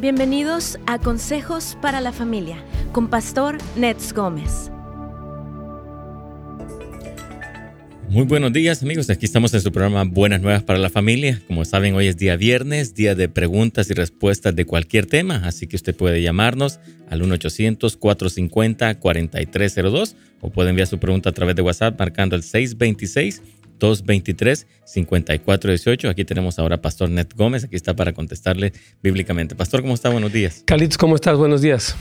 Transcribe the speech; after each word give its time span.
Bienvenidos 0.00 0.78
a 0.86 1.00
Consejos 1.00 1.76
para 1.82 2.00
la 2.00 2.12
Familia 2.12 2.62
con 2.92 3.08
Pastor 3.08 3.58
Nets 3.74 4.12
Gómez. 4.12 4.70
Muy 8.08 8.24
buenos 8.24 8.52
días 8.52 8.80
amigos, 8.84 9.10
aquí 9.10 9.26
estamos 9.26 9.52
en 9.54 9.60
su 9.60 9.72
programa 9.72 10.04
Buenas 10.04 10.40
Nuevas 10.40 10.62
para 10.62 10.78
la 10.78 10.88
Familia. 10.88 11.42
Como 11.48 11.64
saben, 11.64 11.96
hoy 11.96 12.06
es 12.06 12.16
día 12.16 12.36
viernes, 12.36 12.94
día 12.94 13.16
de 13.16 13.28
preguntas 13.28 13.90
y 13.90 13.94
respuestas 13.94 14.54
de 14.54 14.66
cualquier 14.66 15.06
tema, 15.06 15.42
así 15.44 15.66
que 15.66 15.74
usted 15.74 15.96
puede 15.96 16.22
llamarnos 16.22 16.78
al 17.10 17.20
1-800-450-4302 17.22 20.14
o 20.40 20.50
puede 20.50 20.70
enviar 20.70 20.86
su 20.86 21.00
pregunta 21.00 21.30
a 21.30 21.32
través 21.32 21.56
de 21.56 21.62
WhatsApp 21.62 21.98
marcando 21.98 22.36
el 22.36 22.44
626 22.44 23.42
223-5418. 23.78 26.08
Aquí 26.08 26.24
tenemos 26.24 26.58
ahora 26.58 26.76
a 26.76 26.82
Pastor 26.82 27.10
Net 27.10 27.34
Gómez, 27.34 27.64
aquí 27.64 27.76
está 27.76 27.94
para 27.94 28.12
contestarle 28.12 28.72
bíblicamente. 29.02 29.54
Pastor, 29.54 29.82
¿cómo 29.82 29.94
está? 29.94 30.10
Buenos 30.10 30.32
días. 30.32 30.62
Calitos, 30.66 30.98
¿cómo 30.98 31.14
estás? 31.14 31.36
Buenos 31.36 31.62
días. 31.62 31.96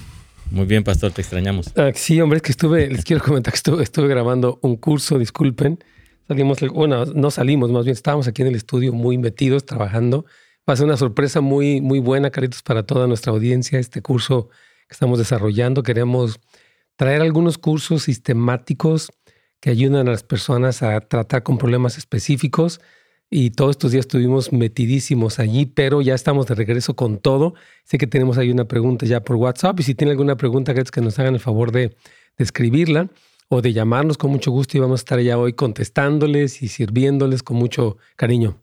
Muy 0.52 0.66
bien, 0.66 0.83
Pastor, 0.83 1.11
te 1.11 1.21
extrañamos. 1.21 1.71
Ah, 1.75 1.91
sí, 1.93 2.19
hombre, 2.21 2.38
es 2.38 2.43
que 2.43 2.52
estuve, 2.52 2.89
les 2.89 3.03
quiero 3.03 3.23
comentar 3.23 3.52
que 3.52 3.57
estuve, 3.57 3.83
estuve 3.83 4.07
grabando 4.07 4.59
un 4.61 4.77
curso, 4.77 5.19
disculpen. 5.19 5.79
Salimos, 6.27 6.59
bueno, 6.73 7.05
no 7.05 7.31
salimos, 7.31 7.71
más 7.71 7.85
bien 7.85 7.94
estábamos 7.94 8.27
aquí 8.27 8.41
en 8.41 8.49
el 8.49 8.55
estudio 8.55 8.94
muy 8.94 9.17
metidos, 9.17 9.66
trabajando. 9.66 10.25
Va 10.69 10.73
a 10.73 10.77
ser 10.77 10.85
una 10.85 10.97
sorpresa 10.97 11.41
muy, 11.41 11.81
muy 11.81 11.99
buena, 11.99 12.30
Calitos, 12.30 12.61
para 12.61 12.83
toda 12.83 13.07
nuestra 13.07 13.31
audiencia, 13.31 13.80
este 13.80 14.02
curso 14.02 14.49
que 14.88 14.94
estamos 14.94 15.19
desarrollando. 15.19 15.83
Queremos 15.83 16.39
traer 16.95 17.21
algunos 17.21 17.57
cursos 17.57 18.03
sistemáticos 18.03 19.09
que 19.59 19.70
ayudan 19.70 20.07
a 20.07 20.11
las 20.11 20.23
personas 20.23 20.84
a 20.84 20.99
tratar 21.02 21.43
con 21.43 21.57
problemas 21.57 21.97
específicos. 21.97 22.79
Y 23.29 23.49
todos 23.49 23.71
estos 23.71 23.91
días 23.91 24.05
estuvimos 24.05 24.53
metidísimos 24.53 25.39
allí, 25.39 25.66
pero 25.66 26.02
ya 26.02 26.16
estamos 26.16 26.45
de 26.47 26.55
regreso 26.55 26.95
con 26.95 27.17
todo. 27.17 27.55
Sé 27.83 27.97
que 27.97 28.07
tenemos 28.07 28.38
ahí 28.38 28.52
una 28.52 28.66
pregunta 28.66 29.05
ya 29.05 29.21
por 29.21 29.35
WhatsApp 29.35 29.80
y 29.80 29.83
si 29.83 29.95
tiene 29.95 30.11
alguna 30.11 30.38
pregunta, 30.38 30.73
que 30.73 31.02
nos 31.02 31.19
hagan 31.19 31.33
el 31.33 31.41
favor 31.41 31.72
de, 31.72 31.89
de 31.89 32.44
escribirla 32.44 33.09
o 33.50 33.61
de 33.61 33.73
llamarnos 33.73 34.17
con 34.17 34.31
mucho 34.31 34.52
gusto 34.52 34.78
y 34.78 34.80
vamos 34.80 35.02
a 35.02 35.03
estar 35.03 35.19
ya 35.19 35.38
hoy 35.38 35.53
contestándoles 35.53 36.61
y 36.61 36.69
sirviéndoles 36.69 37.44
con 37.44 37.58
mucho 37.58 37.97
cariño. 38.16 38.61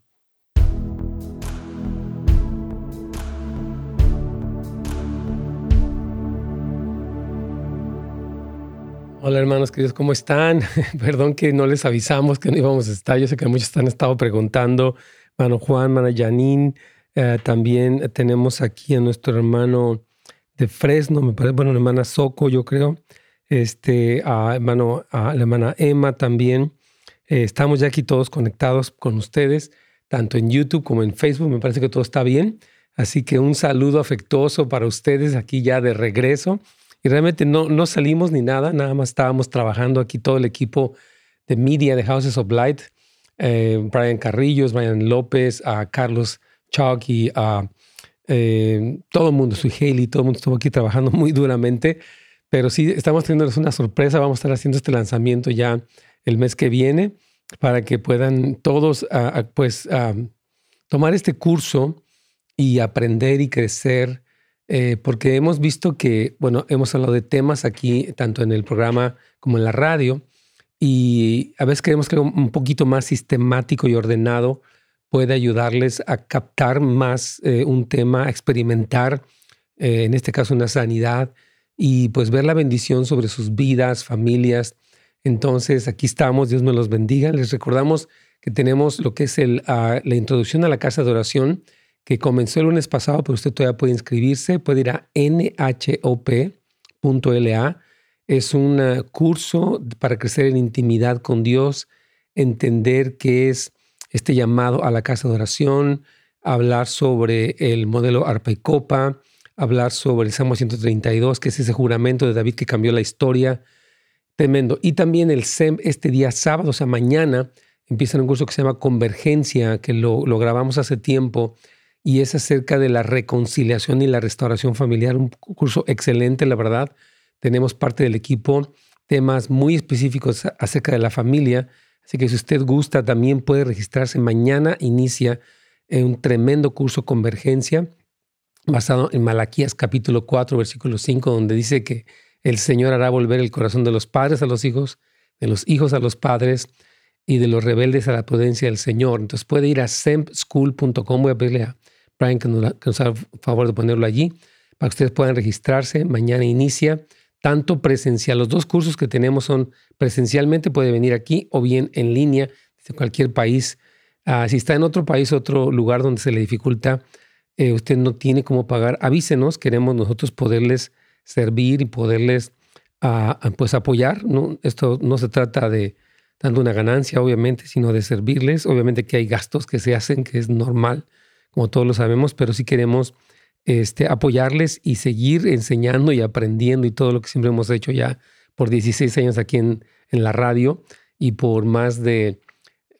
Hola 9.26 9.38
hermanos 9.38 9.72
queridos, 9.72 9.94
¿cómo 9.94 10.12
están? 10.12 10.60
Perdón 11.00 11.32
que 11.32 11.54
no 11.54 11.66
les 11.66 11.86
avisamos 11.86 12.38
que 12.38 12.50
no 12.50 12.58
íbamos 12.58 12.90
a 12.90 12.92
estar. 12.92 13.18
Yo 13.18 13.26
sé 13.26 13.38
que 13.38 13.46
muchos 13.46 13.74
han 13.78 13.86
estado 13.86 14.18
preguntando. 14.18 14.96
Mano 15.38 15.58
Juan, 15.58 15.94
mano 15.94 16.10
Janine. 16.14 16.74
Eh, 17.14 17.38
también 17.42 18.12
tenemos 18.12 18.60
aquí 18.60 18.94
a 18.94 19.00
nuestro 19.00 19.34
hermano 19.34 20.04
de 20.58 20.68
Fresno, 20.68 21.22
me 21.22 21.32
parece, 21.32 21.54
bueno, 21.54 21.72
la 21.72 21.78
hermana 21.78 22.04
Soco, 22.04 22.50
yo 22.50 22.66
creo. 22.66 22.98
Este, 23.48 24.20
a, 24.26 24.56
hermano, 24.56 25.06
la 25.10 25.32
hermana 25.32 25.74
Emma 25.78 26.18
también. 26.18 26.74
Eh, 27.26 27.44
estamos 27.44 27.80
ya 27.80 27.86
aquí 27.86 28.02
todos 28.02 28.28
conectados 28.28 28.90
con 28.90 29.14
ustedes, 29.16 29.70
tanto 30.06 30.36
en 30.36 30.50
YouTube 30.50 30.84
como 30.84 31.02
en 31.02 31.14
Facebook. 31.14 31.48
Me 31.48 31.60
parece 31.60 31.80
que 31.80 31.88
todo 31.88 32.02
está 32.02 32.24
bien. 32.24 32.60
Así 32.94 33.22
que 33.22 33.38
un 33.38 33.54
saludo 33.54 34.00
afectuoso 34.00 34.68
para 34.68 34.86
ustedes 34.86 35.34
aquí 35.34 35.62
ya 35.62 35.80
de 35.80 35.94
regreso. 35.94 36.60
Y 37.04 37.10
realmente 37.10 37.44
no, 37.44 37.68
no 37.68 37.84
salimos 37.84 38.32
ni 38.32 38.40
nada, 38.40 38.72
nada 38.72 38.94
más 38.94 39.10
estábamos 39.10 39.50
trabajando 39.50 40.00
aquí 40.00 40.18
todo 40.18 40.38
el 40.38 40.46
equipo 40.46 40.94
de 41.46 41.56
media 41.56 41.96
de 41.96 42.02
Houses 42.02 42.38
of 42.38 42.50
Light, 42.50 42.80
eh, 43.36 43.78
Brian 43.92 44.16
Carrillos, 44.16 44.72
Brian 44.72 45.06
López, 45.06 45.62
a 45.66 45.90
Carlos 45.90 46.40
Chalk 46.70 47.04
a 47.34 47.68
eh, 48.26 49.00
todo 49.10 49.28
el 49.28 49.34
mundo, 49.34 49.54
soy 49.54 49.70
Haley, 49.70 50.06
todo 50.06 50.22
el 50.22 50.24
mundo 50.24 50.38
estuvo 50.38 50.56
aquí 50.56 50.70
trabajando 50.70 51.10
muy 51.10 51.32
duramente, 51.32 51.98
pero 52.48 52.70
sí 52.70 52.90
estamos 52.90 53.24
teniendo 53.24 53.52
una 53.60 53.70
sorpresa, 53.70 54.18
vamos 54.18 54.38
a 54.38 54.40
estar 54.40 54.52
haciendo 54.52 54.78
este 54.78 54.90
lanzamiento 54.90 55.50
ya 55.50 55.84
el 56.24 56.38
mes 56.38 56.56
que 56.56 56.70
viene 56.70 57.16
para 57.60 57.82
que 57.82 57.98
puedan 57.98 58.54
todos 58.54 59.06
pues 59.52 59.86
tomar 60.88 61.12
este 61.12 61.34
curso 61.34 62.02
y 62.56 62.78
aprender 62.78 63.42
y 63.42 63.50
crecer 63.50 64.23
eh, 64.68 64.96
porque 64.96 65.36
hemos 65.36 65.60
visto 65.60 65.96
que, 65.96 66.36
bueno, 66.38 66.66
hemos 66.68 66.94
hablado 66.94 67.12
de 67.12 67.22
temas 67.22 67.64
aquí, 67.64 68.12
tanto 68.16 68.42
en 68.42 68.52
el 68.52 68.64
programa 68.64 69.16
como 69.40 69.58
en 69.58 69.64
la 69.64 69.72
radio, 69.72 70.22
y 70.80 71.54
a 71.58 71.64
veces 71.64 71.82
queremos 71.82 72.08
que 72.08 72.18
un 72.18 72.50
poquito 72.50 72.84
más 72.86 73.04
sistemático 73.06 73.88
y 73.88 73.94
ordenado 73.94 74.62
puede 75.08 75.32
ayudarles 75.32 76.02
a 76.06 76.26
captar 76.26 76.80
más 76.80 77.40
eh, 77.44 77.64
un 77.64 77.88
tema, 77.88 78.26
a 78.26 78.30
experimentar, 78.30 79.22
eh, 79.76 80.04
en 80.04 80.14
este 80.14 80.32
caso, 80.32 80.54
una 80.54 80.68
sanidad, 80.68 81.32
y 81.76 82.08
pues 82.08 82.30
ver 82.30 82.44
la 82.44 82.54
bendición 82.54 83.06
sobre 83.06 83.28
sus 83.28 83.54
vidas, 83.54 84.04
familias. 84.04 84.76
Entonces, 85.22 85.88
aquí 85.88 86.06
estamos, 86.06 86.48
Dios 86.48 86.62
me 86.62 86.72
los 86.72 86.88
bendiga. 86.88 87.32
Les 87.32 87.50
recordamos 87.50 88.08
que 88.40 88.50
tenemos 88.50 88.98
lo 89.00 89.14
que 89.14 89.24
es 89.24 89.38
el, 89.38 89.62
ah, 89.66 90.00
la 90.04 90.16
introducción 90.16 90.64
a 90.64 90.68
la 90.68 90.78
casa 90.78 91.04
de 91.04 91.10
oración 91.12 91.62
que 92.04 92.18
comenzó 92.18 92.60
el 92.60 92.66
lunes 92.66 92.86
pasado, 92.86 93.24
pero 93.24 93.34
usted 93.34 93.52
todavía 93.52 93.76
puede 93.78 93.92
inscribirse, 93.92 94.58
puede 94.58 94.80
ir 94.80 94.90
a 94.90 95.08
nhop.la. 95.14 96.50
Es 98.26 98.54
un 98.54 98.80
eh, 98.80 99.02
curso 99.10 99.82
para 99.98 100.18
crecer 100.18 100.46
en 100.46 100.56
intimidad 100.56 101.20
con 101.22 101.42
Dios, 101.42 101.88
entender 102.34 103.16
qué 103.16 103.48
es 103.50 103.72
este 104.10 104.34
llamado 104.34 104.84
a 104.84 104.90
la 104.90 105.02
casa 105.02 105.28
de 105.28 105.34
oración, 105.34 106.04
hablar 106.42 106.86
sobre 106.86 107.56
el 107.58 107.86
modelo 107.86 108.26
arpa 108.26 108.50
y 108.50 108.56
copa, 108.56 109.20
hablar 109.56 109.92
sobre 109.92 110.26
el 110.26 110.32
Salmo 110.32 110.56
132, 110.56 111.40
que 111.40 111.48
es 111.48 111.58
ese 111.60 111.72
juramento 111.72 112.26
de 112.26 112.34
David 112.34 112.54
que 112.54 112.66
cambió 112.66 112.92
la 112.92 113.00
historia. 113.00 113.62
Tremendo. 114.36 114.78
Y 114.82 114.92
también 114.92 115.30
el 115.30 115.44
SEM 115.44 115.78
este 115.80 116.10
día 116.10 116.32
sábado, 116.32 116.70
o 116.70 116.72
sea, 116.72 116.86
mañana, 116.86 117.50
empieza 117.86 118.18
un 118.18 118.26
curso 118.26 118.46
que 118.46 118.52
se 118.52 118.62
llama 118.62 118.78
Convergencia, 118.78 119.78
que 119.78 119.94
lo, 119.94 120.26
lo 120.26 120.38
grabamos 120.38 120.76
hace 120.78 120.96
tiempo 120.96 121.56
y 122.04 122.20
es 122.20 122.34
acerca 122.34 122.78
de 122.78 122.90
la 122.90 123.02
reconciliación 123.02 124.02
y 124.02 124.06
la 124.06 124.20
restauración 124.20 124.74
familiar. 124.74 125.16
Un 125.16 125.30
curso 125.30 125.84
excelente, 125.88 126.44
la 126.44 126.54
verdad. 126.54 126.94
Tenemos 127.40 127.74
parte 127.74 128.04
del 128.04 128.14
equipo 128.14 128.72
temas 129.06 129.50
muy 129.50 129.74
específicos 129.74 130.46
acerca 130.58 130.92
de 130.92 130.98
la 130.98 131.10
familia. 131.10 131.68
Así 132.04 132.18
que 132.18 132.28
si 132.28 132.34
usted 132.34 132.62
gusta, 132.62 133.04
también 133.04 133.40
puede 133.40 133.64
registrarse. 133.64 134.18
Mañana 134.18 134.76
inicia 134.80 135.40
un 135.88 136.20
tremendo 136.20 136.74
curso 136.74 137.04
Convergencia 137.04 137.88
basado 138.66 139.10
en 139.12 139.22
Malaquías 139.22 139.74
capítulo 139.74 140.26
4, 140.26 140.56
versículo 140.56 140.98
5, 140.98 141.30
donde 141.30 141.54
dice 141.54 141.84
que 141.84 142.06
el 142.42 142.58
Señor 142.58 142.92
hará 142.92 143.10
volver 143.10 143.40
el 143.40 143.50
corazón 143.50 143.84
de 143.84 143.90
los 143.90 144.06
padres 144.06 144.42
a 144.42 144.46
los 144.46 144.64
hijos, 144.64 144.98
de 145.40 145.48
los 145.48 145.64
hijos 145.66 145.92
a 145.92 145.98
los 145.98 146.16
padres 146.16 146.68
y 147.26 147.38
de 147.38 147.48
los 147.48 147.64
rebeldes 147.64 148.08
a 148.08 148.12
la 148.12 148.26
prudencia 148.26 148.68
del 148.68 148.78
Señor. 148.78 149.20
Entonces 149.20 149.44
puede 149.44 149.68
ir 149.68 149.80
a 149.80 149.88
sempschool.com, 149.88 151.22
voy 151.22 151.30
a 151.30 151.64
a 151.64 151.76
Brian 152.18 152.38
que 152.38 152.48
nos, 152.48 153.00
haga 153.00 153.10
el 153.10 153.40
favor 153.40 153.66
de 153.66 153.72
ponerlo 153.72 154.06
allí, 154.06 154.32
para 154.78 154.90
que 154.90 154.94
ustedes 154.94 155.10
puedan 155.10 155.36
registrarse. 155.36 156.04
Mañana 156.04 156.44
inicia 156.44 157.04
tanto 157.40 157.82
presencial. 157.82 158.38
Los 158.38 158.48
dos 158.48 158.66
cursos 158.66 158.96
que 158.96 159.08
tenemos 159.08 159.44
son 159.44 159.70
presencialmente, 159.98 160.70
puede 160.70 160.92
venir 160.92 161.12
aquí 161.12 161.48
o 161.50 161.60
bien 161.60 161.90
en 161.94 162.14
línea 162.14 162.48
desde 162.78 162.94
cualquier 162.94 163.32
país. 163.32 163.78
Ah, 164.24 164.48
si 164.48 164.56
está 164.56 164.74
en 164.74 164.82
otro 164.82 165.04
país, 165.04 165.32
otro 165.32 165.70
lugar 165.70 166.02
donde 166.02 166.20
se 166.20 166.32
le 166.32 166.40
dificulta, 166.40 167.02
eh, 167.56 167.72
usted 167.72 167.96
no 167.96 168.14
tiene 168.14 168.42
cómo 168.42 168.66
pagar, 168.66 168.98
avísenos, 169.00 169.58
queremos 169.58 169.94
nosotros 169.94 170.32
poderles 170.32 170.92
servir 171.24 171.82
y 171.82 171.84
poderles 171.84 172.52
ah, 173.00 173.38
ah, 173.40 173.50
pues 173.50 173.74
apoyar. 173.74 174.22
Esto 174.62 174.98
no 175.02 175.18
se 175.18 175.28
trata 175.28 175.68
de 175.68 175.96
dando 176.40 176.60
una 176.60 176.72
ganancia, 176.72 177.20
obviamente, 177.20 177.66
sino 177.66 177.92
de 177.92 178.02
servirles. 178.02 178.66
Obviamente 178.66 179.06
que 179.06 179.18
hay 179.18 179.26
gastos 179.26 179.66
que 179.66 179.78
se 179.78 179.94
hacen, 179.94 180.24
que 180.24 180.38
es 180.38 180.48
normal 180.48 181.06
como 181.54 181.68
todos 181.68 181.86
lo 181.86 181.94
sabemos, 181.94 182.34
pero 182.34 182.52
sí 182.52 182.64
queremos 182.64 183.14
este, 183.64 184.08
apoyarles 184.08 184.80
y 184.82 184.96
seguir 184.96 185.46
enseñando 185.46 186.12
y 186.12 186.20
aprendiendo 186.20 186.86
y 186.86 186.90
todo 186.90 187.12
lo 187.12 187.20
que 187.20 187.28
siempre 187.28 187.50
hemos 187.50 187.70
hecho 187.70 187.92
ya 187.92 188.18
por 188.56 188.70
16 188.70 189.16
años 189.18 189.38
aquí 189.38 189.56
en, 189.56 189.84
la 190.10 190.30
radio 190.30 190.80
y 191.18 191.32
por 191.32 191.64
más 191.64 192.00
de 192.00 192.40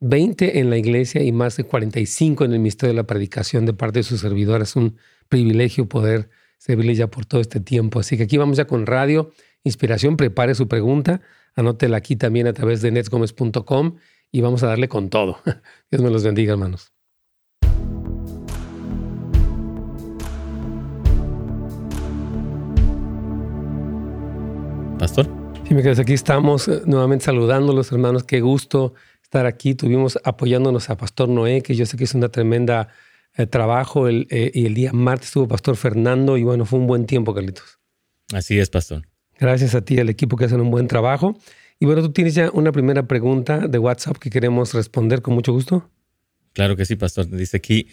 20 0.01 0.59
en 0.59 0.69
la 0.69 0.79
iglesia 0.79 1.23
y 1.23 1.31
más 1.31 1.57
de 1.57 1.63
45 1.63 2.45
en 2.45 2.53
el 2.53 2.59
Ministerio 2.59 2.93
de 2.93 2.97
la 2.97 3.07
Predicación 3.07 3.67
de 3.67 3.73
parte 3.73 4.01
de 4.01 4.03
sus 4.03 4.21
servidores. 4.21 4.71
Es 4.71 4.77
un 4.77 4.97
privilegio 5.29 5.89
poder 5.89 6.29
servirles 6.59 6.99
ya 6.99 7.07
por 7.07 7.25
todo 7.25 7.41
este 7.41 7.61
tiempo. 7.61 8.01
Así 8.01 8.17
que 8.17 8.25
aquí 8.25 8.37
vamos 8.37 8.57
ya 8.57 8.65
con 8.65 8.87
radio, 8.87 9.31
inspiración, 9.63 10.17
prepare 10.17 10.57
su 10.57 10.67
pregunta, 10.67 11.21
anótela 11.55 11.99
aquí 11.99 12.17
también 12.17 12.49
a 12.49 12.53
través 12.53 12.83
de 12.83 12.91
netsgomez.com 12.91 13.95
y 14.33 14.41
vamos 14.41 14.65
a 14.65 14.67
darle 14.67 14.89
con 14.89 15.11
todo. 15.11 15.39
Dios 15.93 16.03
me 16.03 16.11
los 16.11 16.25
bendiga, 16.25 16.55
hermanos. 16.55 16.94
Pastor. 25.05 25.29
Sí, 25.69 25.75
me 25.75 25.83
quedas 25.83 25.99
aquí 25.99 26.15
estamos 26.15 26.67
eh, 26.67 26.81
nuevamente 26.87 27.27
saludando 27.27 27.73
a 27.73 27.75
los 27.75 27.93
hermanos. 27.93 28.25
Qué 28.25 28.41
gusto 28.41 28.95
estar 29.23 29.45
aquí. 29.45 29.75
Tuvimos 29.75 30.19
apoyándonos 30.25 30.89
a 30.89 30.97
Pastor 30.97 31.29
Noé, 31.29 31.61
que 31.61 31.75
yo 31.75 31.85
sé 31.85 31.99
que 31.99 32.05
es 32.05 32.15
una 32.15 32.31
tremenda 32.31 32.89
eh, 33.37 33.45
trabajo 33.47 34.09
el, 34.09 34.27
eh, 34.31 34.51
y 34.55 34.65
el 34.65 34.73
día 34.73 34.95
martes 34.95 35.27
estuvo 35.27 35.47
Pastor 35.47 35.77
Fernando 35.77 36.39
y 36.39 36.43
bueno, 36.43 36.65
fue 36.65 36.79
un 36.79 36.87
buen 36.87 37.05
tiempo, 37.05 37.35
Carlitos. 37.35 37.79
Así 38.33 38.59
es, 38.59 38.71
Pastor. 38.71 39.07
Gracias 39.39 39.75
a 39.75 39.83
ti, 39.83 40.01
al 40.01 40.09
equipo 40.09 40.39
que 40.39 40.47
hacen 40.47 40.63
un 40.63 40.71
buen 40.71 40.89
trabajo. 40.89 41.37
Y 41.79 41.85
bueno, 41.85 42.01
tú 42.01 42.11
tienes 42.11 42.35
ya 42.35 42.51
una 42.55 42.73
primera 42.73 43.07
pregunta 43.07 43.69
de 43.69 43.79
WhatsApp 43.79 44.17
que 44.17 44.31
queremos 44.31 44.73
responder 44.73 45.21
con 45.21 45.35
mucho 45.35 45.53
gusto. 45.53 45.91
Claro 46.55 46.77
que 46.77 46.87
sí, 46.87 46.97
pastor. 46.97 47.29
Dice 47.29 47.59
aquí, 47.59 47.89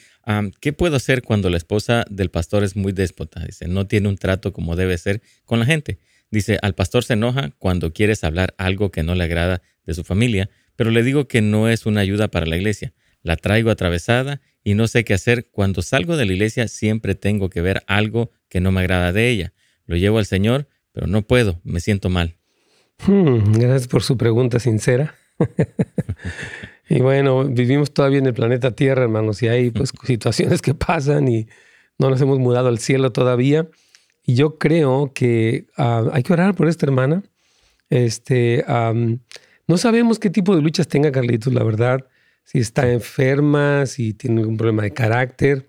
¿qué 0.61 0.71
puedo 0.71 0.95
hacer 0.95 1.23
cuando 1.23 1.49
la 1.49 1.57
esposa 1.57 2.05
del 2.09 2.31
pastor 2.31 2.63
es 2.63 2.77
muy 2.77 2.93
déspota? 2.93 3.43
Dice, 3.43 3.67
no 3.67 3.85
tiene 3.85 4.07
un 4.07 4.15
trato 4.15 4.53
como 4.53 4.77
debe 4.77 4.97
ser 4.97 5.21
con 5.43 5.59
la 5.59 5.65
gente. 5.65 5.99
Dice, 6.31 6.57
al 6.61 6.73
pastor 6.75 7.03
se 7.03 7.13
enoja 7.13 7.51
cuando 7.59 7.91
quieres 7.91 8.23
hablar 8.23 8.55
algo 8.57 8.89
que 8.89 9.03
no 9.03 9.15
le 9.15 9.25
agrada 9.25 9.61
de 9.85 9.93
su 9.93 10.03
familia, 10.05 10.49
pero 10.77 10.89
le 10.89 11.03
digo 11.03 11.27
que 11.27 11.41
no 11.41 11.67
es 11.67 11.85
una 11.85 12.01
ayuda 12.01 12.29
para 12.29 12.45
la 12.45 12.55
iglesia. 12.55 12.93
La 13.21 13.35
traigo 13.35 13.69
atravesada 13.69 14.41
y 14.63 14.73
no 14.73 14.87
sé 14.87 15.03
qué 15.03 15.13
hacer. 15.13 15.49
Cuando 15.51 15.81
salgo 15.81 16.15
de 16.17 16.25
la 16.25 16.33
iglesia 16.33 16.67
siempre 16.69 17.15
tengo 17.15 17.49
que 17.49 17.61
ver 17.61 17.83
algo 17.85 18.31
que 18.47 18.61
no 18.61 18.71
me 18.71 18.79
agrada 18.79 19.11
de 19.11 19.29
ella. 19.29 19.53
Lo 19.85 19.97
llevo 19.97 20.19
al 20.19 20.25
Señor, 20.25 20.67
pero 20.93 21.05
no 21.05 21.21
puedo, 21.21 21.59
me 21.63 21.81
siento 21.81 22.09
mal. 22.09 22.37
Hmm, 23.05 23.51
gracias 23.53 23.87
por 23.87 24.03
su 24.03 24.17
pregunta 24.17 24.59
sincera. 24.59 25.15
y 26.89 27.01
bueno, 27.01 27.43
vivimos 27.43 27.93
todavía 27.93 28.19
en 28.19 28.27
el 28.27 28.33
planeta 28.33 28.71
Tierra, 28.71 29.03
hermanos, 29.03 29.43
y 29.43 29.49
hay 29.49 29.71
pues 29.71 29.91
situaciones 30.05 30.61
que 30.61 30.73
pasan 30.73 31.27
y 31.27 31.47
no 31.97 32.09
nos 32.09 32.21
hemos 32.21 32.39
mudado 32.39 32.69
al 32.69 32.79
cielo 32.79 33.11
todavía. 33.11 33.67
Y 34.23 34.35
yo 34.35 34.57
creo 34.57 35.11
que 35.13 35.65
ah, 35.77 36.09
hay 36.13 36.23
que 36.23 36.33
orar 36.33 36.55
por 36.55 36.67
esta 36.67 36.85
hermana. 36.85 37.23
Este, 37.89 38.63
no 39.67 39.77
sabemos 39.77 40.19
qué 40.19 40.29
tipo 40.29 40.55
de 40.55 40.61
luchas 40.61 40.87
tenga 40.87 41.11
Carlitos, 41.11 41.53
la 41.53 41.63
verdad. 41.63 42.07
Si 42.43 42.59
está 42.59 42.91
enferma, 42.91 43.85
si 43.85 44.13
tiene 44.13 44.41
algún 44.41 44.57
problema 44.57 44.83
de 44.83 44.91
carácter. 44.91 45.67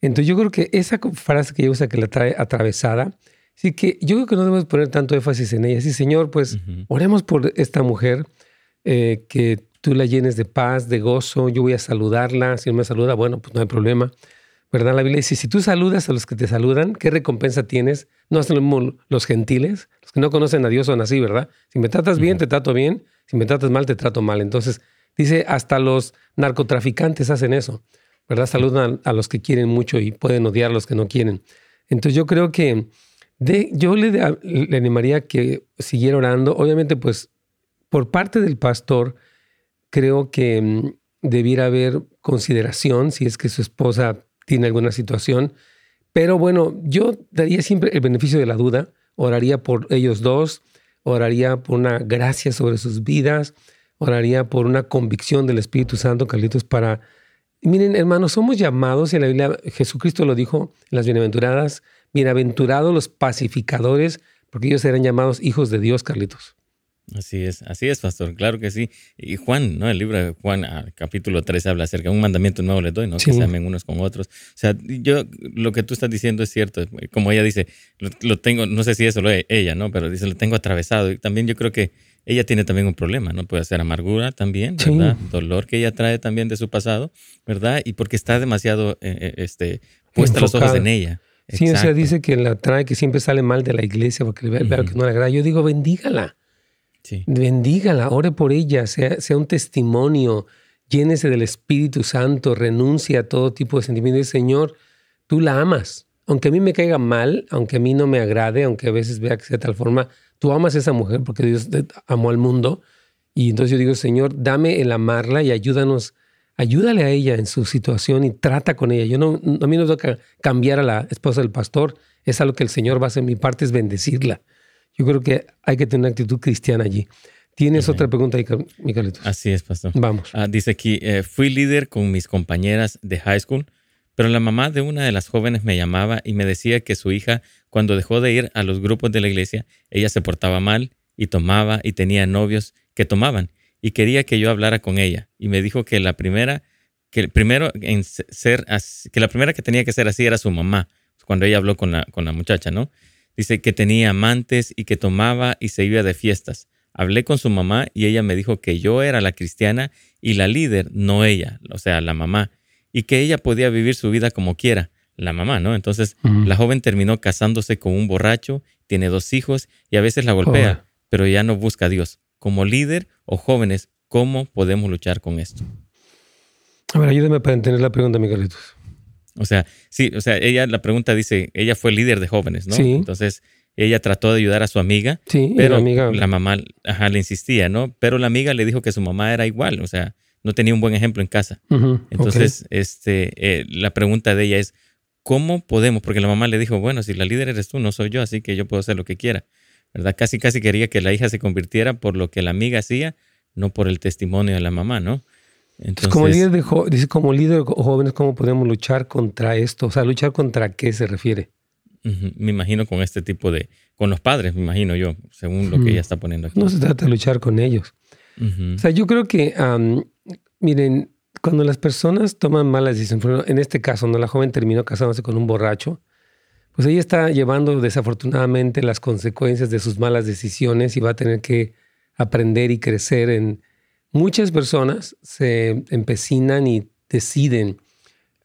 Entonces 0.00 0.26
yo 0.26 0.36
creo 0.36 0.50
que 0.50 0.70
esa 0.72 0.98
frase 1.14 1.54
que 1.54 1.62
ella 1.62 1.70
usa 1.70 1.88
que 1.88 1.96
la 1.96 2.08
trae 2.08 2.34
atravesada, 2.38 3.16
sí 3.54 3.72
que 3.72 3.98
yo 4.00 4.16
creo 4.16 4.26
que 4.26 4.36
no 4.36 4.44
debemos 4.44 4.66
poner 4.66 4.88
tanto 4.88 5.14
énfasis 5.14 5.52
en 5.52 5.64
ella. 5.64 5.80
Sí, 5.80 5.92
Señor, 5.92 6.30
pues 6.30 6.58
oremos 6.88 7.22
por 7.22 7.52
esta 7.56 7.82
mujer, 7.82 8.24
eh, 8.84 9.24
que 9.28 9.64
tú 9.80 9.94
la 9.94 10.04
llenes 10.04 10.36
de 10.36 10.44
paz, 10.44 10.88
de 10.88 11.00
gozo. 11.00 11.48
Yo 11.48 11.62
voy 11.62 11.72
a 11.72 11.78
saludarla. 11.78 12.58
Si 12.58 12.70
no 12.70 12.76
me 12.76 12.84
saluda, 12.84 13.14
bueno, 13.14 13.40
pues 13.40 13.54
no 13.54 13.60
hay 13.60 13.66
problema. 13.66 14.12
¿Verdad? 14.74 14.92
La 14.96 15.04
Biblia 15.04 15.18
dice, 15.18 15.36
si 15.36 15.46
tú 15.46 15.62
saludas 15.62 16.08
a 16.08 16.12
los 16.12 16.26
que 16.26 16.34
te 16.34 16.48
saludan, 16.48 16.94
¿qué 16.94 17.08
recompensa 17.08 17.64
tienes? 17.64 18.08
No 18.28 18.40
hacen 18.40 18.58
los 19.08 19.24
gentiles, 19.24 19.88
los 20.02 20.10
que 20.10 20.18
no 20.18 20.30
conocen 20.30 20.66
a 20.66 20.68
Dios 20.68 20.86
son 20.86 21.00
así, 21.00 21.20
¿verdad? 21.20 21.48
Si 21.68 21.78
me 21.78 21.88
tratas 21.88 22.18
bien, 22.18 22.38
te 22.38 22.48
trato 22.48 22.74
bien, 22.74 23.04
si 23.26 23.36
me 23.36 23.46
tratas 23.46 23.70
mal, 23.70 23.86
te 23.86 23.94
trato 23.94 24.20
mal. 24.20 24.40
Entonces, 24.40 24.80
dice, 25.16 25.44
hasta 25.46 25.78
los 25.78 26.12
narcotraficantes 26.34 27.30
hacen 27.30 27.52
eso, 27.52 27.84
¿verdad? 28.28 28.46
Saludan 28.46 29.00
a, 29.04 29.12
los 29.12 29.28
que 29.28 29.40
quieren 29.40 29.68
mucho 29.68 30.00
y 30.00 30.10
pueden 30.10 30.44
odiar 30.44 30.72
a 30.72 30.74
los 30.74 30.86
que 30.86 30.96
no 30.96 31.06
quieren. 31.06 31.44
Entonces, 31.88 32.16
yo 32.16 32.26
creo 32.26 32.50
que 32.50 32.88
de, 33.38 33.70
yo 33.74 33.94
le, 33.94 34.10
le 34.42 34.76
animaría 34.76 35.28
que 35.28 35.68
siguiera 35.78 36.16
orando. 36.16 36.56
Obviamente, 36.56 36.96
pues, 36.96 37.30
por 37.90 38.10
parte 38.10 38.40
del 38.40 38.58
pastor, 38.58 39.14
creo 39.90 40.32
que 40.32 40.60
mm, 40.60 40.94
debiera 41.22 41.66
haber 41.66 42.02
consideración 42.20 43.12
si 43.12 43.24
es 43.24 43.38
que 43.38 43.48
su 43.48 43.62
esposa 43.62 44.23
tiene 44.46 44.66
alguna 44.66 44.92
situación. 44.92 45.52
Pero 46.12 46.38
bueno, 46.38 46.80
yo 46.84 47.12
daría 47.30 47.62
siempre 47.62 47.90
el 47.92 48.00
beneficio 48.00 48.38
de 48.38 48.46
la 48.46 48.54
duda, 48.54 48.88
oraría 49.16 49.62
por 49.62 49.86
ellos 49.90 50.20
dos, 50.20 50.62
oraría 51.02 51.56
por 51.58 51.78
una 51.78 51.98
gracia 51.98 52.52
sobre 52.52 52.78
sus 52.78 53.02
vidas, 53.02 53.54
oraría 53.98 54.48
por 54.48 54.66
una 54.66 54.84
convicción 54.84 55.46
del 55.46 55.58
Espíritu 55.58 55.96
Santo, 55.96 56.26
Carlitos, 56.26 56.64
para... 56.64 57.00
Miren, 57.62 57.96
hermanos, 57.96 58.32
somos 58.32 58.58
llamados, 58.58 59.12
y 59.12 59.16
en 59.16 59.22
la 59.22 59.28
Biblia 59.28 59.56
Jesucristo 59.72 60.24
lo 60.24 60.34
dijo 60.34 60.72
en 60.90 60.96
las 60.96 61.06
bienaventuradas, 61.06 61.82
bienaventurados 62.12 62.92
los 62.92 63.08
pacificadores, 63.08 64.20
porque 64.50 64.68
ellos 64.68 64.82
serán 64.82 65.02
llamados 65.02 65.42
hijos 65.42 65.70
de 65.70 65.78
Dios, 65.78 66.02
Carlitos. 66.02 66.56
Así 67.14 67.44
es, 67.44 67.62
así 67.62 67.88
es, 67.88 68.00
pastor, 68.00 68.34
claro 68.34 68.58
que 68.58 68.70
sí. 68.70 68.90
Y 69.18 69.36
Juan, 69.36 69.78
¿no? 69.78 69.90
El 69.90 69.98
libro 69.98 70.16
de 70.16 70.30
Juan, 70.40 70.64
ah, 70.64 70.86
capítulo 70.94 71.42
13, 71.42 71.68
habla 71.68 71.84
acerca 71.84 72.08
de 72.08 72.14
un 72.14 72.20
mandamiento 72.20 72.62
nuevo 72.62 72.80
les 72.80 72.94
doy, 72.94 73.06
¿no? 73.06 73.18
Que 73.18 73.32
se 73.32 73.42
amen 73.42 73.66
unos 73.66 73.84
con 73.84 74.00
otros. 74.00 74.28
O 74.28 74.56
sea, 74.56 74.74
yo, 74.82 75.24
lo 75.54 75.72
que 75.72 75.82
tú 75.82 75.92
estás 75.92 76.08
diciendo 76.08 76.42
es 76.42 76.50
cierto. 76.50 76.86
Como 77.12 77.30
ella 77.30 77.42
dice, 77.42 77.66
lo, 77.98 78.38
tengo, 78.38 78.64
no 78.66 78.82
sé 78.84 78.94
si 78.94 79.04
eso 79.04 79.20
lo 79.20 79.30
es 79.30 79.44
ella, 79.50 79.74
¿no? 79.74 79.90
Pero 79.90 80.08
dice, 80.08 80.26
lo 80.26 80.34
tengo 80.34 80.56
atravesado. 80.56 81.12
Y 81.12 81.18
también 81.18 81.46
yo 81.46 81.54
creo 81.56 81.72
que 81.72 81.92
ella 82.24 82.44
tiene 82.44 82.64
también 82.64 82.86
un 82.86 82.94
problema, 82.94 83.32
¿no? 83.32 83.44
Puede 83.44 83.64
ser 83.64 83.82
amargura 83.82 84.32
también, 84.32 84.76
¿verdad? 84.76 85.16
Dolor 85.30 85.66
que 85.66 85.76
ella 85.76 85.92
trae 85.92 86.18
también 86.18 86.48
de 86.48 86.56
su 86.56 86.70
pasado, 86.70 87.12
¿verdad? 87.46 87.82
Y 87.84 87.92
porque 87.92 88.16
está 88.16 88.40
demasiado, 88.40 88.92
eh, 89.02 89.18
eh, 89.20 89.34
este, 89.36 89.82
puesta 90.14 90.40
los 90.40 90.54
ojos 90.54 90.74
en 90.74 90.86
ella. 90.86 91.20
Sí, 91.48 91.68
o 91.68 91.76
sea, 91.76 91.92
dice 91.92 92.22
que 92.22 92.36
la 92.36 92.54
trae, 92.54 92.86
que 92.86 92.94
siempre 92.94 93.20
sale 93.20 93.42
mal 93.42 93.62
de 93.62 93.74
la 93.74 93.84
iglesia 93.84 94.24
porque 94.24 94.48
ve, 94.48 94.60
que 94.60 94.94
no 94.94 95.04
le 95.04 95.10
agrada. 95.10 95.28
Yo 95.28 95.42
digo, 95.42 95.62
bendígala. 95.62 96.36
Bendígala, 97.26 98.08
ore 98.08 98.32
por 98.32 98.52
ella, 98.52 98.86
sea, 98.86 99.20
sea 99.20 99.36
un 99.36 99.46
testimonio, 99.46 100.46
llénese 100.88 101.28
del 101.28 101.42
Espíritu 101.42 102.02
Santo, 102.02 102.54
renuncia 102.54 103.20
a 103.20 103.22
todo 103.24 103.52
tipo 103.52 103.78
de 103.78 103.86
sentimientos. 103.86 104.28
Señor, 104.28 104.74
tú 105.26 105.40
la 105.40 105.60
amas. 105.60 106.06
Aunque 106.26 106.48
a 106.48 106.50
mí 106.50 106.60
me 106.60 106.72
caiga 106.72 106.96
mal, 106.96 107.44
aunque 107.50 107.76
a 107.76 107.80
mí 107.80 107.92
no 107.92 108.06
me 108.06 108.18
agrade, 108.20 108.64
aunque 108.64 108.88
a 108.88 108.92
veces 108.92 109.20
vea 109.20 109.36
que 109.36 109.44
sea 109.44 109.58
de 109.58 109.62
tal 109.62 109.74
forma, 109.74 110.08
tú 110.38 110.52
amas 110.52 110.74
a 110.74 110.78
esa 110.78 110.92
mujer 110.92 111.22
porque 111.22 111.44
Dios 111.44 111.68
amó 112.06 112.30
al 112.30 112.38
mundo. 112.38 112.80
Y 113.34 113.50
entonces 113.50 113.72
yo 113.72 113.78
digo, 113.78 113.94
Señor, 113.94 114.42
dame 114.42 114.80
el 114.80 114.90
amarla 114.90 115.42
y 115.42 115.50
ayúdanos, 115.50 116.14
ayúdale 116.56 117.02
a 117.02 117.10
ella 117.10 117.34
en 117.34 117.46
su 117.46 117.66
situación 117.66 118.24
y 118.24 118.30
trata 118.30 118.74
con 118.74 118.90
ella. 118.90 119.04
Yo 119.04 119.18
no, 119.18 119.40
a 119.60 119.66
mí 119.66 119.76
no 119.76 119.96
que 119.98 120.18
cambiar 120.40 120.78
a 120.78 120.82
la 120.82 121.06
esposa 121.10 121.42
del 121.42 121.50
pastor, 121.50 121.96
es 122.24 122.40
algo 122.40 122.54
que 122.54 122.62
el 122.62 122.70
Señor 122.70 123.02
va 123.02 123.06
a 123.06 123.08
hacer. 123.08 123.22
Mi 123.22 123.36
parte 123.36 123.66
es 123.66 123.72
bendecirla. 123.72 124.40
Yo 124.96 125.04
creo 125.04 125.20
que 125.20 125.46
hay 125.62 125.76
que 125.76 125.86
tener 125.86 126.00
una 126.00 126.08
actitud 126.10 126.38
cristiana 126.38 126.84
allí. 126.84 127.08
¿Tienes 127.56 127.88
otra 127.88 128.08
pregunta 128.08 128.36
ahí, 128.36 128.44
Así 129.22 129.50
es, 129.50 129.62
pastor. 129.62 129.92
Vamos. 129.94 130.30
Ah, 130.32 130.48
dice 130.48 130.72
aquí, 130.72 130.98
eh, 131.02 131.22
fui 131.22 131.50
líder 131.50 131.88
con 131.88 132.10
mis 132.10 132.26
compañeras 132.26 132.98
de 133.02 133.20
high 133.20 133.38
school, 133.38 133.66
pero 134.16 134.28
la 134.28 134.40
mamá 134.40 134.70
de 134.70 134.80
una 134.80 135.04
de 135.04 135.12
las 135.12 135.28
jóvenes 135.28 135.62
me 135.62 135.76
llamaba 135.76 136.20
y 136.24 136.32
me 136.32 136.44
decía 136.44 136.80
que 136.80 136.96
su 136.96 137.12
hija, 137.12 137.42
cuando 137.70 137.94
dejó 137.94 138.20
de 138.20 138.32
ir 138.32 138.50
a 138.54 138.64
los 138.64 138.80
grupos 138.80 139.12
de 139.12 139.20
la 139.20 139.28
iglesia, 139.28 139.66
ella 139.90 140.08
se 140.08 140.20
portaba 140.20 140.58
mal 140.58 140.90
y 141.16 141.28
tomaba 141.28 141.80
y 141.84 141.92
tenía 141.92 142.26
novios 142.26 142.74
que 142.94 143.04
tomaban 143.04 143.50
y 143.84 143.90
quería 143.90 144.24
que 144.24 144.38
yo 144.38 144.50
hablara 144.50 144.78
con 144.78 144.96
ella 144.96 145.28
y 145.38 145.48
me 145.48 145.60
dijo 145.60 145.84
que 145.84 146.00
la 146.00 146.14
primera 146.14 146.62
que 147.10 147.28
primero 147.28 147.70
en 147.74 148.02
ser 148.02 148.64
que 149.12 149.20
la 149.20 149.28
primera 149.28 149.52
que 149.52 149.60
tenía 149.60 149.84
que 149.84 149.92
ser 149.92 150.08
así 150.08 150.24
era 150.24 150.38
su 150.38 150.50
mamá 150.50 150.88
cuando 151.26 151.44
ella 151.44 151.58
habló 151.58 151.76
con 151.76 151.92
la 151.92 152.06
con 152.10 152.24
la 152.24 152.32
muchacha, 152.32 152.70
¿no? 152.70 152.90
Dice 153.36 153.60
que 153.60 153.72
tenía 153.72 154.10
amantes 154.10 154.72
y 154.76 154.84
que 154.84 154.96
tomaba 154.96 155.56
y 155.60 155.68
se 155.68 155.84
iba 155.84 156.02
de 156.02 156.14
fiestas. 156.14 156.68
Hablé 156.92 157.24
con 157.24 157.38
su 157.38 157.50
mamá 157.50 157.88
y 157.92 158.06
ella 158.06 158.22
me 158.22 158.36
dijo 158.36 158.60
que 158.60 158.78
yo 158.78 159.02
era 159.02 159.20
la 159.20 159.32
cristiana 159.32 159.90
y 160.20 160.34
la 160.34 160.46
líder, 160.46 160.90
no 160.92 161.24
ella, 161.24 161.60
o 161.70 161.78
sea, 161.78 162.00
la 162.00 162.14
mamá, 162.14 162.50
y 162.92 163.02
que 163.02 163.20
ella 163.20 163.38
podía 163.38 163.68
vivir 163.70 163.96
su 163.96 164.10
vida 164.10 164.30
como 164.30 164.56
quiera, 164.56 164.90
la 165.16 165.32
mamá, 165.32 165.58
¿no? 165.58 165.74
Entonces, 165.74 166.16
la 166.22 166.56
joven 166.56 166.80
terminó 166.80 167.20
casándose 167.20 167.78
con 167.78 167.92
un 167.92 168.06
borracho, 168.06 168.62
tiene 168.86 169.08
dos 169.08 169.32
hijos 169.32 169.68
y 169.90 169.96
a 169.96 170.00
veces 170.00 170.24
la 170.24 170.32
golpea, 170.32 170.86
pero 171.08 171.26
ya 171.26 171.42
no 171.42 171.56
busca 171.56 171.86
a 171.86 171.88
Dios. 171.88 172.20
Como 172.38 172.64
líder 172.64 173.08
o 173.24 173.36
jóvenes, 173.36 173.88
¿cómo 174.08 174.44
podemos 174.44 174.88
luchar 174.90 175.20
con 175.20 175.40
esto? 175.40 175.64
A 176.92 176.98
ver, 177.00 177.08
ayúdame 177.08 177.40
para 177.40 177.54
entender 177.54 177.80
la 177.80 177.90
pregunta, 177.90 178.18
Miguelitos. 178.20 178.73
O 179.38 179.44
sea, 179.44 179.66
sí, 179.88 180.12
o 180.16 180.20
sea, 180.20 180.36
ella, 180.38 180.66
la 180.66 180.80
pregunta 180.80 181.14
dice, 181.14 181.50
ella 181.54 181.74
fue 181.74 181.92
líder 181.92 182.20
de 182.20 182.28
jóvenes, 182.28 182.66
¿no? 182.66 182.76
Sí. 182.76 182.92
Entonces, 182.92 183.42
ella 183.76 184.00
trató 184.00 184.32
de 184.32 184.38
ayudar 184.38 184.62
a 184.62 184.68
su 184.68 184.78
amiga, 184.78 185.20
sí, 185.26 185.54
pero 185.56 185.74
la, 185.74 185.80
amiga... 185.80 186.12
la 186.12 186.26
mamá 186.26 186.58
ajá, 186.84 187.08
le 187.08 187.18
insistía, 187.18 187.68
¿no? 187.68 187.96
Pero 187.98 188.18
la 188.18 188.28
amiga 188.28 188.54
le 188.54 188.64
dijo 188.64 188.82
que 188.82 188.92
su 188.92 189.00
mamá 189.00 189.34
era 189.34 189.46
igual, 189.46 189.80
o 189.80 189.86
sea, 189.86 190.14
no 190.44 190.52
tenía 190.52 190.74
un 190.74 190.80
buen 190.80 190.94
ejemplo 190.94 191.22
en 191.22 191.26
casa. 191.26 191.60
Entonces, 192.10 192.66
este, 192.70 193.32
eh, 193.36 193.64
la 193.68 193.92
pregunta 193.92 194.34
de 194.34 194.44
ella 194.44 194.58
es, 194.58 194.74
¿cómo 195.22 195.66
podemos? 195.66 196.02
Porque 196.02 196.20
la 196.20 196.28
mamá 196.28 196.46
le 196.46 196.58
dijo, 196.58 196.78
bueno, 196.78 197.02
si 197.02 197.14
la 197.14 197.24
líder 197.24 197.48
eres 197.48 197.68
tú, 197.68 197.80
no 197.80 197.90
soy 197.92 198.10
yo, 198.10 198.22
así 198.22 198.42
que 198.42 198.54
yo 198.54 198.66
puedo 198.66 198.80
hacer 198.80 198.94
lo 198.94 199.04
que 199.04 199.16
quiera. 199.16 199.46
¿Verdad? 199.94 200.14
Casi, 200.16 200.38
casi 200.38 200.60
quería 200.60 200.88
que 200.88 201.00
la 201.00 201.12
hija 201.12 201.28
se 201.28 201.38
convirtiera 201.38 201.94
por 201.94 202.16
lo 202.16 202.30
que 202.30 202.42
la 202.42 202.50
amiga 202.50 202.80
hacía, 202.80 203.16
no 203.54 203.72
por 203.72 203.88
el 203.88 204.00
testimonio 204.00 204.54
de 204.54 204.60
la 204.60 204.70
mamá, 204.70 205.00
¿no? 205.00 205.22
Entonces, 205.78 206.12
como 206.12 206.28
líder 206.28 206.50
de 206.50 206.62
dice, 206.90 207.08
como 207.08 207.32
líder 207.32 207.64
de 207.64 207.64
jóvenes, 207.64 208.12
¿cómo 208.12 208.34
podemos 208.34 208.66
luchar 208.66 209.08
contra 209.08 209.56
esto? 209.56 209.86
O 209.86 209.90
sea, 209.90 210.04
¿luchar 210.04 210.32
contra 210.32 210.72
qué 210.72 210.92
se 210.92 211.06
refiere? 211.06 211.50
me 212.36 212.50
imagino 212.50 212.84
con 212.84 213.00
este 213.00 213.22
tipo 213.22 213.50
de, 213.50 213.70
con 213.96 214.10
los 214.10 214.20
padres, 214.20 214.54
me 214.54 214.60
imagino 214.60 214.94
yo, 214.94 215.16
según 215.30 215.70
lo 215.70 215.82
que 215.82 215.90
ella 215.90 216.02
está 216.02 216.18
poniendo 216.18 216.48
aquí. 216.48 216.60
No 216.60 216.68
se 216.68 216.78
trata 216.78 217.06
de 217.06 217.10
luchar 217.10 217.40
con 217.40 217.58
ellos. 217.58 217.94
O 218.38 218.78
sea, 218.78 218.90
yo 218.90 219.06
creo 219.06 219.24
que, 219.24 219.54
miren, 220.60 221.10
cuando 221.40 221.64
las 221.64 221.78
personas 221.78 222.38
toman 222.38 222.66
malas 222.66 222.98
decisiones, 222.98 223.48
en 223.48 223.58
este 223.58 223.80
caso, 223.80 224.06
no 224.06 224.18
la 224.18 224.28
joven 224.28 224.52
terminó 224.52 224.84
casándose 224.84 225.22
con 225.22 225.36
un 225.38 225.46
borracho, 225.46 226.02
pues 226.72 226.86
ella 226.88 227.00
está 227.00 227.30
llevando 227.30 227.80
desafortunadamente 227.80 228.82
las 228.82 229.00
consecuencias 229.00 229.70
de 229.70 229.78
sus 229.78 229.98
malas 229.98 230.26
decisiones 230.26 230.96
y 230.98 231.00
va 231.00 231.10
a 231.10 231.16
tener 231.16 231.40
que 231.40 231.72
aprender 232.16 232.70
y 232.70 232.80
crecer 232.80 233.30
en, 233.30 233.62
Muchas 234.14 234.52
personas 234.52 235.16
se 235.22 235.82
empecinan 235.90 236.68
y 236.68 236.88
deciden 237.08 237.78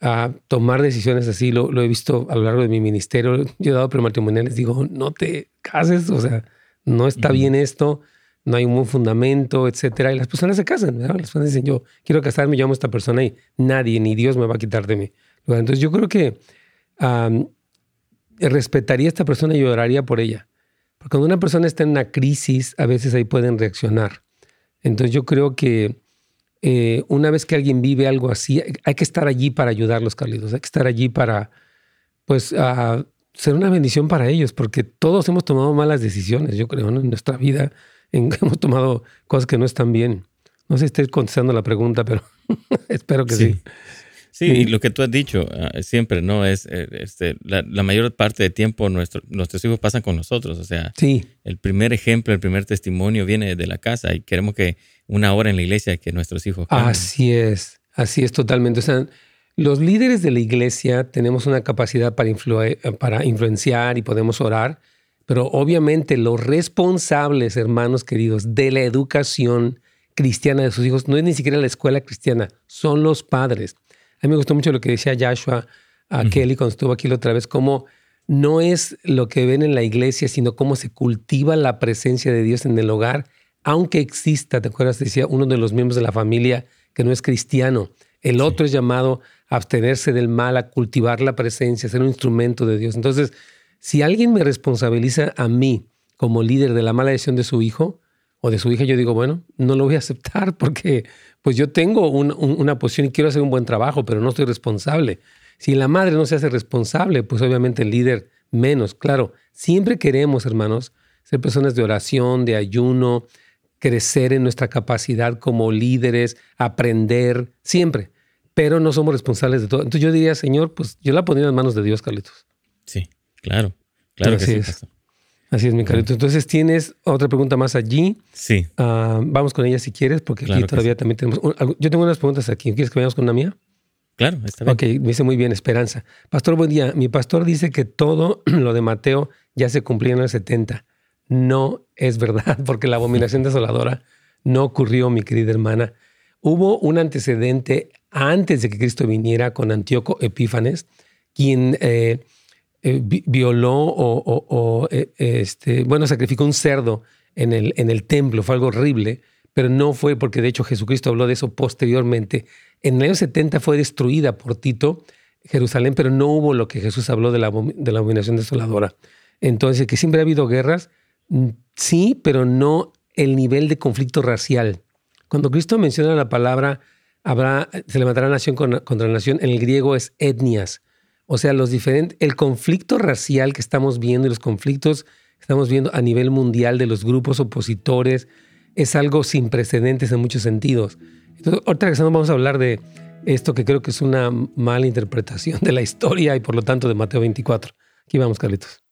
a 0.01 0.31
tomar 0.47 0.81
decisiones 0.81 1.27
así. 1.27 1.51
Lo, 1.51 1.69
he 1.79 1.88
visto 1.88 2.25
a 2.31 2.35
lo 2.35 2.41
largo 2.41 2.63
de 2.63 2.67
mi 2.67 2.81
ministerio. 2.81 3.45
Yo 3.59 3.71
he 3.71 3.75
dado 3.75 3.88
prematrimoniales, 3.88 4.55
digo, 4.55 4.88
no 4.89 5.11
te 5.11 5.51
cases, 5.61 6.09
o 6.09 6.19
sea, 6.19 6.43
no 6.85 7.07
está 7.07 7.31
bien 7.31 7.53
esto, 7.53 8.01
no 8.45 8.57
hay 8.57 8.65
un 8.65 8.73
buen 8.73 8.88
fundamento, 8.88 9.67
etcétera. 9.67 10.11
Y 10.11 10.17
las 10.17 10.27
personas 10.27 10.57
se 10.57 10.65
casan, 10.65 10.97
Las 10.97 11.15
personas 11.15 11.49
dicen, 11.49 11.65
yo 11.65 11.83
quiero 12.03 12.23
casarme, 12.23 12.57
llamo 12.57 12.71
a 12.71 12.73
esta 12.73 12.89
persona 12.89 13.23
y 13.23 13.35
nadie, 13.55 13.99
ni 13.99 14.15
Dios 14.15 14.38
me 14.38 14.47
va 14.47 14.55
a 14.55 14.57
quitar 14.57 14.88
de 14.88 14.95
mí. 14.95 15.13
Entonces 15.45 15.77
yo 15.77 15.91
creo 15.91 16.09
que 16.09 16.39
respetaría 18.39 19.07
a 19.07 19.09
esta 19.09 19.23
persona 19.23 19.55
y 19.55 19.63
oraría 19.63 20.03
por 20.03 20.19
ella. 20.19 20.47
Porque 20.97 21.11
cuando 21.11 21.27
una 21.27 21.39
persona 21.39 21.67
está 21.67 21.83
en 21.83 21.89
una 21.89 22.09
crisis, 22.09 22.73
a 22.79 22.88
veces 22.88 23.13
ahí 23.13 23.23
pueden 23.23 23.59
reaccionar. 23.59 24.23
Entonces 24.81 25.13
yo 25.13 25.25
creo 25.25 25.55
que 25.55 26.01
eh, 26.62 27.03
una 27.07 27.31
vez 27.31 27.45
que 27.45 27.55
alguien 27.55 27.81
vive 27.81 28.07
algo 28.07 28.31
así, 28.31 28.62
hay 28.83 28.95
que 28.95 29.03
estar 29.03 29.27
allí 29.27 29.50
para 29.50 29.71
ayudarlos, 29.71 30.15
Carlitos. 30.15 30.53
Hay 30.53 30.59
que 30.59 30.65
estar 30.65 30.88
allí 30.88 31.09
para, 31.09 31.51
pues, 32.25 32.53
ser 33.33 33.53
una 33.53 33.69
bendición 33.69 34.07
para 34.07 34.27
ellos, 34.29 34.53
porque 34.53 34.83
todos 34.83 35.27
hemos 35.29 35.45
tomado 35.45 35.74
malas 35.74 36.01
decisiones, 36.01 36.55
yo 36.55 36.67
creo, 36.67 36.89
en 36.89 37.09
nuestra 37.09 37.38
vida. 37.38 37.71
hemos 38.12 38.59
tomado 38.59 39.03
cosas 39.27 39.45
que 39.45 39.57
no 39.57 39.65
están 39.65 39.91
bien. 39.91 40.25
No 40.67 40.77
sé 40.77 40.81
si 40.81 40.86
estoy 40.86 41.07
contestando 41.07 41.53
la 41.53 41.63
pregunta, 41.63 42.03
pero 42.03 42.24
espero 42.89 43.25
que 43.25 43.36
sí. 43.36 43.53
sí. 43.53 43.62
Y 44.39 44.65
lo 44.65 44.79
que 44.79 44.89
tú 44.89 45.01
has 45.01 45.12
dicho 45.12 45.46
ah, 45.51 45.81
siempre, 45.81 46.22
¿no? 46.22 46.46
Es 46.46 46.65
eh, 46.65 46.88
este, 46.91 47.36
la, 47.43 47.63
mayor 47.84 48.15
parte 48.15 48.43
del 48.43 48.53
tiempo 48.53 48.89
nuestro, 48.89 49.22
nuestros 49.27 49.63
hijos 49.65 49.79
pasan 49.79 50.01
con 50.01 50.15
nosotros. 50.15 50.58
O 50.60 50.63
sea, 50.63 50.93
sí. 50.98 51.25
el 51.43 51.58
primer 51.58 51.93
ejemplo, 51.93 52.34
el 52.34 52.39
primer 52.39 52.65
testimonio 52.65 53.25
viene 53.25 53.55
de 53.55 53.67
la 53.67 53.77
casa 53.77 54.13
y 54.13 54.22
queremos 54.22 54.55
que 54.55 54.77
una 55.08 55.34
hora 55.34 55.50
en 55.50 55.55
la 55.55 55.62
iglesia 55.63 55.98
que 55.98 56.12
nuestros 56.12 56.46
hijos. 56.48 56.67
Así 56.69 57.34
es, 57.34 57.81
así 57.93 58.24
es 58.24 58.31
totalmente. 58.31 58.79
O 58.79 58.84
sea, 58.84 59.08
los 59.55 59.79
líderes 59.79 60.22
de 60.22 60.31
la 60.31 60.39
iglesia 60.39 61.12
tenemos 61.12 61.46
una 61.46 61.62
capacidad 61.62 62.15
para, 62.15 62.31
para 62.98 63.25
influenciar 63.25 63.98
y 63.98 64.01
podemos 64.01 64.39
orar, 64.39 64.79
pero 65.25 65.48
obviamente 65.48 66.15
los 66.15 66.39
responsables, 66.39 67.58
hermanos 67.58 68.03
queridos, 68.03 68.55
de 68.55 68.72
la 68.72 68.81
educación 68.81 69.81
cristiana 70.15 70.63
de 70.63 70.72
sus 70.72 70.86
hijos 70.86 71.08
no 71.08 71.17
es 71.17 71.24
ni 71.24 71.34
siquiera 71.34 71.58
la 71.58 71.67
escuela 71.67 72.01
cristiana, 72.01 72.48
son 72.67 73.03
los 73.03 73.24
padres. 73.24 73.75
A 74.21 74.27
mí 74.27 74.29
me 74.29 74.35
gustó 74.35 74.55
mucho 74.55 74.71
lo 74.71 74.81
que 74.81 74.89
decía 74.89 75.15
Joshua 75.19 75.65
a 76.09 76.23
Kelly 76.25 76.55
cuando 76.55 76.71
estuvo 76.71 76.91
aquí 76.91 77.07
la 77.07 77.15
otra 77.15 77.33
vez, 77.33 77.47
cómo 77.47 77.85
no 78.27 78.61
es 78.61 78.97
lo 79.03 79.27
que 79.27 79.45
ven 79.45 79.61
en 79.61 79.75
la 79.75 79.83
iglesia, 79.83 80.27
sino 80.27 80.55
cómo 80.55 80.75
se 80.75 80.91
cultiva 80.91 81.55
la 81.55 81.79
presencia 81.79 82.31
de 82.31 82.43
Dios 82.43 82.65
en 82.65 82.77
el 82.77 82.89
hogar 82.89 83.25
aunque 83.63 83.99
exista, 83.99 84.61
¿te 84.61 84.69
acuerdas? 84.69 84.99
Decía 84.99 85.27
uno 85.27 85.45
de 85.45 85.57
los 85.57 85.73
miembros 85.73 85.95
de 85.95 86.01
la 86.01 86.11
familia 86.11 86.65
que 86.93 87.03
no 87.03 87.11
es 87.11 87.21
cristiano. 87.21 87.91
El 88.21 88.41
otro 88.41 88.65
es 88.65 88.71
llamado 88.71 89.21
a 89.49 89.57
abstenerse 89.57 90.13
del 90.13 90.27
mal, 90.27 90.57
a 90.57 90.69
cultivar 90.69 91.21
la 91.21 91.35
presencia, 91.35 91.88
a 91.88 91.91
ser 91.91 92.01
un 92.01 92.07
instrumento 92.07 92.65
de 92.65 92.77
Dios. 92.77 92.95
Entonces, 92.95 93.33
si 93.79 94.01
alguien 94.01 94.33
me 94.33 94.43
responsabiliza 94.43 95.33
a 95.38 95.47
mí 95.47 95.88
como 96.17 96.43
líder 96.43 96.73
de 96.73 96.81
la 96.81 96.93
mala 96.93 97.11
decisión 97.11 97.35
de 97.35 97.43
su 97.43 97.61
hijo 97.61 97.99
o 98.41 98.51
de 98.51 98.59
su 98.59 98.71
hija, 98.71 98.83
yo 98.83 98.97
digo, 98.97 99.13
bueno, 99.13 99.43
no 99.57 99.75
lo 99.75 99.85
voy 99.85 99.95
a 99.95 99.99
aceptar 99.99 100.57
porque 100.57 101.05
pues 101.41 101.55
yo 101.55 101.72
tengo 101.72 102.10
una 102.10 102.79
posición 102.79 103.08
y 103.08 103.12
quiero 103.12 103.29
hacer 103.29 103.41
un 103.41 103.50
buen 103.50 103.65
trabajo, 103.65 104.05
pero 104.05 104.19
no 104.22 104.31
soy 104.31 104.46
responsable. 104.46 105.19
Si 105.58 105.75
la 105.75 105.88
madre 105.88 106.12
no 106.12 106.25
se 106.25 106.36
hace 106.36 106.50
responsable, 106.50 107.24
pues 107.24 107.41
obviamente 107.41 107.84
el 107.84 107.91
líder 107.91 108.29
menos. 108.51 108.93
Claro, 108.93 109.34
siempre 109.51 109.98
queremos, 109.98 110.46
hermanos, 110.46 110.93
ser 111.24 111.39
personas 111.39 111.75
de 111.75 111.84
oración, 111.84 112.46
de 112.46 112.55
ayuno, 112.55 113.25
crecer 113.77 114.34
en 114.34 114.43
nuestra 114.43 114.67
capacidad 114.67 115.39
como 115.39 115.72
líderes, 115.72 116.38
aprender, 116.58 117.53
siempre. 117.63 118.12
Pero 118.53 118.79
no 118.79 118.91
somos 118.91 119.13
responsables 119.13 119.62
de 119.62 119.67
todo. 119.67 119.81
Entonces 119.81 120.01
yo 120.01 120.12
diría, 120.12 120.36
Señor, 120.36 120.74
pues 120.74 120.98
yo 121.01 121.13
la 121.13 121.24
pondría 121.24 121.48
en 121.48 121.55
manos 121.55 121.75
de 121.75 121.84
Dios, 121.84 122.01
Carlitos. 122.01 122.46
Sí, 122.86 123.10
claro. 123.36 123.74
Claro 124.15 124.36
Así 124.36 124.53
que 124.53 124.60
es. 124.60 124.86
Así 125.51 125.68
es, 125.68 125.74
mi 125.74 125.84
Carlitos. 125.84 126.12
Entonces 126.12 126.46
tienes 126.46 126.96
otra 127.03 127.27
pregunta 127.27 127.58
más 127.58 127.75
allí. 127.75 128.18
Sí. 128.34 128.68
Ah, 128.77 129.20
vamos 129.24 129.53
con 129.53 129.65
ella 129.65 129.79
si 129.79 129.91
quieres, 129.91 130.22
porque 130.22 130.46
aquí 130.46 130.63
todavía 130.65 130.96
también 130.96 131.18
tenemos. 131.18 131.39
Yo 131.79 131.89
tengo 131.89 132.03
unas 132.03 132.18
preguntas 132.18 132.50
aquí. 132.50 132.74
¿Quieres 132.74 132.91
que 132.91 133.00
vayamos 133.00 133.15
con 133.15 133.24
una 133.24 133.34
mía? 133.34 133.58
Claro, 134.15 134.38
está 134.46 134.65
bien. 134.65 134.74
Ok, 134.74 135.01
me 135.01 135.08
dice 135.08 135.24
muy 135.24 135.38
bien, 135.38 135.51
Esperanza. 135.51 136.03
Pastor, 136.29 136.56
buen 136.56 136.70
día. 136.70 136.94
Mi 136.96 137.08
pastor 137.08 137.46
dice 137.46 137.72
que 137.72 137.86
todo 137.86 138.44
lo 138.46 138.74
de 138.74 138.82
Mateo 138.82 139.29
ya 139.56 139.70
se 139.70 139.82
cumplía 139.82 140.13
en 140.13 140.20
el 140.20 140.29
70 140.29 140.86
no 141.29 141.86
es 141.96 142.18
verdad, 142.18 142.58
porque 142.65 142.88
la 142.88 142.98
abominación 142.98 143.44
desoladora 143.44 144.01
no 144.44 144.65
ocurrió, 144.65 145.10
mi 145.10 145.22
querida 145.22 145.51
hermana. 145.51 145.94
Hubo 146.41 146.79
un 146.79 146.98
antecedente 146.98 147.89
antes 148.10 148.62
de 148.62 148.70
que 148.70 148.77
Cristo 148.77 149.08
viniera 149.08 149.53
con 149.53 149.72
Antíoco 149.72 150.18
Epífanes, 150.20 150.88
quien 151.34 151.77
eh, 151.79 152.25
eh, 152.81 153.01
violó 153.03 153.75
o, 153.75 154.88
eh, 154.91 155.12
este, 155.17 155.83
bueno, 155.83 156.07
sacrificó 156.07 156.45
un 156.45 156.53
cerdo 156.53 157.03
en 157.36 157.53
el, 157.53 157.74
en 157.77 157.89
el 157.89 158.03
templo. 158.03 158.43
Fue 158.43 158.55
algo 158.55 158.67
horrible, 158.67 159.21
pero 159.53 159.69
no 159.69 159.93
fue 159.93 160.15
porque 160.15 160.41
de 160.41 160.50
hecho 160.50 160.63
Jesucristo 160.63 161.09
habló 161.09 161.27
de 161.27 161.33
eso 161.33 161.53
posteriormente. 161.53 162.45
En 162.81 162.98
el 162.98 163.03
año 163.03 163.15
70 163.15 163.59
fue 163.59 163.77
destruida 163.77 164.38
por 164.38 164.55
Tito 164.55 165.03
Jerusalén, 165.43 165.93
pero 165.95 166.09
no 166.09 166.27
hubo 166.27 166.53
lo 166.53 166.67
que 166.67 166.81
Jesús 166.81 167.09
habló 167.09 167.31
de 167.31 167.39
la, 167.39 167.51
de 167.51 167.91
la 167.91 168.00
abominación 168.00 168.36
desoladora. 168.36 168.95
Entonces, 169.41 169.88
que 169.88 169.98
siempre 169.98 170.19
ha 170.19 170.24
habido 170.24 170.48
guerras, 170.48 170.89
Mm, 171.29 171.50
sí, 171.75 172.19
pero 172.21 172.43
no 172.45 172.91
el 173.13 173.36
nivel 173.36 173.69
de 173.69 173.77
conflicto 173.77 174.21
racial. 174.21 174.81
Cuando 175.27 175.51
Cristo 175.51 175.77
menciona 175.77 176.15
la 176.15 176.29
palabra 176.29 176.81
habrá, 177.24 177.69
se 177.88 178.00
levantará 178.00 178.29
nación 178.29 178.55
contra 178.55 179.07
nación, 179.07 179.39
en 179.41 179.51
el 179.51 179.59
griego 179.59 179.95
es 179.95 180.13
etnias. 180.17 180.81
O 181.31 181.38
sea, 181.38 181.53
los 181.53 181.69
diferentes, 181.69 182.17
el 182.19 182.36
conflicto 182.36 182.98
racial 182.98 183.53
que 183.53 183.62
estamos 183.62 184.00
viendo 184.00 184.25
y 184.25 184.29
los 184.29 184.39
conflictos 184.39 185.03
que 185.03 185.41
estamos 185.41 185.69
viendo 185.69 185.91
a 185.93 186.01
nivel 186.01 186.31
mundial 186.31 186.79
de 186.79 186.88
los 186.88 187.05
grupos 187.05 187.39
opositores 187.39 188.27
es 188.74 188.95
algo 188.95 189.24
sin 189.24 189.50
precedentes 189.50 190.12
en 190.12 190.21
muchos 190.21 190.41
sentidos. 190.41 190.98
Entonces, 191.38 191.62
ahorita 191.67 191.93
que 191.93 192.01
vamos 192.01 192.31
a 192.31 192.33
hablar 192.33 192.57
de 192.57 192.79
esto 193.27 193.53
que 193.53 193.63
creo 193.63 193.83
que 193.83 193.91
es 193.91 194.01
una 194.01 194.31
mala 194.31 194.88
interpretación 194.88 195.59
de 195.62 195.71
la 195.71 195.83
historia 195.83 196.36
y 196.36 196.39
por 196.39 196.55
lo 196.55 196.63
tanto 196.63 196.88
de 196.88 196.95
Mateo 196.95 197.21
24. 197.21 197.75
Aquí 198.07 198.17
vamos, 198.17 198.39
Carlitos. 198.39 198.88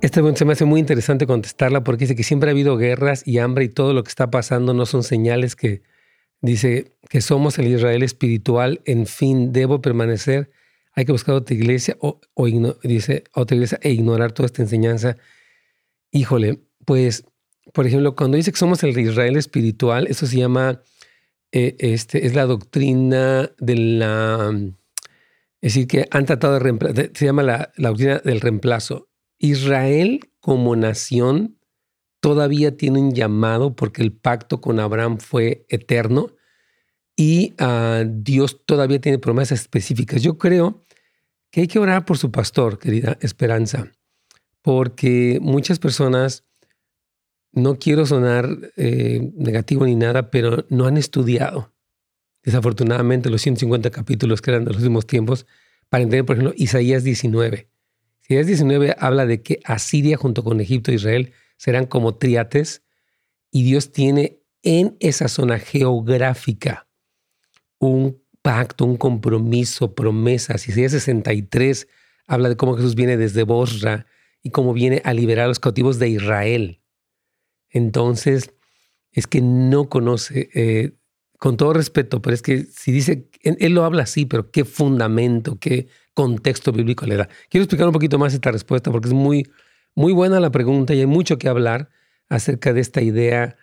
Esta 0.00 0.36
se 0.36 0.44
me 0.44 0.52
hace 0.52 0.64
muy 0.64 0.80
interesante 0.80 1.26
contestarla 1.26 1.84
porque 1.84 2.04
dice 2.04 2.16
que 2.16 2.22
siempre 2.22 2.48
ha 2.48 2.52
habido 2.52 2.78
guerras 2.78 3.22
y 3.26 3.38
hambre 3.38 3.64
y 3.64 3.68
todo 3.68 3.92
lo 3.92 4.02
que 4.02 4.08
está 4.08 4.30
pasando 4.30 4.72
no 4.72 4.86
son 4.86 5.02
señales 5.02 5.54
que 5.54 5.82
dice 6.40 6.96
que 7.10 7.20
somos 7.20 7.58
el 7.58 7.66
Israel 7.66 8.02
espiritual, 8.02 8.80
en 8.86 9.06
fin, 9.06 9.52
debo 9.52 9.82
permanecer, 9.82 10.50
hay 10.94 11.04
que 11.04 11.12
buscar 11.12 11.34
otra 11.34 11.54
iglesia 11.54 11.96
o, 12.00 12.20
dice 12.82 13.24
otra 13.34 13.54
iglesia 13.54 13.78
e 13.82 13.90
ignorar 13.90 14.32
toda 14.32 14.46
esta 14.46 14.62
enseñanza. 14.62 15.18
Híjole, 16.10 16.60
pues, 16.86 17.24
por 17.74 17.86
ejemplo, 17.86 18.16
cuando 18.16 18.38
dice 18.38 18.52
que 18.52 18.58
somos 18.58 18.82
el 18.82 18.98
Israel 18.98 19.36
espiritual, 19.36 20.06
eso 20.06 20.26
se 20.26 20.38
llama, 20.38 20.80
eh, 21.52 21.76
este, 21.80 22.26
es 22.26 22.34
la 22.34 22.46
doctrina 22.46 23.50
de 23.58 23.76
la, 23.76 24.50
es 25.60 25.74
decir, 25.74 25.86
que 25.86 26.08
han 26.10 26.24
tratado 26.24 26.54
de 26.54 26.60
reemplazar, 26.60 27.10
se 27.12 27.26
llama 27.26 27.42
la 27.42 27.70
doctrina 27.76 28.22
del 28.24 28.40
reemplazo. 28.40 29.09
Israel 29.40 30.20
como 30.38 30.76
nación 30.76 31.58
todavía 32.20 32.76
tiene 32.76 33.00
un 33.00 33.14
llamado 33.14 33.74
porque 33.74 34.02
el 34.02 34.12
pacto 34.12 34.60
con 34.60 34.78
Abraham 34.78 35.18
fue 35.18 35.66
eterno 35.68 36.28
y 37.16 37.54
ah, 37.58 38.04
Dios 38.06 38.64
todavía 38.64 39.00
tiene 39.00 39.18
promesas 39.18 39.62
específicas. 39.62 40.22
Yo 40.22 40.38
creo 40.38 40.82
que 41.50 41.62
hay 41.62 41.66
que 41.66 41.78
orar 41.78 42.04
por 42.04 42.18
su 42.18 42.30
pastor, 42.30 42.78
querida 42.78 43.18
Esperanza, 43.20 43.90
porque 44.62 45.38
muchas 45.40 45.78
personas, 45.78 46.44
no 47.52 47.76
quiero 47.78 48.06
sonar 48.06 48.72
eh, 48.76 49.32
negativo 49.34 49.84
ni 49.84 49.96
nada, 49.96 50.30
pero 50.30 50.66
no 50.68 50.86
han 50.86 50.96
estudiado, 50.96 51.72
desafortunadamente, 52.44 53.30
los 53.30 53.42
150 53.42 53.90
capítulos 53.90 54.40
que 54.40 54.52
eran 54.52 54.64
de 54.64 54.70
los 54.72 54.78
últimos 54.78 55.06
tiempos 55.06 55.46
para 55.88 56.04
entender, 56.04 56.24
por 56.24 56.36
ejemplo, 56.36 56.54
Isaías 56.56 57.02
19. 57.02 57.68
Isaías 58.30 58.46
19 58.46 58.94
habla 58.96 59.26
de 59.26 59.42
que 59.42 59.58
Asiria 59.64 60.16
junto 60.16 60.44
con 60.44 60.60
Egipto 60.60 60.92
e 60.92 60.94
Israel 60.94 61.32
serán 61.56 61.86
como 61.86 62.14
triates 62.14 62.84
y 63.50 63.64
Dios 63.64 63.90
tiene 63.90 64.38
en 64.62 64.96
esa 65.00 65.26
zona 65.26 65.58
geográfica 65.58 66.86
un 67.80 68.22
pacto, 68.40 68.84
un 68.84 68.98
compromiso, 68.98 69.96
promesas. 69.96 70.68
Isaías 70.68 70.92
63 70.92 71.88
habla 72.28 72.50
de 72.50 72.56
cómo 72.56 72.76
Jesús 72.76 72.94
viene 72.94 73.16
desde 73.16 73.42
Bosra 73.42 74.06
y 74.44 74.50
cómo 74.50 74.74
viene 74.74 75.02
a 75.04 75.12
liberar 75.12 75.46
a 75.46 75.48
los 75.48 75.58
cautivos 75.58 75.98
de 75.98 76.10
Israel. 76.10 76.80
Entonces, 77.68 78.54
es 79.10 79.26
que 79.26 79.40
no 79.40 79.88
conoce, 79.88 80.50
eh, 80.54 80.92
con 81.40 81.56
todo 81.56 81.72
respeto, 81.72 82.22
pero 82.22 82.34
es 82.34 82.42
que 82.42 82.62
si 82.62 82.92
dice, 82.92 83.28
él 83.42 83.72
lo 83.74 83.84
habla 83.84 84.04
así, 84.04 84.24
pero 84.24 84.52
qué 84.52 84.64
fundamento, 84.64 85.58
qué 85.58 85.88
contexto 86.14 86.72
bíblico 86.72 87.06
le 87.06 87.16
da. 87.16 87.28
Quiero 87.48 87.64
explicar 87.64 87.86
un 87.86 87.92
poquito 87.92 88.18
más 88.18 88.34
esta 88.34 88.50
respuesta 88.50 88.90
porque 88.90 89.08
es 89.08 89.14
muy, 89.14 89.50
Muy 89.94 90.12
buena 90.12 90.40
la 90.40 90.50
pregunta 90.50 90.94
y 90.94 91.00
hay 91.00 91.06
mucho 91.06 91.38
que 91.38 91.48
hablar 91.48 91.90
acerca 92.28 92.72
de 92.72 92.80
esta 92.80 93.02
idea 93.02 93.56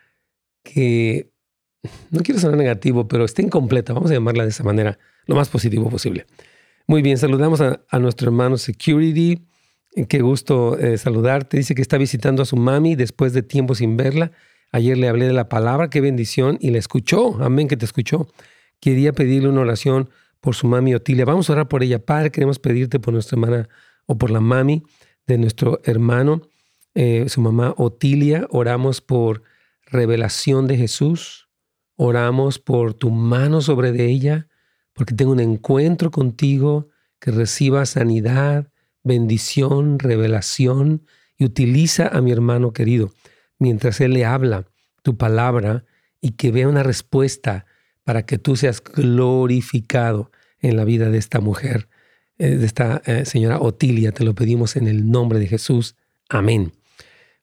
que 0.63 1.31
no 2.11 2.21
quiero 2.21 2.39
sonar 2.39 2.57
negativo, 2.57 3.07
pero 3.07 3.25
está 3.25 3.41
incompleta. 3.41 3.93
Vamos 3.93 4.11
a 4.11 4.13
llamarla 4.13 4.43
de 4.43 4.49
esa 4.49 4.63
manera, 4.63 4.99
lo 5.25 5.35
más 5.35 5.49
positivo 5.49 5.89
posible. 5.89 6.25
Muy 6.85 7.01
bien, 7.01 7.17
saludamos 7.17 7.61
a, 7.61 7.99
nuestro 7.99 8.27
hermano 8.27 8.57
Security. 8.57 9.45
Qué 10.07 10.21
gusto 10.21 10.77
eh, 10.77 10.97
saludarte. 10.97 11.57
Dice 11.57 11.75
que 11.75 11.81
está 11.81 11.97
visitando 11.97 12.43
a 12.43 12.45
su 12.45 12.55
mami 12.55 12.95
después 12.95 13.33
de 13.33 13.41
tiempo 13.41 13.75
sin 13.75 13.97
verla. 13.97 14.31
Ayer 14.71 14.97
le 14.97 15.07
hablé 15.07 15.27
de 15.27 15.33
la 15.33 15.49
palabra, 15.49 15.89
qué 15.89 16.01
bendición, 16.01 16.57
y 16.59 16.71
la 16.71 16.77
escuchó. 16.77 17.41
Amén, 17.41 17.67
que 17.67 17.77
te 17.77 17.85
escuchó. 17.85 18.27
Quería 18.79 19.13
pedirle 19.13 19.49
una 19.49 19.61
oración 19.61 20.09
por 20.47 20.55
su 20.55 20.65
mami 20.65 20.95
Otilia. 20.95 21.25
Vamos 21.25 21.49
a 21.49 21.53
orar 21.53 21.67
por 21.67 21.83
ella. 21.83 21.99
Padre, 21.99 22.31
queremos 22.31 22.57
pedirte 22.57 23.01
por 23.01 23.13
nuestra 23.13 23.35
hermana 23.35 23.67
o 24.05 24.17
por 24.17 24.31
la 24.31 24.39
mami 24.39 24.81
de 25.25 25.37
nuestro 25.37 25.81
hermano, 25.83 26.41
eh, 26.95 27.25
su 27.27 27.41
mamá 27.41 27.73
Otilia. 27.75 28.47
Oramos 28.49 29.01
por 29.01 29.43
revelación 29.87 30.65
de 30.65 30.77
Jesús. 30.77 31.49
Oramos 31.97 32.59
por 32.59 32.93
tu 32.93 33.09
mano 33.09 33.59
sobre 33.59 33.91
de 33.91 34.05
ella, 34.05 34.47
porque 34.93 35.13
tengo 35.13 35.33
un 35.33 35.41
encuentro 35.41 36.11
contigo, 36.11 36.87
que 37.19 37.31
reciba 37.31 37.85
sanidad, 37.85 38.71
bendición, 39.03 39.99
revelación 39.99 41.05
y 41.37 41.43
utiliza 41.43 42.07
a 42.07 42.21
mi 42.21 42.31
hermano 42.31 42.71
querido 42.71 43.11
mientras 43.59 43.99
él 43.99 44.13
le 44.13 44.23
habla 44.23 44.63
tu 45.01 45.17
palabra 45.17 45.83
y 46.21 46.37
que 46.37 46.51
vea 46.51 46.69
una 46.69 46.83
respuesta 46.83 47.65
para 48.05 48.25
que 48.25 48.37
tú 48.37 48.55
seas 48.55 48.81
glorificado 48.81 50.31
en 50.61 50.77
la 50.77 50.85
vida 50.85 51.09
de 51.09 51.17
esta 51.17 51.39
mujer, 51.39 51.87
eh, 52.37 52.55
de 52.55 52.65
esta 52.65 53.01
eh, 53.05 53.25
señora 53.25 53.59
Otilia. 53.59 54.11
Te 54.11 54.23
lo 54.23 54.35
pedimos 54.35 54.75
en 54.75 54.87
el 54.87 55.09
nombre 55.09 55.39
de 55.39 55.47
Jesús. 55.47 55.95
Amén. 56.29 56.73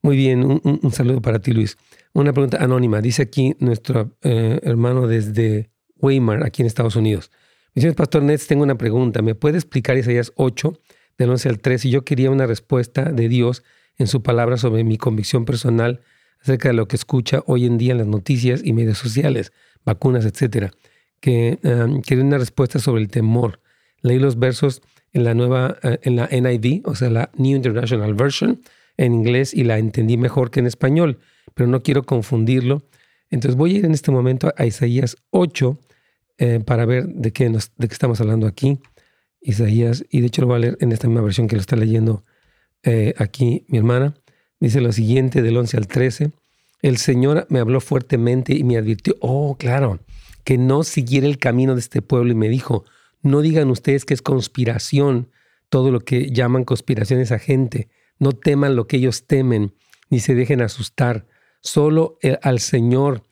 Muy 0.03 0.17
bien, 0.17 0.61
un 0.63 0.93
saludo 0.93 1.23
para 1.23 1.39
ti, 1.39 1.53
Luis. 1.53 1.79
Una 2.15 2.33
pregunta 2.33 2.63
anónima. 2.63 3.01
Dice 3.01 3.23
aquí 3.23 3.57
nuestro 3.59 4.17
eh, 4.23 4.61
hermano 4.63 5.09
desde 5.09 5.71
Weimar, 5.97 6.45
aquí 6.45 6.63
en 6.63 6.67
Estados 6.67 6.95
Unidos. 6.95 7.33
Dice, 7.75 7.93
Pastor 7.93 8.23
Nets, 8.23 8.47
tengo 8.47 8.63
una 8.63 8.79
pregunta. 8.79 9.21
¿Me 9.21 9.35
puede 9.35 9.57
explicar 9.57 9.97
Isaías 9.97 10.33
8, 10.37 10.81
del 11.19 11.31
11 11.31 11.49
al 11.49 11.59
13? 11.59 11.89
Y 11.89 11.91
yo 11.91 12.05
quería 12.05 12.31
una 12.31 12.47
respuesta 12.47 13.11
de 13.11 13.29
Dios 13.29 13.65
en 13.99 14.07
su 14.07 14.23
palabra 14.23 14.59
sobre 14.59 14.85
mi 14.85 14.97
convicción 14.97 15.45
personal 15.45 16.03
acerca 16.41 16.69
de 16.69 16.75
lo 16.75 16.87
que 16.87 16.95
escucha 16.95 17.43
hoy 17.47 17.67
en 17.67 17.79
día 17.79 17.93
en 17.93 17.99
las 17.99 18.07
noticias 18.07 18.61
y 18.65 18.73
medios 18.75 18.99
sociales, 18.99 19.53
vacunas, 19.85 20.25
etcétera. 20.25 20.71
Que 21.25 21.59
um, 21.63 22.03
quería 22.03 22.25
una 22.25 22.37
respuesta 22.37 22.79
sobre 22.79 23.01
el 23.01 23.09
temor. 23.09 23.61
Leí 24.03 24.19
los 24.19 24.39
versos 24.39 24.83
en 25.13 25.25
la 25.25 25.33
nueva, 25.33 25.79
eh, 25.83 25.99
en 26.03 26.17
la 26.17 26.29
NIV, 26.31 26.83
o 26.85 26.95
sea, 26.95 27.09
la 27.09 27.31
New 27.37 27.57
International 27.57 28.13
Version, 28.15 28.61
en 28.97 29.15
inglés 29.15 29.55
y 29.55 29.65
la 29.65 29.79
entendí 29.79 30.17
mejor 30.17 30.51
que 30.51 30.61
en 30.61 30.67
español 30.67 31.19
pero 31.55 31.69
no 31.69 31.83
quiero 31.83 32.05
confundirlo. 32.05 32.83
Entonces 33.31 33.57
voy 33.57 33.75
a 33.75 33.79
ir 33.79 33.85
en 33.85 33.93
este 33.93 34.11
momento 34.11 34.53
a 34.57 34.67
Isaías 34.67 35.17
8 35.31 35.79
eh, 36.39 36.61
para 36.65 36.85
ver 36.85 37.07
de 37.07 37.33
qué, 37.33 37.49
de 37.49 37.89
qué 37.89 37.93
estamos 37.93 38.21
hablando 38.21 38.47
aquí. 38.47 38.81
Isaías, 39.41 40.05
y 40.11 40.21
de 40.21 40.27
hecho 40.27 40.43
lo 40.43 40.49
voy 40.49 40.57
a 40.57 40.61
leer 40.61 40.79
en 40.81 40.93
esta 40.93 41.07
misma 41.07 41.23
versión 41.23 41.49
que 41.49 41.57
lo 41.57 41.61
está 41.61 41.77
leyendo 41.77 42.25
eh, 42.83 43.15
aquí 43.19 43.65
mi 43.69 43.79
hermana. 43.79 44.15
Dice 44.61 44.81
lo 44.81 44.93
siguiente 44.93 45.43
del 45.43 45.57
11 45.57 45.77
al 45.77 45.87
13. 45.87 46.31
El 46.83 46.97
Señor 46.99 47.47
me 47.51 47.61
habló 47.61 47.81
fuertemente 47.81 48.55
y 48.55 48.65
me 48.65 48.77
advirtió, 48.77 49.17
oh, 49.21 49.57
claro, 49.57 50.01
que 50.45 50.59
no 50.59 50.85
siguiera 50.85 51.27
el 51.27 51.39
camino 51.39 51.75
de 51.75 51.81
este 51.81 52.03
pueblo 52.03 52.33
y 52.33 52.37
me 52.37 52.49
dijo, 52.49 52.85
no 53.23 53.41
digan 53.41 53.71
ustedes 53.71 54.05
que 54.05 54.15
es 54.15 54.23
conspiración 54.23 55.31
todo 55.69 55.91
lo 55.91 56.01
que 56.01 56.31
llaman 56.31 56.65
conspiraciones 56.65 57.33
a 57.33 57.39
gente, 57.39 57.89
no 58.19 58.33
teman 58.33 58.77
lo 58.77 58.87
que 58.87 58.99
ellos 58.99 59.27
temen, 59.27 59.75
ni 60.11 60.21
se 60.21 60.35
dejen 60.35 60.63
asustar, 60.63 61.27
Solo 61.65 62.19
eh, 62.21 62.39
al 62.43 62.61
Señor 62.61 63.23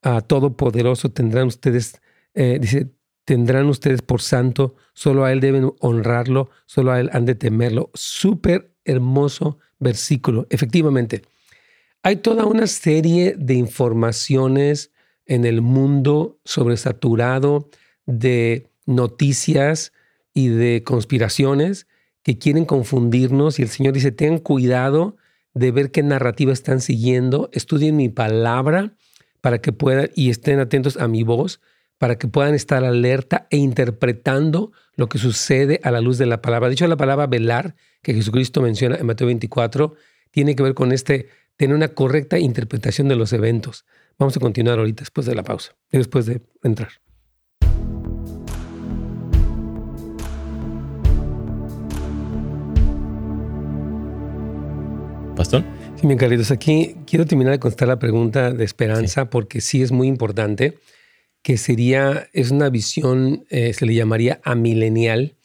a 0.00 0.22
Todopoderoso 0.22 1.10
tendrán 1.10 1.46
ustedes, 1.46 2.00
eh, 2.32 2.58
dice, 2.58 2.90
tendrán 3.26 3.66
ustedes 3.66 4.00
por 4.00 4.22
santo, 4.22 4.76
solo 4.94 5.26
a 5.26 5.32
Él 5.32 5.40
deben 5.40 5.70
honrarlo, 5.78 6.48
solo 6.64 6.90
a 6.92 7.00
Él 7.00 7.10
han 7.12 7.26
de 7.26 7.34
temerlo. 7.34 7.90
Súper 7.92 8.72
hermoso 8.86 9.58
versículo. 9.78 10.46
Efectivamente, 10.48 11.20
hay 12.02 12.16
toda 12.16 12.46
una 12.46 12.66
serie 12.66 13.34
de 13.36 13.54
informaciones 13.54 14.90
en 15.32 15.46
el 15.46 15.62
mundo 15.62 16.38
sobresaturado 16.44 17.70
de 18.04 18.70
noticias 18.84 19.94
y 20.34 20.48
de 20.48 20.82
conspiraciones 20.84 21.86
que 22.22 22.36
quieren 22.36 22.66
confundirnos 22.66 23.58
y 23.58 23.62
el 23.62 23.68
Señor 23.68 23.94
dice, 23.94 24.12
tengan 24.12 24.40
cuidado 24.40 25.16
de 25.54 25.70
ver 25.70 25.90
qué 25.90 26.02
narrativa 26.02 26.52
están 26.52 26.82
siguiendo, 26.82 27.48
estudien 27.52 27.96
mi 27.96 28.10
palabra 28.10 28.92
para 29.40 29.62
que 29.62 29.72
puedan 29.72 30.10
y 30.14 30.28
estén 30.28 30.60
atentos 30.60 30.98
a 30.98 31.08
mi 31.08 31.22
voz, 31.22 31.62
para 31.96 32.18
que 32.18 32.28
puedan 32.28 32.54
estar 32.54 32.84
alerta 32.84 33.46
e 33.48 33.56
interpretando 33.56 34.72
lo 34.96 35.08
que 35.08 35.16
sucede 35.16 35.80
a 35.82 35.90
la 35.90 36.02
luz 36.02 36.18
de 36.18 36.26
la 36.26 36.42
palabra. 36.42 36.68
De 36.68 36.74
hecho, 36.74 36.86
la 36.88 36.96
palabra 36.98 37.26
velar, 37.26 37.74
que 38.02 38.12
Jesucristo 38.12 38.60
menciona 38.60 38.96
en 38.96 39.06
Mateo 39.06 39.28
24, 39.28 39.94
tiene 40.30 40.54
que 40.54 40.62
ver 40.62 40.74
con 40.74 40.92
este, 40.92 41.28
tener 41.56 41.74
una 41.74 41.88
correcta 41.88 42.38
interpretación 42.38 43.08
de 43.08 43.16
los 43.16 43.32
eventos. 43.32 43.86
Vamos 44.18 44.36
a 44.36 44.40
continuar 44.40 44.78
ahorita 44.78 45.02
después 45.02 45.26
de 45.26 45.34
la 45.34 45.42
pausa 45.42 45.74
y 45.90 45.98
después 45.98 46.26
de 46.26 46.40
entrar. 46.62 46.90
Pastor. 55.36 55.64
Sí, 55.96 56.06
bien, 56.06 56.18
Carlitos. 56.18 56.50
Aquí 56.50 56.96
quiero 57.06 57.26
terminar 57.26 57.52
de 57.52 57.58
contestar 57.58 57.88
la 57.88 57.98
pregunta 57.98 58.52
de 58.52 58.64
esperanza 58.64 59.30
porque 59.30 59.60
sí 59.60 59.82
es 59.82 59.90
muy 59.90 60.06
importante, 60.06 60.78
que 61.42 61.56
sería, 61.56 62.28
es 62.32 62.50
una 62.50 62.68
visión, 62.70 63.44
eh, 63.50 63.72
se 63.72 63.86
le 63.86 63.94
llamaría 63.94 64.40
amilenial, 64.44 65.36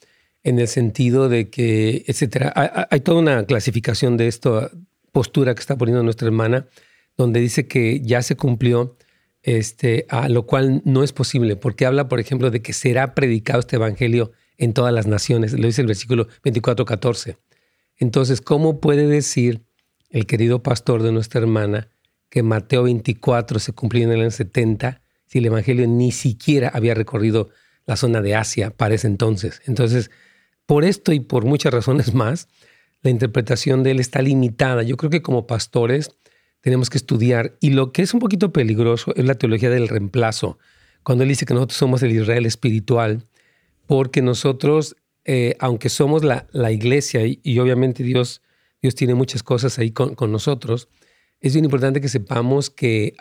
en 0.44 0.60
el 0.60 0.68
sentido 0.68 1.30
de 1.30 1.50
que, 1.50 2.06
etcétera. 2.08 2.54
Hay, 2.56 2.70
hay, 2.90 3.00
toda 3.02 3.20
una 3.20 3.46
clasificación 3.46 4.18
de 4.18 4.28
esta 4.28 4.72
postura 5.12 5.54
que 5.56 5.60
está 5.60 5.78
poniendo 5.78 6.04
nuestra 6.04 6.28
hermana, 6.28 6.68
donde 7.18 7.40
dice 7.40 7.68
que 7.68 8.02
ya 8.02 8.22
se 8.22 8.38
cumplió, 8.38 8.96
este, 9.44 10.06
a 10.10 10.30
lo 10.30 10.46
cual 10.46 10.82
no 10.86 11.04
es 11.04 11.14
posible, 11.14 11.56
porque 11.56 11.86
habla, 11.86 12.08
por 12.08 12.20
ejemplo, 12.20 12.52
de 12.52 12.62
que 12.62 12.74
será 12.74 13.16
predicado 13.16 13.60
este 13.60 13.78
evangelio 13.78 14.32
en 14.58 14.74
todas 14.74 14.94
las 14.94 15.08
naciones. 15.08 15.54
Lo 15.54 15.68
dice 15.68 15.82
el 15.82 15.88
versículo 15.88 16.28
24, 16.44 16.86
14. 16.86 17.38
Entonces, 17.98 18.42
¿cómo 18.42 18.80
puede 18.80 19.08
decir 19.08 19.64
el 20.10 20.26
querido 20.26 20.64
pastor 20.64 21.04
de 21.04 21.12
nuestra 21.12 21.42
hermana, 21.42 21.90
que 22.30 22.44
Mateo 22.44 22.84
24 22.84 23.60
se 23.60 23.74
cumplió 23.74 24.04
en 24.04 24.12
el 24.12 24.22
año 24.22 24.32
70, 24.32 25.02
si 25.26 25.40
el 25.40 25.46
Evangelio 25.46 25.88
ni 25.88 26.12
siquiera 26.12 26.70
había 26.70 26.94
recorrido 26.94 27.50
la 27.86 27.96
zona 27.96 28.22
de 28.22 28.36
Asia 28.36 28.72
para 28.72 28.96
ese 28.96 29.08
entonces. 29.08 29.62
Entonces, 29.66 30.12
por 30.66 30.84
esto 30.84 31.14
y 31.14 31.20
por 31.20 31.46
muchas 31.46 31.74
razones 31.74 32.14
más, 32.14 32.48
la 33.02 33.10
interpretación 33.10 33.84
de 33.84 33.92
él 33.92 34.00
está 34.00 34.22
limitada. 34.22 34.84
Yo 34.84 34.98
creo 34.98 35.10
que 35.10 35.22
como 35.22 35.48
pastores 35.48 36.12
tenemos 36.62 36.90
que 36.90 36.98
estudiar 36.98 37.58
y 37.60 37.72
lo 37.72 37.92
que 37.92 38.02
es 38.02 38.14
un 38.14 38.20
poquito 38.20 38.52
peligroso 38.52 39.14
es 39.16 39.26
la 39.26 39.36
teología 39.36 39.70
del 39.70 39.88
reemplazo, 39.88 40.58
cuando 41.04 41.24
él 41.24 41.30
dice 41.30 41.46
que 41.46 41.54
nosotros 41.54 41.78
somos 41.78 42.04
el 42.04 42.12
Israel 42.12 42.46
espiritual, 42.46 43.24
porque 43.86 44.22
nosotros, 44.22 44.96
eh, 45.26 45.56
aunque 45.60 45.90
somos 45.90 46.24
la, 46.24 46.48
la 46.52 46.72
iglesia 46.72 47.22
y 47.26 47.60
obviamente 47.60 48.04
Dios 48.04 48.42
Dios 48.82 48.96
tiene 48.96 49.16
muchas 49.16 49.44
cosas 49.44 49.80
ahí 49.80 49.92
con, 49.92 50.32
nosotros, 50.32 50.90
es 51.40 51.54
bien 51.54 51.66
importante 51.66 52.02
que 52.02 52.10
sepamos 52.10 52.70
que 52.70 53.16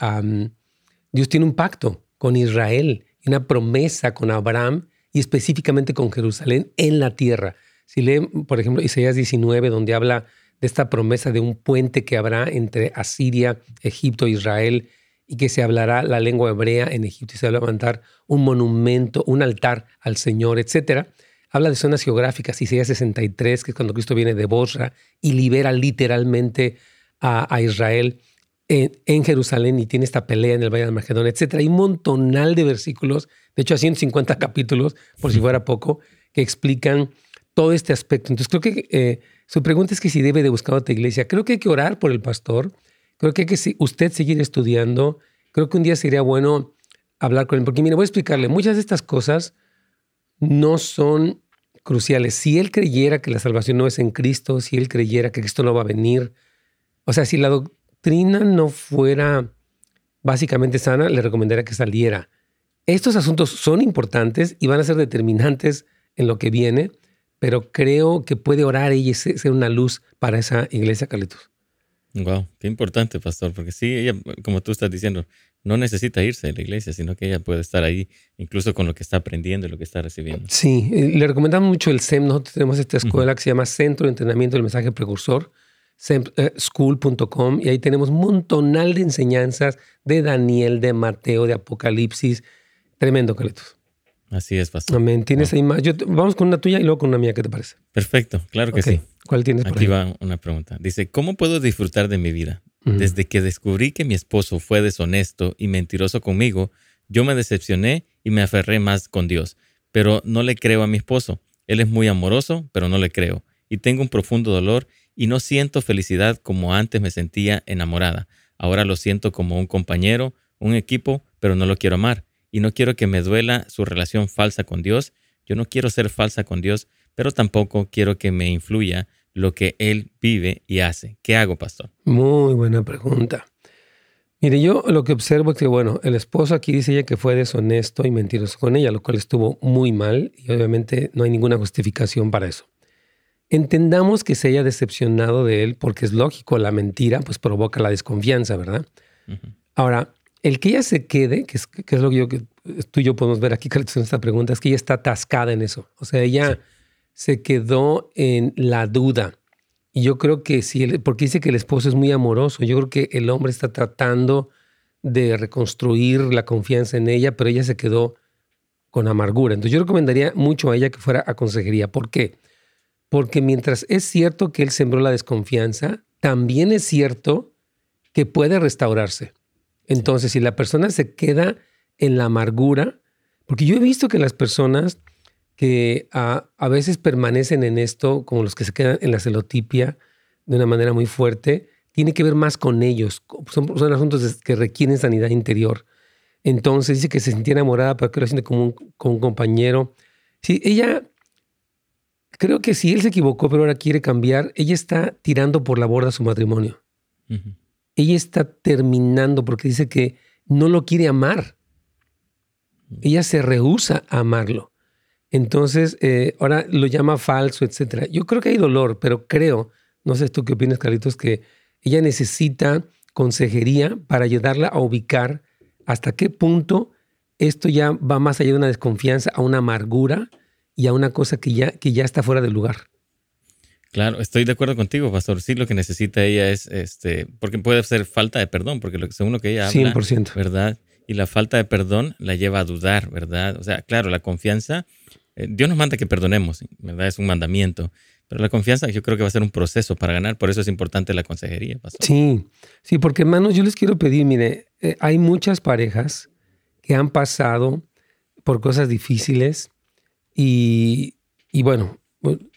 Dios 1.12 1.28
tiene 1.28 1.46
un 1.46 1.54
pacto 1.54 2.04
con 2.18 2.36
Israel, 2.36 3.04
una 3.26 3.46
promesa 3.46 4.14
con 4.14 4.30
Abraham 4.30 4.88
y 5.12 5.20
específicamente 5.20 5.94
con 5.94 6.12
Jerusalén 6.12 6.72
en 6.76 6.98
la 7.00 7.14
tierra. 7.16 7.56
Si 7.86 8.02
leen, 8.02 8.44
por 8.46 8.60
ejemplo, 8.60 8.82
Isaías 8.82 9.14
19, 9.14 9.70
donde 9.70 9.94
habla 9.94 10.26
de 10.60 10.66
esta 10.66 10.90
promesa 10.90 11.32
de 11.32 11.40
un 11.40 11.54
puente 11.54 12.04
que 12.04 12.16
habrá 12.16 12.48
entre 12.48 12.92
Asiria, 12.94 13.58
Egipto 13.82 14.26
e 14.26 14.30
Israel, 14.30 14.88
y 15.26 15.36
que 15.36 15.48
se 15.48 15.62
hablará 15.62 16.02
la 16.02 16.20
lengua 16.20 16.50
hebrea 16.50 16.86
en 16.90 17.04
Egipto 17.04 17.34
y 17.34 17.38
se 17.38 17.46
va 17.46 17.50
a 17.50 17.60
levantar 17.60 18.02
un 18.26 18.44
monumento, 18.44 19.24
un 19.26 19.42
altar 19.42 19.86
al 20.00 20.16
Señor, 20.16 20.58
etcétera. 20.58 21.08
Habla 21.50 21.70
de 21.70 21.76
zonas 21.76 22.02
geográficas, 22.02 22.60
Isaías 22.62 22.86
63, 22.86 23.64
que 23.64 23.70
es 23.72 23.74
cuando 23.74 23.94
Cristo 23.94 24.14
viene 24.14 24.34
de 24.34 24.46
Bosra 24.46 24.92
y 25.20 25.32
libera 25.32 25.72
literalmente 25.72 26.76
a, 27.20 27.60
Israel 27.60 28.20
en, 28.68 29.24
Jerusalén 29.24 29.78
y 29.78 29.86
tiene 29.86 30.04
esta 30.04 30.26
pelea 30.26 30.54
en 30.54 30.62
el 30.62 30.70
Valle 30.70 30.86
de 30.86 30.90
Magedón, 30.90 31.26
etc. 31.26 31.54
Hay 31.54 31.66
un 31.66 31.76
montonal 31.76 32.54
de 32.54 32.64
versículos, 32.64 33.28
de 33.56 33.62
hecho, 33.62 33.74
a 33.74 33.78
150 33.78 34.38
capítulos, 34.38 34.96
por 35.20 35.32
si 35.32 35.40
fuera 35.40 35.64
poco, 35.64 36.00
que 36.32 36.42
explican 36.42 37.10
todo 37.54 37.72
este 37.72 37.92
aspecto. 37.92 38.32
Entonces, 38.32 38.48
creo 38.48 38.60
que 38.60 38.88
eh, 38.90 39.20
su 39.46 39.62
pregunta 39.62 39.94
es 39.94 40.00
que 40.00 40.10
si 40.10 40.22
debe 40.22 40.42
de 40.42 40.48
buscar 40.48 40.74
otra 40.74 40.92
iglesia. 40.92 41.28
Creo 41.28 41.44
que 41.44 41.54
hay 41.54 41.58
que 41.58 41.68
orar 41.68 41.98
por 41.98 42.10
el 42.10 42.20
pastor. 42.20 42.72
Creo 43.16 43.32
que 43.32 43.42
hay 43.42 43.46
que 43.46 43.76
usted 43.78 44.12
seguir 44.12 44.40
estudiando. 44.40 45.18
Creo 45.52 45.68
que 45.68 45.76
un 45.76 45.82
día 45.82 45.96
sería 45.96 46.20
bueno 46.20 46.74
hablar 47.18 47.46
con 47.46 47.58
él. 47.58 47.64
Porque, 47.64 47.82
mire, 47.82 47.94
voy 47.94 48.02
a 48.02 48.06
explicarle, 48.06 48.48
muchas 48.48 48.74
de 48.74 48.80
estas 48.80 49.02
cosas 49.02 49.54
no 50.38 50.78
son 50.78 51.42
cruciales. 51.82 52.34
Si 52.34 52.58
él 52.58 52.70
creyera 52.70 53.22
que 53.22 53.30
la 53.30 53.38
salvación 53.38 53.78
no 53.78 53.86
es 53.86 53.98
en 53.98 54.10
Cristo, 54.10 54.60
si 54.60 54.76
él 54.76 54.88
creyera 54.88 55.30
que 55.30 55.40
Cristo 55.40 55.62
no 55.62 55.72
va 55.72 55.82
a 55.82 55.84
venir, 55.84 56.32
o 57.04 57.12
sea, 57.12 57.24
si 57.24 57.36
la 57.36 57.48
doctrina 57.48 58.40
no 58.40 58.68
fuera 58.68 59.52
básicamente 60.22 60.80
sana, 60.80 61.08
le 61.08 61.22
recomendaría 61.22 61.64
que 61.64 61.74
saliera. 61.74 62.28
Estos 62.84 63.14
asuntos 63.14 63.50
son 63.50 63.80
importantes 63.80 64.56
y 64.58 64.66
van 64.66 64.80
a 64.80 64.84
ser 64.84 64.96
determinantes 64.96 65.86
en 66.16 66.26
lo 66.26 66.38
que 66.38 66.50
viene, 66.50 66.90
pero 67.38 67.70
creo 67.72 68.24
que 68.24 68.36
puede 68.36 68.64
orar 68.64 68.92
ella 68.92 69.10
y 69.10 69.14
ser 69.14 69.52
una 69.52 69.68
luz 69.68 70.02
para 70.18 70.38
esa 70.38 70.68
iglesia, 70.70 71.06
Carlitos. 71.06 71.50
Wow, 72.14 72.48
qué 72.58 72.66
importante, 72.66 73.20
pastor, 73.20 73.52
porque 73.52 73.72
sí, 73.72 73.94
ella, 73.94 74.14
como 74.42 74.62
tú 74.62 74.72
estás 74.72 74.90
diciendo, 74.90 75.26
no 75.64 75.76
necesita 75.76 76.22
irse 76.22 76.46
de 76.46 76.52
la 76.54 76.62
iglesia, 76.62 76.92
sino 76.92 77.14
que 77.14 77.26
ella 77.26 77.40
puede 77.40 77.60
estar 77.60 77.84
ahí, 77.84 78.08
incluso 78.38 78.72
con 78.72 78.86
lo 78.86 78.94
que 78.94 79.02
está 79.02 79.18
aprendiendo 79.18 79.66
y 79.66 79.70
lo 79.70 79.76
que 79.76 79.84
está 79.84 80.00
recibiendo. 80.00 80.46
Sí, 80.48 80.90
eh, 80.94 81.10
le 81.14 81.26
recomendamos 81.26 81.68
mucho 81.68 81.90
el 81.90 82.00
SEM. 82.00 82.26
Nosotros 82.26 82.54
tenemos 82.54 82.78
esta 82.78 82.96
escuela 82.96 83.34
que 83.34 83.42
se 83.42 83.50
llama 83.50 83.66
Centro 83.66 84.06
de 84.06 84.10
Entrenamiento 84.10 84.56
del 84.56 84.62
Mensaje 84.62 84.92
Precursor, 84.92 85.52
semschool.com, 85.96 87.60
y 87.60 87.68
ahí 87.68 87.78
tenemos 87.78 88.08
un 88.08 88.16
montonal 88.16 88.94
de 88.94 89.02
enseñanzas 89.02 89.78
de 90.04 90.22
Daniel, 90.22 90.80
de 90.80 90.92
Mateo, 90.92 91.46
de 91.46 91.54
Apocalipsis. 91.54 92.44
Tremendo, 92.98 93.36
Carlitos. 93.36 93.75
Así 94.30 94.56
es, 94.56 94.70
pastor. 94.70 94.96
Amén. 94.96 95.24
¿Tienes 95.24 95.52
ahí 95.52 95.62
más? 95.62 95.82
Yo, 95.82 95.92
vamos 96.06 96.34
con 96.34 96.48
una 96.48 96.60
tuya 96.60 96.80
y 96.80 96.82
luego 96.82 96.98
con 96.98 97.10
una 97.10 97.18
mía, 97.18 97.32
¿qué 97.32 97.42
te 97.42 97.48
parece? 97.48 97.76
Perfecto, 97.92 98.42
claro 98.50 98.72
que 98.72 98.82
sí. 98.82 99.00
¿Cuál 99.26 99.44
tienes 99.44 99.64
por 99.64 99.76
Aquí 99.76 99.86
va 99.86 100.14
una 100.20 100.36
pregunta. 100.36 100.76
Dice, 100.80 101.10
¿cómo 101.10 101.36
puedo 101.36 101.60
disfrutar 101.60 102.08
de 102.08 102.18
mi 102.18 102.32
vida? 102.32 102.62
Desde 102.84 103.24
que 103.24 103.40
descubrí 103.40 103.90
que 103.90 104.04
mi 104.04 104.14
esposo 104.14 104.60
fue 104.60 104.80
deshonesto 104.80 105.56
y 105.58 105.66
mentiroso 105.66 106.20
conmigo, 106.20 106.70
yo 107.08 107.24
me 107.24 107.34
decepcioné 107.34 108.06
y 108.22 108.30
me 108.30 108.42
aferré 108.42 108.78
más 108.78 109.08
con 109.08 109.26
Dios. 109.26 109.56
Pero 109.90 110.22
no 110.24 110.44
le 110.44 110.54
creo 110.54 110.84
a 110.84 110.86
mi 110.86 110.98
esposo. 110.98 111.40
Él 111.66 111.80
es 111.80 111.88
muy 111.88 112.06
amoroso, 112.06 112.68
pero 112.70 112.88
no 112.88 112.98
le 112.98 113.10
creo. 113.10 113.42
Y 113.68 113.78
tengo 113.78 114.02
un 114.02 114.08
profundo 114.08 114.52
dolor 114.52 114.86
y 115.16 115.26
no 115.26 115.40
siento 115.40 115.82
felicidad 115.82 116.36
como 116.36 116.74
antes 116.74 117.00
me 117.00 117.10
sentía 117.10 117.64
enamorada. 117.66 118.28
Ahora 118.56 118.84
lo 118.84 118.94
siento 118.94 119.32
como 119.32 119.58
un 119.58 119.66
compañero, 119.66 120.34
un 120.60 120.74
equipo, 120.76 121.24
pero 121.40 121.56
no 121.56 121.66
lo 121.66 121.76
quiero 121.76 121.96
amar 121.96 122.25
y 122.50 122.60
no 122.60 122.72
quiero 122.72 122.96
que 122.96 123.06
me 123.06 123.22
duela 123.22 123.66
su 123.68 123.84
relación 123.84 124.28
falsa 124.28 124.64
con 124.64 124.82
Dios. 124.82 125.12
Yo 125.44 125.56
no 125.56 125.64
quiero 125.64 125.90
ser 125.90 126.08
falsa 126.10 126.44
con 126.44 126.60
Dios, 126.60 126.88
pero 127.14 127.30
tampoco 127.30 127.88
quiero 127.90 128.18
que 128.18 128.32
me 128.32 128.48
influya 128.48 129.08
lo 129.32 129.54
que 129.54 129.76
Él 129.78 130.12
vive 130.20 130.62
y 130.66 130.80
hace. 130.80 131.18
¿Qué 131.22 131.36
hago, 131.36 131.56
pastor? 131.56 131.90
Muy 132.04 132.54
buena 132.54 132.82
pregunta. 132.82 133.44
Mire, 134.40 134.60
yo 134.60 134.84
lo 134.86 135.02
que 135.02 135.12
observo 135.12 135.52
es 135.52 135.58
que, 135.58 135.66
bueno, 135.66 135.98
el 136.02 136.14
esposo 136.14 136.54
aquí 136.54 136.72
dice 136.72 136.92
ella 136.92 137.04
que 137.04 137.16
fue 137.16 137.34
deshonesto 137.34 138.06
y 138.06 138.10
mentiroso 138.10 138.58
con 138.58 138.76
ella, 138.76 138.90
lo 138.90 139.02
cual 139.02 139.16
estuvo 139.16 139.58
muy 139.62 139.92
mal 139.92 140.32
y 140.36 140.52
obviamente 140.52 141.10
no 141.14 141.24
hay 141.24 141.30
ninguna 141.30 141.56
justificación 141.56 142.30
para 142.30 142.46
eso. 142.46 142.66
Entendamos 143.48 144.24
que 144.24 144.34
se 144.34 144.48
haya 144.48 144.62
decepcionado 144.62 145.44
de 145.44 145.62
él 145.62 145.76
porque 145.76 146.04
es 146.04 146.12
lógico, 146.12 146.58
la 146.58 146.70
mentira 146.70 147.20
pues 147.20 147.38
provoca 147.38 147.80
la 147.80 147.90
desconfianza, 147.90 148.56
¿verdad? 148.56 148.86
Ahora, 149.74 150.14
el 150.42 150.60
que 150.60 150.70
ella 150.70 150.82
se 150.82 151.06
quede, 151.06 151.44
que 151.44 151.56
es, 151.56 151.66
que 151.66 151.96
es 151.96 152.00
lo 152.00 152.10
que, 152.10 152.16
yo, 152.16 152.28
que 152.28 152.42
tú 152.90 153.00
y 153.00 153.04
yo 153.04 153.16
podemos 153.16 153.40
ver 153.40 153.52
aquí, 153.52 153.68
Carlitos, 153.68 153.96
en 153.96 154.02
esta 154.02 154.20
pregunta, 154.20 154.52
es 154.52 154.60
que 154.60 154.68
ella 154.68 154.76
está 154.76 154.94
atascada 154.94 155.52
en 155.52 155.62
eso. 155.62 155.88
O 155.98 156.04
sea, 156.04 156.22
ella 156.22 156.58
se 157.12 157.42
quedó 157.42 158.10
en 158.14 158.52
la 158.56 158.86
duda. 158.86 159.34
Y 159.92 160.02
yo 160.02 160.18
creo 160.18 160.42
que 160.42 160.60
sí, 160.60 160.98
porque 160.98 161.24
dice 161.24 161.40
que 161.40 161.48
el 161.48 161.54
esposo 161.54 161.88
es 161.88 161.94
muy 161.94 162.12
amoroso, 162.12 162.62
yo 162.64 162.76
creo 162.76 162.90
que 162.90 163.08
el 163.12 163.30
hombre 163.30 163.50
está 163.50 163.72
tratando 163.72 164.50
de 165.02 165.36
reconstruir 165.36 166.20
la 166.20 166.44
confianza 166.44 166.96
en 166.96 167.08
ella, 167.08 167.36
pero 167.36 167.48
ella 167.48 167.64
se 167.64 167.76
quedó 167.76 168.16
con 168.90 169.08
amargura. 169.08 169.54
Entonces 169.54 169.72
yo 169.72 169.80
recomendaría 169.80 170.32
mucho 170.34 170.70
a 170.70 170.76
ella 170.76 170.90
que 170.90 170.98
fuera 170.98 171.24
a 171.26 171.34
consejería. 171.34 171.90
¿Por 171.90 172.10
qué? 172.10 172.38
Porque 173.08 173.40
mientras 173.40 173.86
es 173.88 174.04
cierto 174.04 174.52
que 174.52 174.62
él 174.62 174.70
sembró 174.70 175.00
la 175.00 175.10
desconfianza, 175.10 176.04
también 176.20 176.72
es 176.72 176.84
cierto 176.84 177.52
que 178.12 178.26
puede 178.26 178.58
restaurarse. 178.58 179.32
Entonces, 179.86 180.32
si 180.32 180.40
la 180.40 180.56
persona 180.56 180.90
se 180.90 181.14
queda 181.14 181.56
en 181.98 182.18
la 182.18 182.24
amargura, 182.24 183.00
porque 183.46 183.64
yo 183.64 183.76
he 183.76 183.80
visto 183.80 184.08
que 184.08 184.18
las 184.18 184.32
personas 184.32 184.98
que 185.54 186.08
a, 186.12 186.50
veces 186.68 186.98
permanecen 186.98 187.62
en 187.62 187.78
esto, 187.78 188.24
como 188.24 188.42
los 188.42 188.54
que 188.54 188.64
se 188.64 188.72
quedan 188.72 188.98
en 189.00 189.10
la 189.10 189.20
celotipia 189.20 189.96
de 190.44 190.56
una 190.56 190.66
manera 190.66 190.92
muy 190.92 191.06
fuerte, 191.06 191.70
tiene 191.92 192.12
que 192.12 192.22
ver 192.22 192.34
más 192.34 192.58
con 192.58 192.82
ellos. 192.82 193.22
Son, 193.50 193.92
asuntos 193.92 194.36
que 194.42 194.54
requieren 194.54 194.98
sanidad 194.98 195.30
interior. 195.30 195.86
Entonces 196.44 196.98
dice 196.98 197.08
que 197.08 197.20
se 197.20 197.30
sentía 197.30 197.52
enamorada, 197.52 197.96
pero 197.96 198.10
que 198.10 198.20
lo 198.20 198.26
siente 198.26 198.42
como 198.42 198.64
un, 198.64 198.74
un 199.02 199.18
compañero. 199.18 199.94
Sí, 200.42 200.60
ella, 200.62 201.04
creo 202.32 202.60
que 202.60 202.74
si 202.74 202.92
él 202.92 203.00
se 203.00 203.08
equivocó, 203.08 203.48
pero 203.48 203.62
ahora 203.62 203.74
quiere 203.76 204.02
cambiar, 204.02 204.52
ella 204.56 204.74
está 204.74 205.16
tirando 205.22 205.64
por 205.64 205.78
la 205.78 205.86
borda 205.86 206.12
su 206.12 206.22
matrimonio 206.22 206.82
ella 207.96 208.14
está 208.14 208.44
terminando 208.44 209.44
porque 209.44 209.68
dice 209.68 209.88
que 209.88 210.18
no 210.44 210.68
lo 210.68 210.84
quiere 210.84 211.08
amar. 211.08 211.56
Ella 213.02 213.22
se 213.22 213.42
rehúsa 213.42 214.04
a 214.08 214.20
amarlo. 214.20 214.72
Entonces, 215.30 215.98
eh, 216.00 216.36
ahora 216.38 216.66
lo 216.68 216.86
llama 216.86 217.18
falso, 217.18 217.64
etc. 217.64 218.06
Yo 218.10 218.26
creo 218.26 218.40
que 218.40 218.50
hay 218.50 218.58
dolor, 218.58 219.00
pero 219.00 219.26
creo, 219.26 219.70
no 220.04 220.14
sé 220.14 220.28
tú 220.28 220.44
qué 220.44 220.52
opinas, 220.52 220.78
Carlitos, 220.78 221.16
que 221.16 221.42
ella 221.80 222.00
necesita 222.00 222.84
consejería 223.12 223.98
para 224.06 224.24
ayudarla 224.24 224.68
a 224.68 224.78
ubicar 224.78 225.42
hasta 225.86 226.12
qué 226.12 226.30
punto 226.30 226.92
esto 227.38 227.68
ya 227.68 227.92
va 227.92 228.18
más 228.18 228.40
allá 228.40 228.50
de 228.50 228.56
una 228.56 228.66
desconfianza, 228.66 229.30
a 229.34 229.40
una 229.40 229.58
amargura 229.58 230.30
y 230.74 230.86
a 230.86 230.92
una 230.92 231.10
cosa 231.10 231.38
que 231.38 231.52
ya, 231.52 231.72
que 231.72 231.92
ya 231.92 232.04
está 232.04 232.22
fuera 232.22 232.40
del 232.40 232.52
lugar. 232.52 232.88
Claro, 233.96 234.20
estoy 234.20 234.44
de 234.44 234.52
acuerdo 234.52 234.76
contigo, 234.76 235.10
pastor. 235.10 235.40
Sí, 235.40 235.54
lo 235.54 235.66
que 235.66 235.72
necesita 235.72 236.22
ella 236.22 236.50
es, 236.50 236.66
este, 236.66 237.26
porque 237.38 237.58
puede 237.58 237.82
ser 237.82 238.04
falta 238.04 238.38
de 238.38 238.46
perdón, 238.46 238.78
porque 238.78 238.98
lo, 238.98 239.10
según 239.10 239.32
lo 239.32 239.40
que 239.40 239.52
ella 239.52 239.68
habla, 239.68 239.94
100%. 239.94 240.34
¿verdad? 240.34 240.78
Y 241.08 241.14
la 241.14 241.26
falta 241.26 241.56
de 241.56 241.64
perdón 241.64 242.14
la 242.18 242.34
lleva 242.34 242.60
a 242.60 242.64
dudar, 242.64 243.08
¿verdad? 243.08 243.56
O 243.58 243.64
sea, 243.64 243.80
claro, 243.80 244.10
la 244.10 244.18
confianza, 244.18 244.84
eh, 245.34 245.46
Dios 245.48 245.70
nos 245.70 245.78
manda 245.78 245.96
que 245.96 246.06
perdonemos, 246.06 246.62
¿verdad? 246.76 247.06
Es 247.06 247.18
un 247.18 247.24
mandamiento. 247.24 247.90
Pero 248.28 248.42
la 248.42 248.50
confianza 248.50 248.86
yo 248.90 249.00
creo 249.00 249.16
que 249.16 249.22
va 249.22 249.28
a 249.28 249.32
ser 249.32 249.42
un 249.42 249.48
proceso 249.48 249.96
para 249.96 250.12
ganar, 250.12 250.36
por 250.36 250.50
eso 250.50 250.60
es 250.60 250.68
importante 250.68 251.14
la 251.14 251.22
consejería, 251.22 251.78
pastor. 251.78 252.04
Sí, 252.04 252.44
sí, 252.82 252.98
porque 252.98 253.22
hermanos, 253.22 253.54
yo 253.54 253.64
les 253.64 253.74
quiero 253.74 253.96
pedir, 253.96 254.26
mire, 254.26 254.66
eh, 254.82 254.96
hay 255.00 255.16
muchas 255.16 255.62
parejas 255.62 256.28
que 256.82 256.94
han 256.94 257.08
pasado 257.08 257.82
por 258.44 258.60
cosas 258.60 258.90
difíciles 258.90 259.70
y, 260.34 261.14
y 261.50 261.62
bueno, 261.62 261.98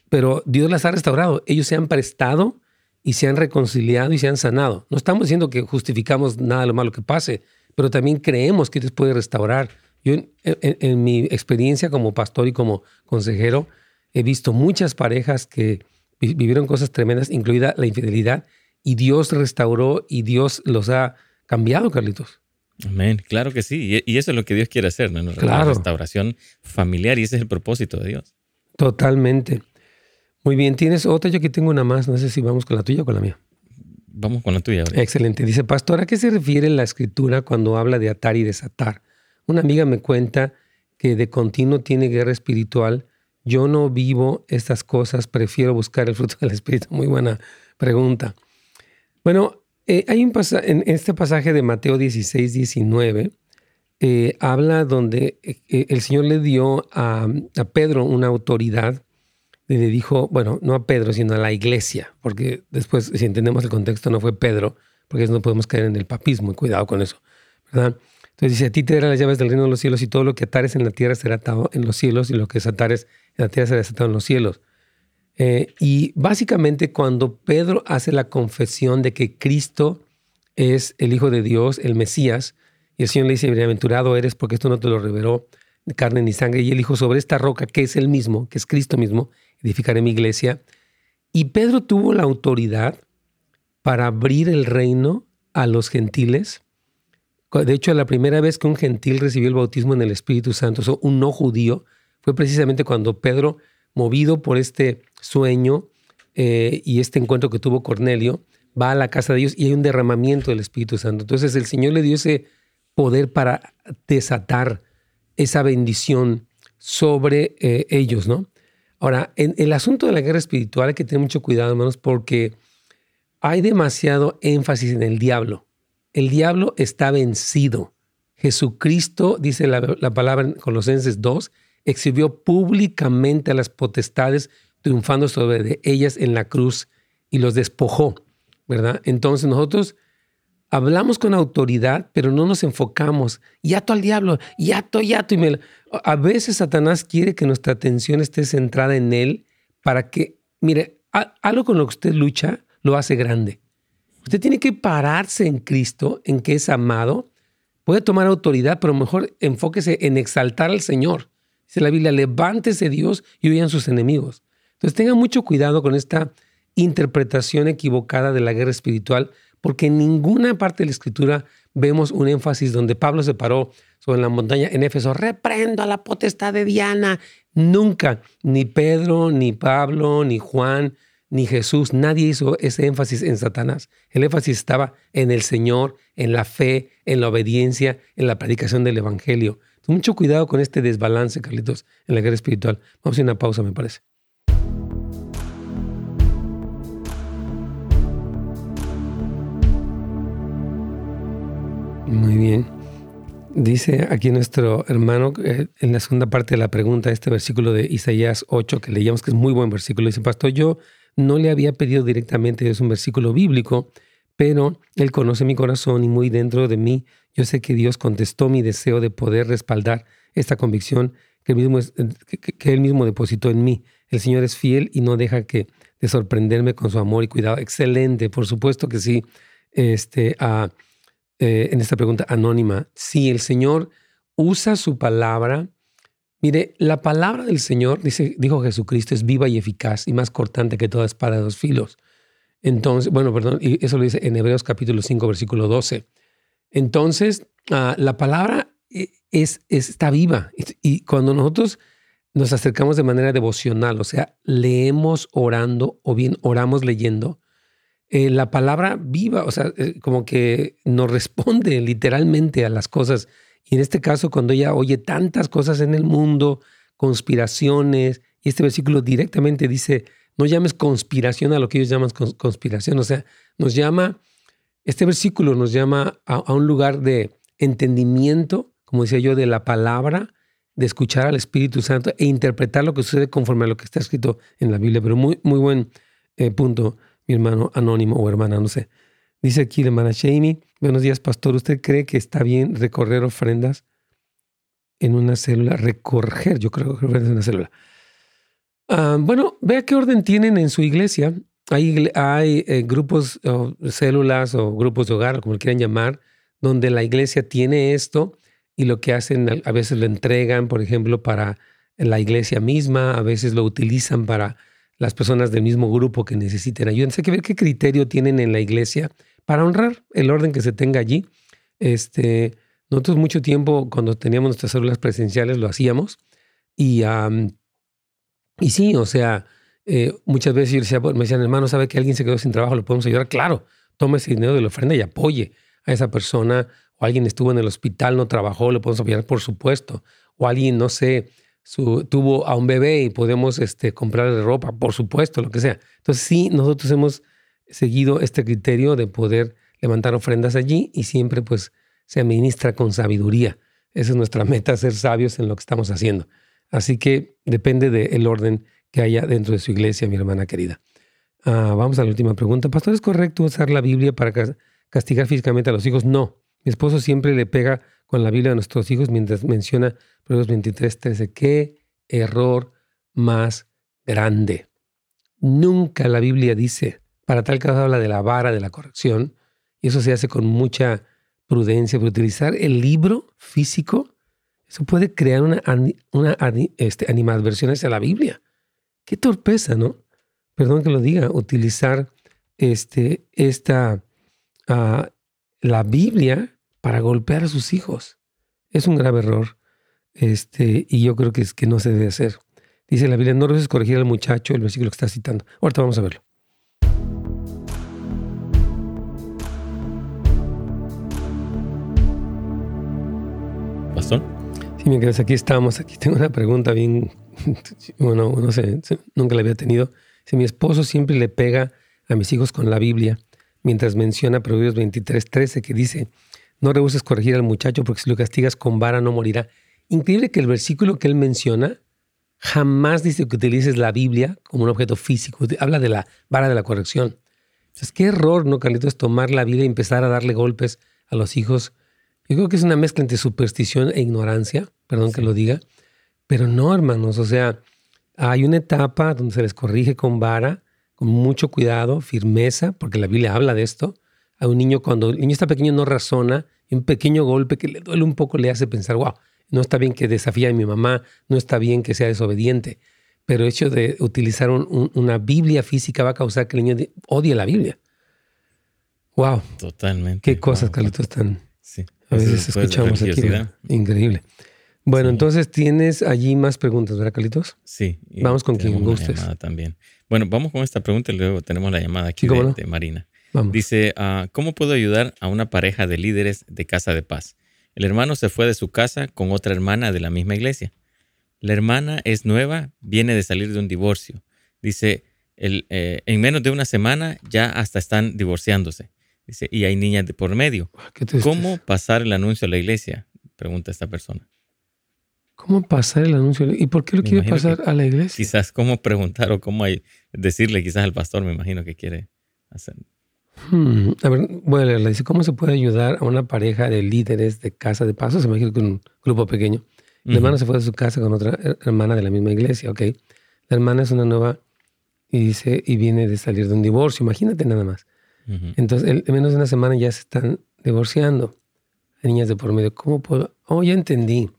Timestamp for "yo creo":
296.58-296.98, 401.04-401.32, 442.28-442.50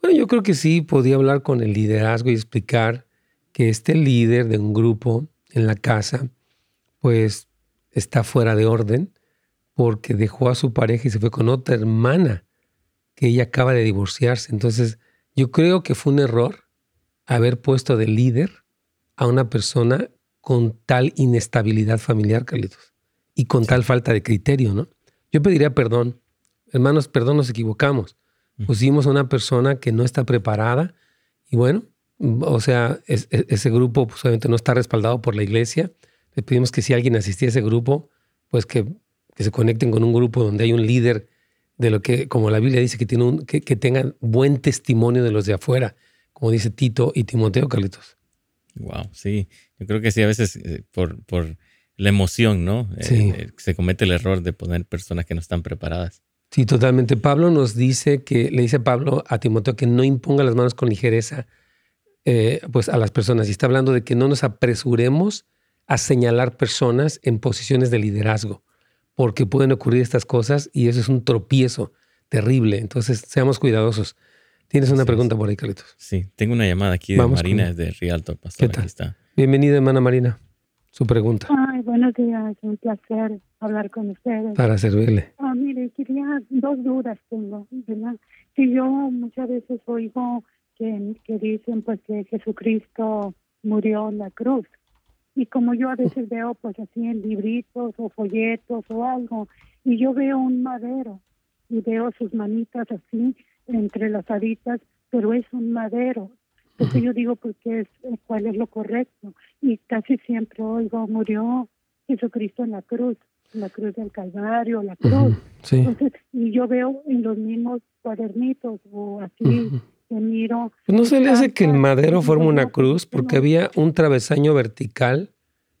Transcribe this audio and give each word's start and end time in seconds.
Bueno, 0.00 0.16
yo 0.16 0.26
creo 0.26 0.42
que 0.42 0.54
sí 0.54 0.80
podía 0.80 1.16
hablar 1.16 1.42
con 1.42 1.62
el 1.62 1.72
liderazgo 1.72 2.30
y 2.30 2.34
explicar 2.34 3.06
que 3.52 3.68
este 3.68 3.94
líder 3.94 4.48
de 4.48 4.58
un 4.58 4.72
grupo 4.72 5.28
en 5.50 5.66
la 5.66 5.74
casa, 5.74 6.28
pues 7.00 7.48
está 7.90 8.22
fuera 8.22 8.54
de 8.54 8.66
orden 8.66 9.12
porque 9.74 10.14
dejó 10.14 10.48
a 10.48 10.54
su 10.54 10.72
pareja 10.72 11.08
y 11.08 11.10
se 11.10 11.20
fue 11.20 11.30
con 11.30 11.48
otra 11.48 11.74
hermana 11.74 12.44
que 13.14 13.28
ella 13.28 13.44
acaba 13.44 13.72
de 13.72 13.82
divorciarse. 13.82 14.52
Entonces, 14.52 14.98
yo 15.34 15.50
creo 15.50 15.82
que 15.82 15.94
fue 15.94 16.12
un 16.12 16.18
error 16.20 16.64
haber 17.26 17.60
puesto 17.60 17.96
de 17.96 18.06
líder 18.06 18.64
a 19.16 19.26
una 19.26 19.50
persona 19.50 20.10
con 20.40 20.78
tal 20.86 21.12
inestabilidad 21.16 21.98
familiar, 21.98 22.44
Carlitos, 22.44 22.94
y 23.34 23.46
con 23.46 23.66
tal 23.66 23.84
falta 23.84 24.12
de 24.12 24.22
criterio, 24.22 24.72
¿no? 24.72 24.88
Yo 25.30 25.42
pediría 25.42 25.74
perdón. 25.74 26.20
Hermanos, 26.72 27.08
perdón, 27.08 27.36
nos 27.36 27.50
equivocamos. 27.50 28.16
Pusimos 28.66 29.06
a 29.06 29.10
una 29.10 29.28
persona 29.28 29.76
que 29.76 29.92
no 29.92 30.04
está 30.04 30.24
preparada 30.24 30.94
y 31.48 31.56
bueno, 31.56 31.84
o 32.18 32.60
sea, 32.60 32.98
ese 33.06 33.70
grupo 33.70 34.08
pues, 34.08 34.24
obviamente 34.24 34.48
no 34.48 34.56
está 34.56 34.74
respaldado 34.74 35.22
por 35.22 35.36
la 35.36 35.44
iglesia 35.44 35.92
le 36.38 36.42
pedimos 36.44 36.70
que 36.70 36.82
si 36.82 36.94
alguien 36.94 37.16
asistía 37.16 37.48
a 37.48 37.50
ese 37.50 37.60
grupo, 37.62 38.10
pues 38.46 38.64
que, 38.64 38.86
se 39.36 39.50
conecten 39.50 39.90
con 39.90 40.04
un 40.04 40.12
grupo 40.12 40.44
donde 40.44 40.62
hay 40.62 40.72
un 40.72 40.86
líder 40.86 41.28
de 41.78 41.90
lo 41.90 42.00
que, 42.00 42.28
como 42.28 42.48
la 42.48 42.60
Biblia 42.60 42.80
dice, 42.80 42.96
que, 42.96 43.06
tiene 43.06 43.24
un, 43.24 43.44
que, 43.44 43.60
tengan 43.74 44.14
buen 44.20 44.58
testimonio 44.58 45.24
de 45.24 45.32
los 45.32 45.46
de 45.46 45.54
afuera, 45.54 45.96
como 46.32 46.52
dice 46.52 46.70
Tito 46.70 47.10
y 47.12 47.24
Timoteo, 47.24 47.68
Carlitos. 47.68 48.18
Wow, 48.76 49.08
sí. 49.10 49.48
Yo 49.80 49.86
creo 49.86 50.00
que 50.00 50.12
sí, 50.12 50.22
a 50.22 50.28
veces 50.28 50.54
eh, 50.54 50.84
por, 50.92 51.20
por 51.24 51.56
la 51.96 52.08
emoción, 52.08 52.64
¿no? 52.64 52.88
Eh, 52.98 53.32
eh, 53.36 53.50
se 53.56 53.74
comete 53.74 54.04
el 54.04 54.12
error 54.12 54.40
de 54.40 54.52
poner 54.52 54.84
personas 54.84 55.26
que 55.26 55.34
no 55.34 55.40
están 55.40 55.64
preparadas. 55.64 56.22
Sí, 56.50 56.64
totalmente. 56.66 57.16
Pablo 57.16 57.50
nos 57.50 57.74
dice 57.74 58.24
que, 58.24 58.50
le 58.50 58.62
dice 58.62 58.80
Pablo 58.80 59.24
a 59.28 59.38
Timoteo 59.38 59.76
que 59.76 59.86
no 59.86 60.02
imponga 60.04 60.44
las 60.44 60.54
manos 60.54 60.74
con 60.74 60.88
ligereza 60.88 61.46
pues 62.72 62.88
a 62.88 62.98
las 62.98 63.10
personas. 63.10 63.48
Y 63.48 63.52
está 63.52 63.66
hablando 63.66 63.92
de 63.92 64.04
que 64.04 64.14
no 64.14 64.28
nos 64.28 64.44
apresuremos 64.44 65.46
a 65.86 65.96
señalar 65.96 66.56
personas 66.56 67.20
en 67.22 67.38
posiciones 67.38 67.90
de 67.90 67.98
liderazgo, 67.98 68.62
porque 69.14 69.46
pueden 69.46 69.72
ocurrir 69.72 70.02
estas 70.02 70.26
cosas 70.26 70.68
y 70.72 70.88
eso 70.88 71.00
es 71.00 71.08
un 71.08 71.24
tropiezo 71.24 71.92
terrible. 72.28 72.78
Entonces, 72.78 73.24
seamos 73.26 73.58
cuidadosos. 73.58 74.16
¿Tienes 74.68 74.90
una 74.90 75.06
pregunta 75.06 75.34
por 75.34 75.48
ahí, 75.48 75.56
Carlitos? 75.56 75.86
Sí, 75.96 76.26
tengo 76.36 76.52
una 76.52 76.66
llamada 76.66 76.92
aquí 76.92 77.14
de 77.14 77.26
Marina, 77.26 77.72
de 77.72 77.90
Rialto, 77.92 78.36
pastor. 78.36 78.68
¿Qué 78.68 78.74
tal? 78.74 78.84
está. 78.84 79.16
Bienvenida, 79.34 79.76
hermana 79.76 80.02
Marina. 80.02 80.38
Su 80.90 81.06
pregunta. 81.06 81.46
Ay, 81.50 81.82
buenos 81.82 82.14
días, 82.14 82.56
un 82.62 82.76
placer 82.76 83.40
hablar 83.60 83.90
con 83.90 84.10
ustedes. 84.10 84.54
Para 84.56 84.78
servirle. 84.78 85.32
Ah, 85.38 85.54
mire, 85.54 85.90
quería, 85.90 86.40
dos 86.48 86.82
dudas 86.82 87.18
tengo, 87.28 87.66
¿verdad? 87.70 88.16
Que 88.54 88.70
yo 88.70 88.84
muchas 88.84 89.48
veces 89.48 89.80
oigo 89.86 90.44
que, 90.76 91.14
que 91.24 91.38
dicen 91.38 91.82
pues 91.82 92.00
que 92.06 92.24
Jesucristo 92.24 93.34
murió 93.62 94.08
en 94.08 94.18
la 94.18 94.30
cruz. 94.30 94.66
Y 95.34 95.46
como 95.46 95.74
yo 95.74 95.90
a 95.90 95.94
veces 95.94 96.28
veo 96.28 96.54
pues 96.54 96.78
así 96.80 97.06
en 97.06 97.22
libritos 97.22 97.94
o 97.96 98.08
folletos 98.08 98.84
o 98.88 99.04
algo, 99.04 99.48
y 99.84 99.98
yo 99.98 100.12
veo 100.12 100.38
un 100.38 100.62
madero 100.62 101.20
y 101.68 101.80
veo 101.80 102.10
sus 102.18 102.34
manitas 102.34 102.86
así 102.90 103.36
entre 103.66 104.08
las 104.08 104.28
haditas, 104.30 104.80
pero 105.10 105.32
es 105.32 105.44
un 105.52 105.72
madero. 105.72 106.30
Entonces 106.78 107.02
yo 107.02 107.12
digo, 107.12 107.34
pues, 107.36 107.56
¿qué 107.62 107.80
es, 107.80 107.88
¿cuál 108.26 108.46
es 108.46 108.56
lo 108.56 108.68
correcto? 108.68 109.34
Y 109.60 109.78
casi 109.88 110.16
siempre 110.18 110.62
oigo, 110.62 111.08
murió 111.08 111.68
Jesucristo 112.06 112.62
en 112.62 112.70
la 112.70 112.82
cruz, 112.82 113.16
en 113.52 113.60
la 113.62 113.68
cruz 113.68 113.94
del 113.96 114.12
Calvario, 114.12 114.82
la 114.82 114.94
cruz. 114.94 115.36
Entonces, 115.72 116.12
y 116.32 116.52
yo 116.52 116.68
veo 116.68 117.02
en 117.06 117.22
los 117.22 117.36
mismos 117.36 117.82
cuadernitos 118.02 118.80
o 118.92 119.20
así, 119.20 119.70
miro. 120.08 120.72
¿No 120.86 121.04
se 121.04 121.20
le 121.20 121.30
hace 121.30 121.52
que 121.52 121.64
el 121.64 121.74
madero 121.74 122.22
forma 122.22 122.46
una 122.46 122.70
cruz? 122.70 123.06
Porque 123.06 123.36
había 123.36 123.70
un 123.74 123.92
travesaño 123.92 124.54
vertical 124.54 125.30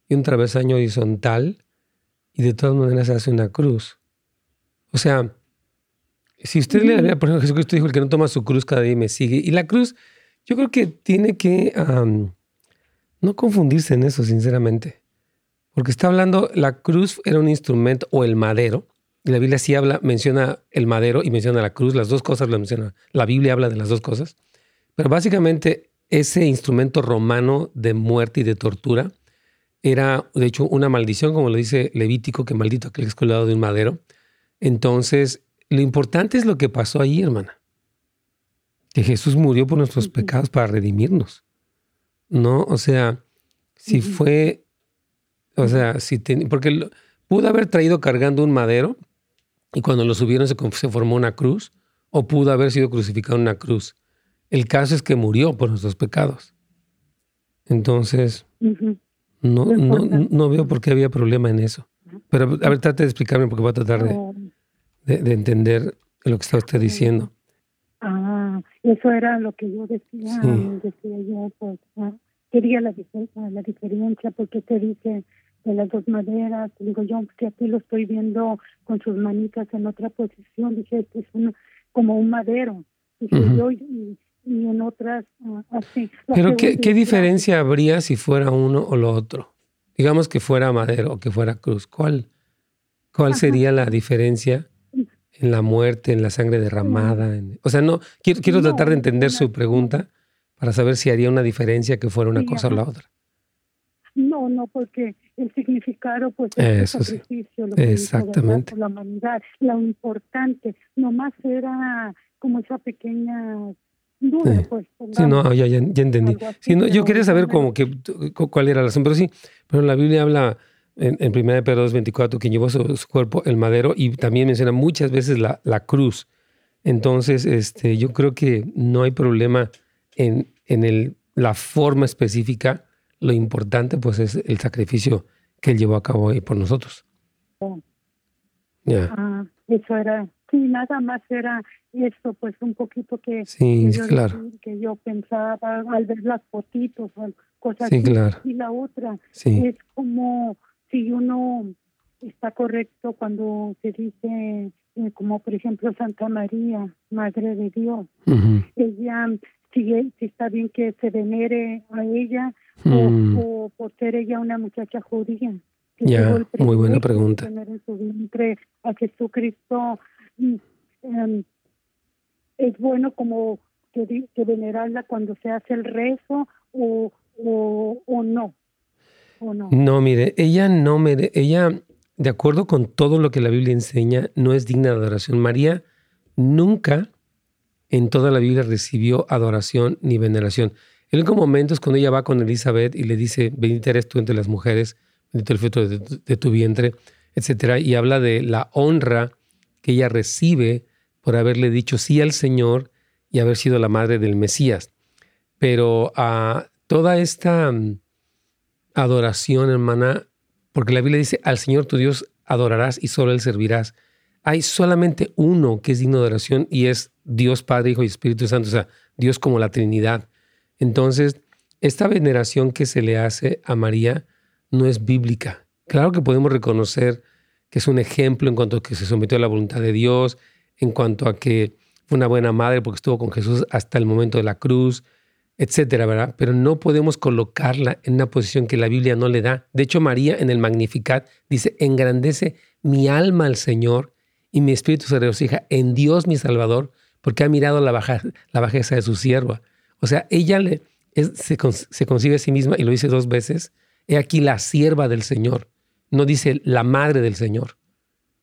y 0.08 0.14
un 0.14 0.22
travesaño 0.22 0.76
horizontal 0.76 1.58
y 2.32 2.42
de 2.42 2.54
todas 2.54 2.74
maneras 2.74 3.06
se 3.06 3.14
hace 3.14 3.30
una 3.30 3.50
cruz. 3.50 3.98
O 4.92 4.98
sea, 4.98 5.34
si 6.38 6.58
usted 6.58 6.82
le 6.82 6.96
haría, 6.96 7.18
por 7.18 7.28
ejemplo, 7.28 7.42
Jesucristo 7.42 7.76
dijo, 7.76 7.86
el 7.86 7.92
que 7.92 8.00
no 8.00 8.08
toma 8.08 8.28
su 8.28 8.44
cruz 8.44 8.64
cada 8.64 8.82
día 8.82 8.96
me 8.96 9.08
sigue. 9.08 9.36
Y 9.36 9.50
la 9.50 9.66
cruz, 9.66 9.94
yo 10.48 10.56
creo 10.56 10.70
que 10.70 10.86
tiene 10.86 11.36
que 11.36 11.74
no 13.20 13.36
confundirse 13.36 13.92
en 13.92 14.02
eso, 14.02 14.24
sinceramente. 14.24 15.02
Porque 15.74 15.90
está 15.90 16.06
hablando, 16.06 16.50
la 16.54 16.80
cruz 16.80 17.20
era 17.26 17.38
un 17.38 17.50
instrumento, 17.50 18.08
o 18.10 18.24
el 18.24 18.34
madero, 18.34 18.86
Y 19.24 19.30
la 19.30 19.40
Biblia 19.40 19.58
sí 19.58 19.74
habla, 19.74 20.00
menciona 20.02 20.60
el 20.70 20.86
madero 20.86 21.22
y 21.22 21.30
menciona 21.30 21.60
la 21.60 21.74
cruz, 21.74 21.94
las 21.94 22.08
dos 22.08 22.22
cosas 22.22 22.48
lo 22.48 22.58
menciona. 22.58 22.94
La 23.12 23.26
Biblia 23.26 23.52
habla 23.52 23.68
de 23.68 23.76
las 23.76 23.90
dos 23.90 24.00
cosas. 24.00 24.36
Pero 24.94 25.10
básicamente 25.10 25.90
ese 26.08 26.46
instrumento 26.46 27.02
romano 27.02 27.70
de 27.74 27.92
muerte 27.92 28.40
y 28.40 28.44
de 28.44 28.54
tortura 28.54 29.12
era, 29.82 30.30
de 30.34 30.46
hecho, 30.46 30.66
una 30.66 30.88
maldición, 30.88 31.34
como 31.34 31.50
lo 31.50 31.56
dice 31.56 31.90
Levítico, 31.92 32.46
que 32.46 32.54
maldito 32.54 32.88
aquel 32.88 33.04
que 33.04 33.08
es 33.08 33.14
colgado 33.14 33.44
de 33.44 33.52
un 33.52 33.60
madero. 33.60 33.98
Entonces, 34.60 35.42
lo 35.68 35.82
importante 35.82 36.38
es 36.38 36.46
lo 36.46 36.56
que 36.56 36.70
pasó 36.70 37.02
ahí, 37.02 37.20
hermana. 37.20 37.57
Que 38.92 39.02
Jesús 39.02 39.36
murió 39.36 39.66
por 39.66 39.78
nuestros 39.78 40.08
pecados 40.08 40.50
para 40.50 40.66
redimirnos. 40.66 41.44
¿No? 42.28 42.62
O 42.64 42.78
sea, 42.78 43.24
si 43.74 44.00
fue, 44.00 44.64
o 45.56 45.68
sea, 45.68 46.00
si 46.00 46.18
porque 46.18 46.90
pudo 47.26 47.48
haber 47.48 47.66
traído 47.66 48.00
cargando 48.00 48.44
un 48.44 48.50
madero 48.50 48.96
y 49.72 49.80
cuando 49.80 50.04
lo 50.04 50.14
subieron 50.14 50.48
se, 50.48 50.56
se 50.72 50.88
formó 50.88 51.16
una 51.16 51.34
cruz, 51.34 51.72
o 52.10 52.26
pudo 52.26 52.52
haber 52.52 52.70
sido 52.70 52.90
crucificado 52.90 53.36
en 53.36 53.42
una 53.42 53.56
cruz. 53.56 53.94
El 54.50 54.66
caso 54.66 54.94
es 54.94 55.02
que 55.02 55.14
murió 55.14 55.56
por 55.56 55.68
nuestros 55.68 55.94
pecados. 55.94 56.54
Entonces, 57.66 58.46
no, 59.42 59.66
no, 59.66 60.48
veo 60.48 60.66
por 60.66 60.80
qué 60.80 60.90
había 60.90 61.10
problema 61.10 61.50
en 61.50 61.58
eso. 61.58 61.88
Pero 62.30 62.58
a 62.62 62.68
ver, 62.68 62.78
trate 62.78 63.02
de 63.02 63.08
explicarme 63.08 63.46
porque 63.48 63.60
voy 63.62 63.70
a 63.70 63.74
tratar 63.74 64.02
de, 64.02 64.14
oh. 64.14 64.34
de, 65.04 65.32
entender 65.32 65.98
lo 66.24 66.38
que 66.38 66.42
está 66.42 66.56
usted 66.56 66.80
diciendo. 66.80 67.30
Ah, 68.00 68.37
eso 68.82 69.10
era 69.10 69.38
lo 69.38 69.52
que 69.52 69.70
yo 69.70 69.86
decía. 69.86 70.40
Decía 70.82 71.18
yo, 71.28 71.50
pues, 71.58 71.78
ah, 71.96 72.12
quería 72.50 72.80
la, 72.80 72.94
la 73.50 73.62
diferencia 73.62 74.30
porque 74.30 74.60
te 74.62 74.78
dice 74.78 75.24
de 75.64 75.74
las 75.74 75.88
dos 75.88 76.06
maderas. 76.08 76.70
Digo 76.78 77.02
yo, 77.02 77.20
que 77.36 77.46
aquí 77.46 77.66
lo 77.66 77.78
estoy 77.78 78.04
viendo 78.04 78.58
con 78.84 79.00
sus 79.00 79.16
manitas 79.16 79.68
en 79.72 79.86
otra 79.86 80.10
posición. 80.10 80.76
Dije, 80.76 81.00
este 81.00 81.20
es 81.20 81.26
como 81.92 82.16
un 82.16 82.30
madero. 82.30 82.84
Dije 83.20 83.56
yo, 83.56 83.70
y, 83.70 84.18
y 84.44 84.66
en 84.66 84.80
otras 84.80 85.24
ah, 85.44 85.62
así. 85.70 86.10
Pero 86.26 86.56
¿qué, 86.56 86.78
¿qué, 86.78 86.94
diferencia 86.94 87.60
habría 87.60 88.00
si 88.00 88.16
fuera 88.16 88.50
uno 88.50 88.82
o 88.82 88.96
lo 88.96 89.12
otro? 89.12 89.54
Digamos 89.96 90.28
que 90.28 90.40
fuera 90.40 90.72
madero 90.72 91.14
o 91.14 91.20
que 91.20 91.30
fuera 91.30 91.56
cruz. 91.56 91.86
¿Cuál, 91.86 92.28
cuál 93.12 93.34
sería 93.34 93.72
la 93.72 93.86
diferencia 93.86 94.68
en 95.40 95.50
la 95.50 95.62
muerte, 95.62 96.12
en 96.12 96.22
la 96.22 96.30
sangre 96.30 96.58
derramada? 96.58 97.40
o 97.62 97.68
sea, 97.70 97.80
no 97.80 98.00
quiero, 98.22 98.40
quiero 98.40 98.62
tratar 98.62 98.88
de 98.88 98.94
entender 98.94 99.30
su 99.30 99.52
pregunta 99.52 100.08
para 100.58 100.72
saber 100.72 100.96
si 100.96 101.10
haría 101.10 101.28
una 101.28 101.42
diferencia 101.42 101.98
que 101.98 102.10
fuera 102.10 102.30
una 102.30 102.44
cosa 102.44 102.68
o 102.68 102.70
la 102.70 102.82
otra. 102.82 103.04
No, 104.14 104.48
no, 104.48 104.66
porque 104.66 105.14
el 105.36 105.54
significado 105.54 106.32
pues 106.32 106.50
es 106.56 106.94
el 106.94 107.04
sacrificio, 107.04 107.68
lo 107.68 107.76
que 107.76 107.92
Exactamente. 107.92 108.76
la 108.76 108.88
humanidad, 108.88 109.40
lo 109.60 109.80
importante, 109.80 110.74
nomás 110.96 111.32
era 111.44 112.14
como 112.40 112.58
esa 112.58 112.78
pequeña 112.78 113.56
pues, 114.68 114.86
sí, 115.12 115.26
no, 115.26 115.52
ya, 115.52 115.66
ya, 115.66 115.78
entendí. 115.78 116.36
yo 116.90 117.04
quería 117.04 117.22
saber 117.22 117.46
como 117.46 117.72
que, 117.72 117.88
cuál 118.50 118.68
era 118.68 118.80
la 118.80 118.88
razón, 118.88 119.04
pero 119.04 119.14
sí, 119.14 119.30
pero 119.68 119.82
la 119.82 119.94
Biblia 119.94 120.22
habla 120.22 120.58
en, 120.98 121.16
en 121.20 121.36
1 121.36 121.64
Pedro 121.64 121.86
2.24 121.86 122.38
que 122.38 122.50
llevó 122.50 122.68
su, 122.68 122.84
cuerpo 123.08 123.42
el 123.46 123.56
madero 123.56 123.94
y 123.96 124.10
también 124.10 124.46
menciona 124.48 124.72
muchas 124.72 125.10
veces 125.10 125.38
la, 125.38 125.60
la, 125.64 125.80
cruz. 125.86 126.28
Entonces, 126.84 127.46
este, 127.46 127.96
yo 127.96 128.12
creo 128.12 128.34
que 128.34 128.64
no 128.74 129.04
hay 129.04 129.12
problema 129.12 129.70
en, 130.16 130.52
en 130.66 130.84
el, 130.84 131.16
la 131.34 131.54
forma 131.54 132.04
específica. 132.04 132.84
Lo 133.20 133.32
importante 133.32 133.96
pues 133.98 134.18
es 134.18 134.36
el 134.36 134.58
sacrificio 134.58 135.24
que 135.60 135.72
él 135.72 135.78
llevó 135.78 135.96
a 135.96 136.02
cabo 136.02 136.30
ahí 136.30 136.40
por 136.40 136.56
nosotros. 136.56 137.04
Ya. 138.84 139.08
Ah, 139.16 139.44
eso 139.66 139.96
era, 139.96 140.26
sí, 140.50 140.56
nada 140.56 141.00
más 141.00 141.20
era 141.28 141.62
esto, 141.92 142.32
pues 142.34 142.54
un 142.60 142.74
poquito 142.74 143.18
que, 143.18 143.44
sí, 143.44 143.90
yo, 143.92 144.06
claro. 144.06 144.50
que 144.62 144.78
yo 144.78 144.96
pensaba 144.96 145.58
al 145.60 146.06
ver 146.06 146.22
las 146.22 146.42
fotitos 146.50 147.10
o 147.16 147.30
cosas 147.58 147.88
sí, 147.90 148.02
Claro. 148.02 148.38
Y 148.44 148.54
la 148.54 148.70
otra 148.70 149.18
es 149.44 149.76
como 149.94 150.56
si 150.90 151.12
uno 151.12 151.66
está 152.20 152.50
correcto 152.50 153.12
cuando 153.12 153.76
se 153.82 153.92
dice, 153.92 154.72
eh, 154.96 155.10
como 155.14 155.38
por 155.38 155.54
ejemplo 155.54 155.92
Santa 155.94 156.28
María, 156.28 156.94
Madre 157.10 157.54
de 157.54 157.70
Dios, 157.70 158.06
ella, 158.76 159.28
si, 159.72 160.12
si 160.18 160.24
está 160.24 160.48
bien 160.48 160.68
que 160.68 160.92
se 161.00 161.10
venere 161.10 161.84
a 161.90 162.04
ella 162.04 162.54
o, 162.84 163.10
mm. 163.10 163.38
o 163.38 163.72
por 163.76 163.92
ser 163.96 164.16
ella 164.16 164.40
una 164.40 164.58
muchacha 164.58 165.00
judía. 165.00 165.52
Ya, 166.00 166.46
muy 166.58 166.76
buena 166.76 167.00
pregunta. 167.00 167.44
Tener 167.46 167.68
en 167.68 167.82
su 167.84 167.96
vientre 167.96 168.56
a 168.84 168.94
Jesucristo 168.94 169.98
mm, 170.36 170.54
em, 171.02 171.44
es 172.56 172.78
bueno 172.78 173.12
como 173.12 173.58
que, 173.92 174.28
que, 174.34 174.44
venerarla 174.44 175.02
cuando 175.02 175.34
se 175.42 175.50
hace 175.50 175.74
el 175.74 175.84
rezo 175.84 176.46
o, 176.72 177.12
o, 177.36 178.02
o 178.06 178.22
no. 178.22 178.54
¿O 179.40 179.54
no? 179.54 180.00
Mire, 180.00 180.34
ella 180.36 180.68
no 180.68 180.98
me, 180.98 181.30
ella, 181.34 181.82
de 182.16 182.30
acuerdo 182.30 182.66
con 182.66 182.86
todo 182.86 183.18
lo 183.18 183.30
que 183.30 183.40
la 183.40 183.50
Biblia 183.50 183.72
enseña, 183.72 184.30
no 184.34 184.52
es 184.52 184.66
digna 184.66 184.90
de 184.90 184.96
adoración. 184.96 185.38
María 185.38 185.84
nunca 186.36 187.10
en 187.90 188.10
toda 188.10 188.30
la 188.30 188.38
Biblia 188.38 188.62
recibió 188.62 189.26
adoración 189.28 189.98
ni 190.02 190.18
veneración. 190.18 190.72
El 191.10 191.20
único 191.20 191.34
momento 191.34 191.72
es 191.72 191.80
cuando 191.80 191.98
ella 191.98 192.10
va 192.10 192.24
con 192.24 192.40
Elizabeth 192.40 192.94
y 192.94 193.04
le 193.04 193.16
dice, 193.16 193.52
bendita 193.56 193.90
eres 193.90 194.08
tú 194.08 194.18
entre 194.18 194.34
las 194.34 194.48
mujeres, 194.48 194.96
bendito 195.32 195.52
el 195.52 195.58
fruto 195.58 195.88
de, 195.88 196.36
tu 196.36 196.50
vientre, 196.50 196.94
etcétera, 197.34 197.78
y 197.78 197.94
habla 197.94 198.20
de 198.20 198.42
la 198.42 198.68
honra 198.72 199.32
que 199.80 199.92
ella 199.92 200.08
recibe 200.08 200.84
por 201.20 201.36
haberle 201.36 201.70
dicho 201.70 201.96
sí 201.96 202.20
al 202.20 202.32
Señor 202.32 202.90
y 203.30 203.38
haber 203.38 203.56
sido 203.56 203.78
la 203.78 203.88
madre 203.88 204.18
del 204.18 204.36
Mesías. 204.36 204.92
Pero 205.58 206.12
a 206.14 206.50
ah, 206.58 206.70
toda 206.86 207.18
esta 207.18 207.72
adoración, 209.02 209.70
hermana, 209.70 210.26
porque 210.72 210.92
la 210.92 211.00
Biblia 211.00 211.18
dice, 211.18 211.40
al 211.44 211.58
Señor 211.58 211.86
tu 211.86 211.96
Dios 211.96 212.30
adorarás 212.44 212.98
y 213.02 213.08
solo 213.08 213.32
Él 213.32 213.40
servirás. 213.40 213.94
Hay 214.42 214.62
solamente 214.62 215.32
uno 215.36 215.80
que 215.82 215.92
es 215.92 215.98
digno 215.98 216.18
de 216.18 216.24
adoración 216.24 216.66
y 216.70 216.86
es 216.86 217.10
Dios 217.24 217.62
Padre, 217.62 217.90
Hijo 217.90 218.02
y 218.02 218.06
Espíritu 218.06 218.46
Santo, 218.48 218.68
o 218.68 218.72
sea, 218.72 218.88
Dios 219.16 219.38
como 219.38 219.58
la 219.58 219.70
Trinidad. 219.70 220.28
Entonces, 220.78 221.40
esta 221.80 222.08
veneración 222.08 222.72
que 222.72 222.86
se 222.86 223.02
le 223.02 223.18
hace 223.18 223.60
a 223.64 223.76
María 223.76 224.26
no 224.70 224.86
es 224.86 225.04
bíblica. 225.04 225.66
Claro 225.86 226.12
que 226.12 226.22
podemos 226.22 226.52
reconocer 226.52 227.22
que 227.70 227.78
es 227.78 227.88
un 227.88 227.98
ejemplo 227.98 228.48
en 228.48 228.56
cuanto 228.56 228.78
a 228.78 228.82
que 228.82 228.94
se 228.94 229.06
sometió 229.06 229.36
a 229.36 229.40
la 229.40 229.46
voluntad 229.46 229.80
de 229.80 229.92
Dios, 229.92 230.38
en 230.76 230.92
cuanto 230.92 231.28
a 231.28 231.36
que 231.36 231.76
fue 232.06 232.16
una 232.16 232.26
buena 232.26 232.52
madre 232.52 232.80
porque 232.80 232.96
estuvo 232.96 233.18
con 233.18 233.30
Jesús 233.30 233.66
hasta 233.70 233.98
el 233.98 234.06
momento 234.06 234.38
de 234.38 234.44
la 234.44 234.58
cruz, 234.58 235.04
etcétera, 235.58 236.06
¿verdad? 236.06 236.34
Pero 236.38 236.52
no 236.52 236.78
podemos 236.78 237.18
colocarla 237.18 237.98
en 238.04 238.14
una 238.14 238.30
posición 238.30 238.68
que 238.68 238.76
la 238.76 238.88
Biblia 238.88 239.16
no 239.16 239.28
le 239.28 239.42
da. 239.42 239.66
De 239.72 239.82
hecho, 239.82 240.00
María 240.00 240.36
en 240.38 240.50
el 240.50 240.58
Magnificat 240.58 241.28
dice, 241.50 241.76
engrandece 241.80 242.54
mi 242.82 243.08
alma 243.08 243.46
al 243.46 243.56
Señor 243.56 244.14
y 244.52 244.60
mi 244.60 244.72
espíritu 244.72 245.06
se 245.06 245.18
regocija 245.18 245.66
en 245.68 245.94
Dios 245.94 246.28
mi 246.28 246.36
Salvador 246.36 246.92
porque 247.20 247.42
ha 247.42 247.48
mirado 247.48 247.80
la, 247.80 247.92
la 248.52 248.60
bajeza 248.60 248.94
de 248.94 249.02
su 249.02 249.16
sierva. 249.16 249.60
O 250.00 250.06
sea, 250.06 250.28
ella 250.30 250.60
se, 251.34 251.58
se 251.90 252.06
concibe 252.06 252.36
a 252.36 252.38
sí 252.38 252.52
misma, 252.52 252.76
y 252.78 252.84
lo 252.84 252.92
dice 252.92 253.08
dos 253.08 253.26
veces, 253.26 253.72
he 254.06 254.16
aquí 254.16 254.40
la 254.40 254.60
sierva 254.60 255.08
del 255.08 255.22
Señor. 255.22 255.68
No 256.10 256.24
dice 256.24 256.60
la 256.64 256.84
madre 256.84 257.20
del 257.20 257.34
Señor. 257.34 257.76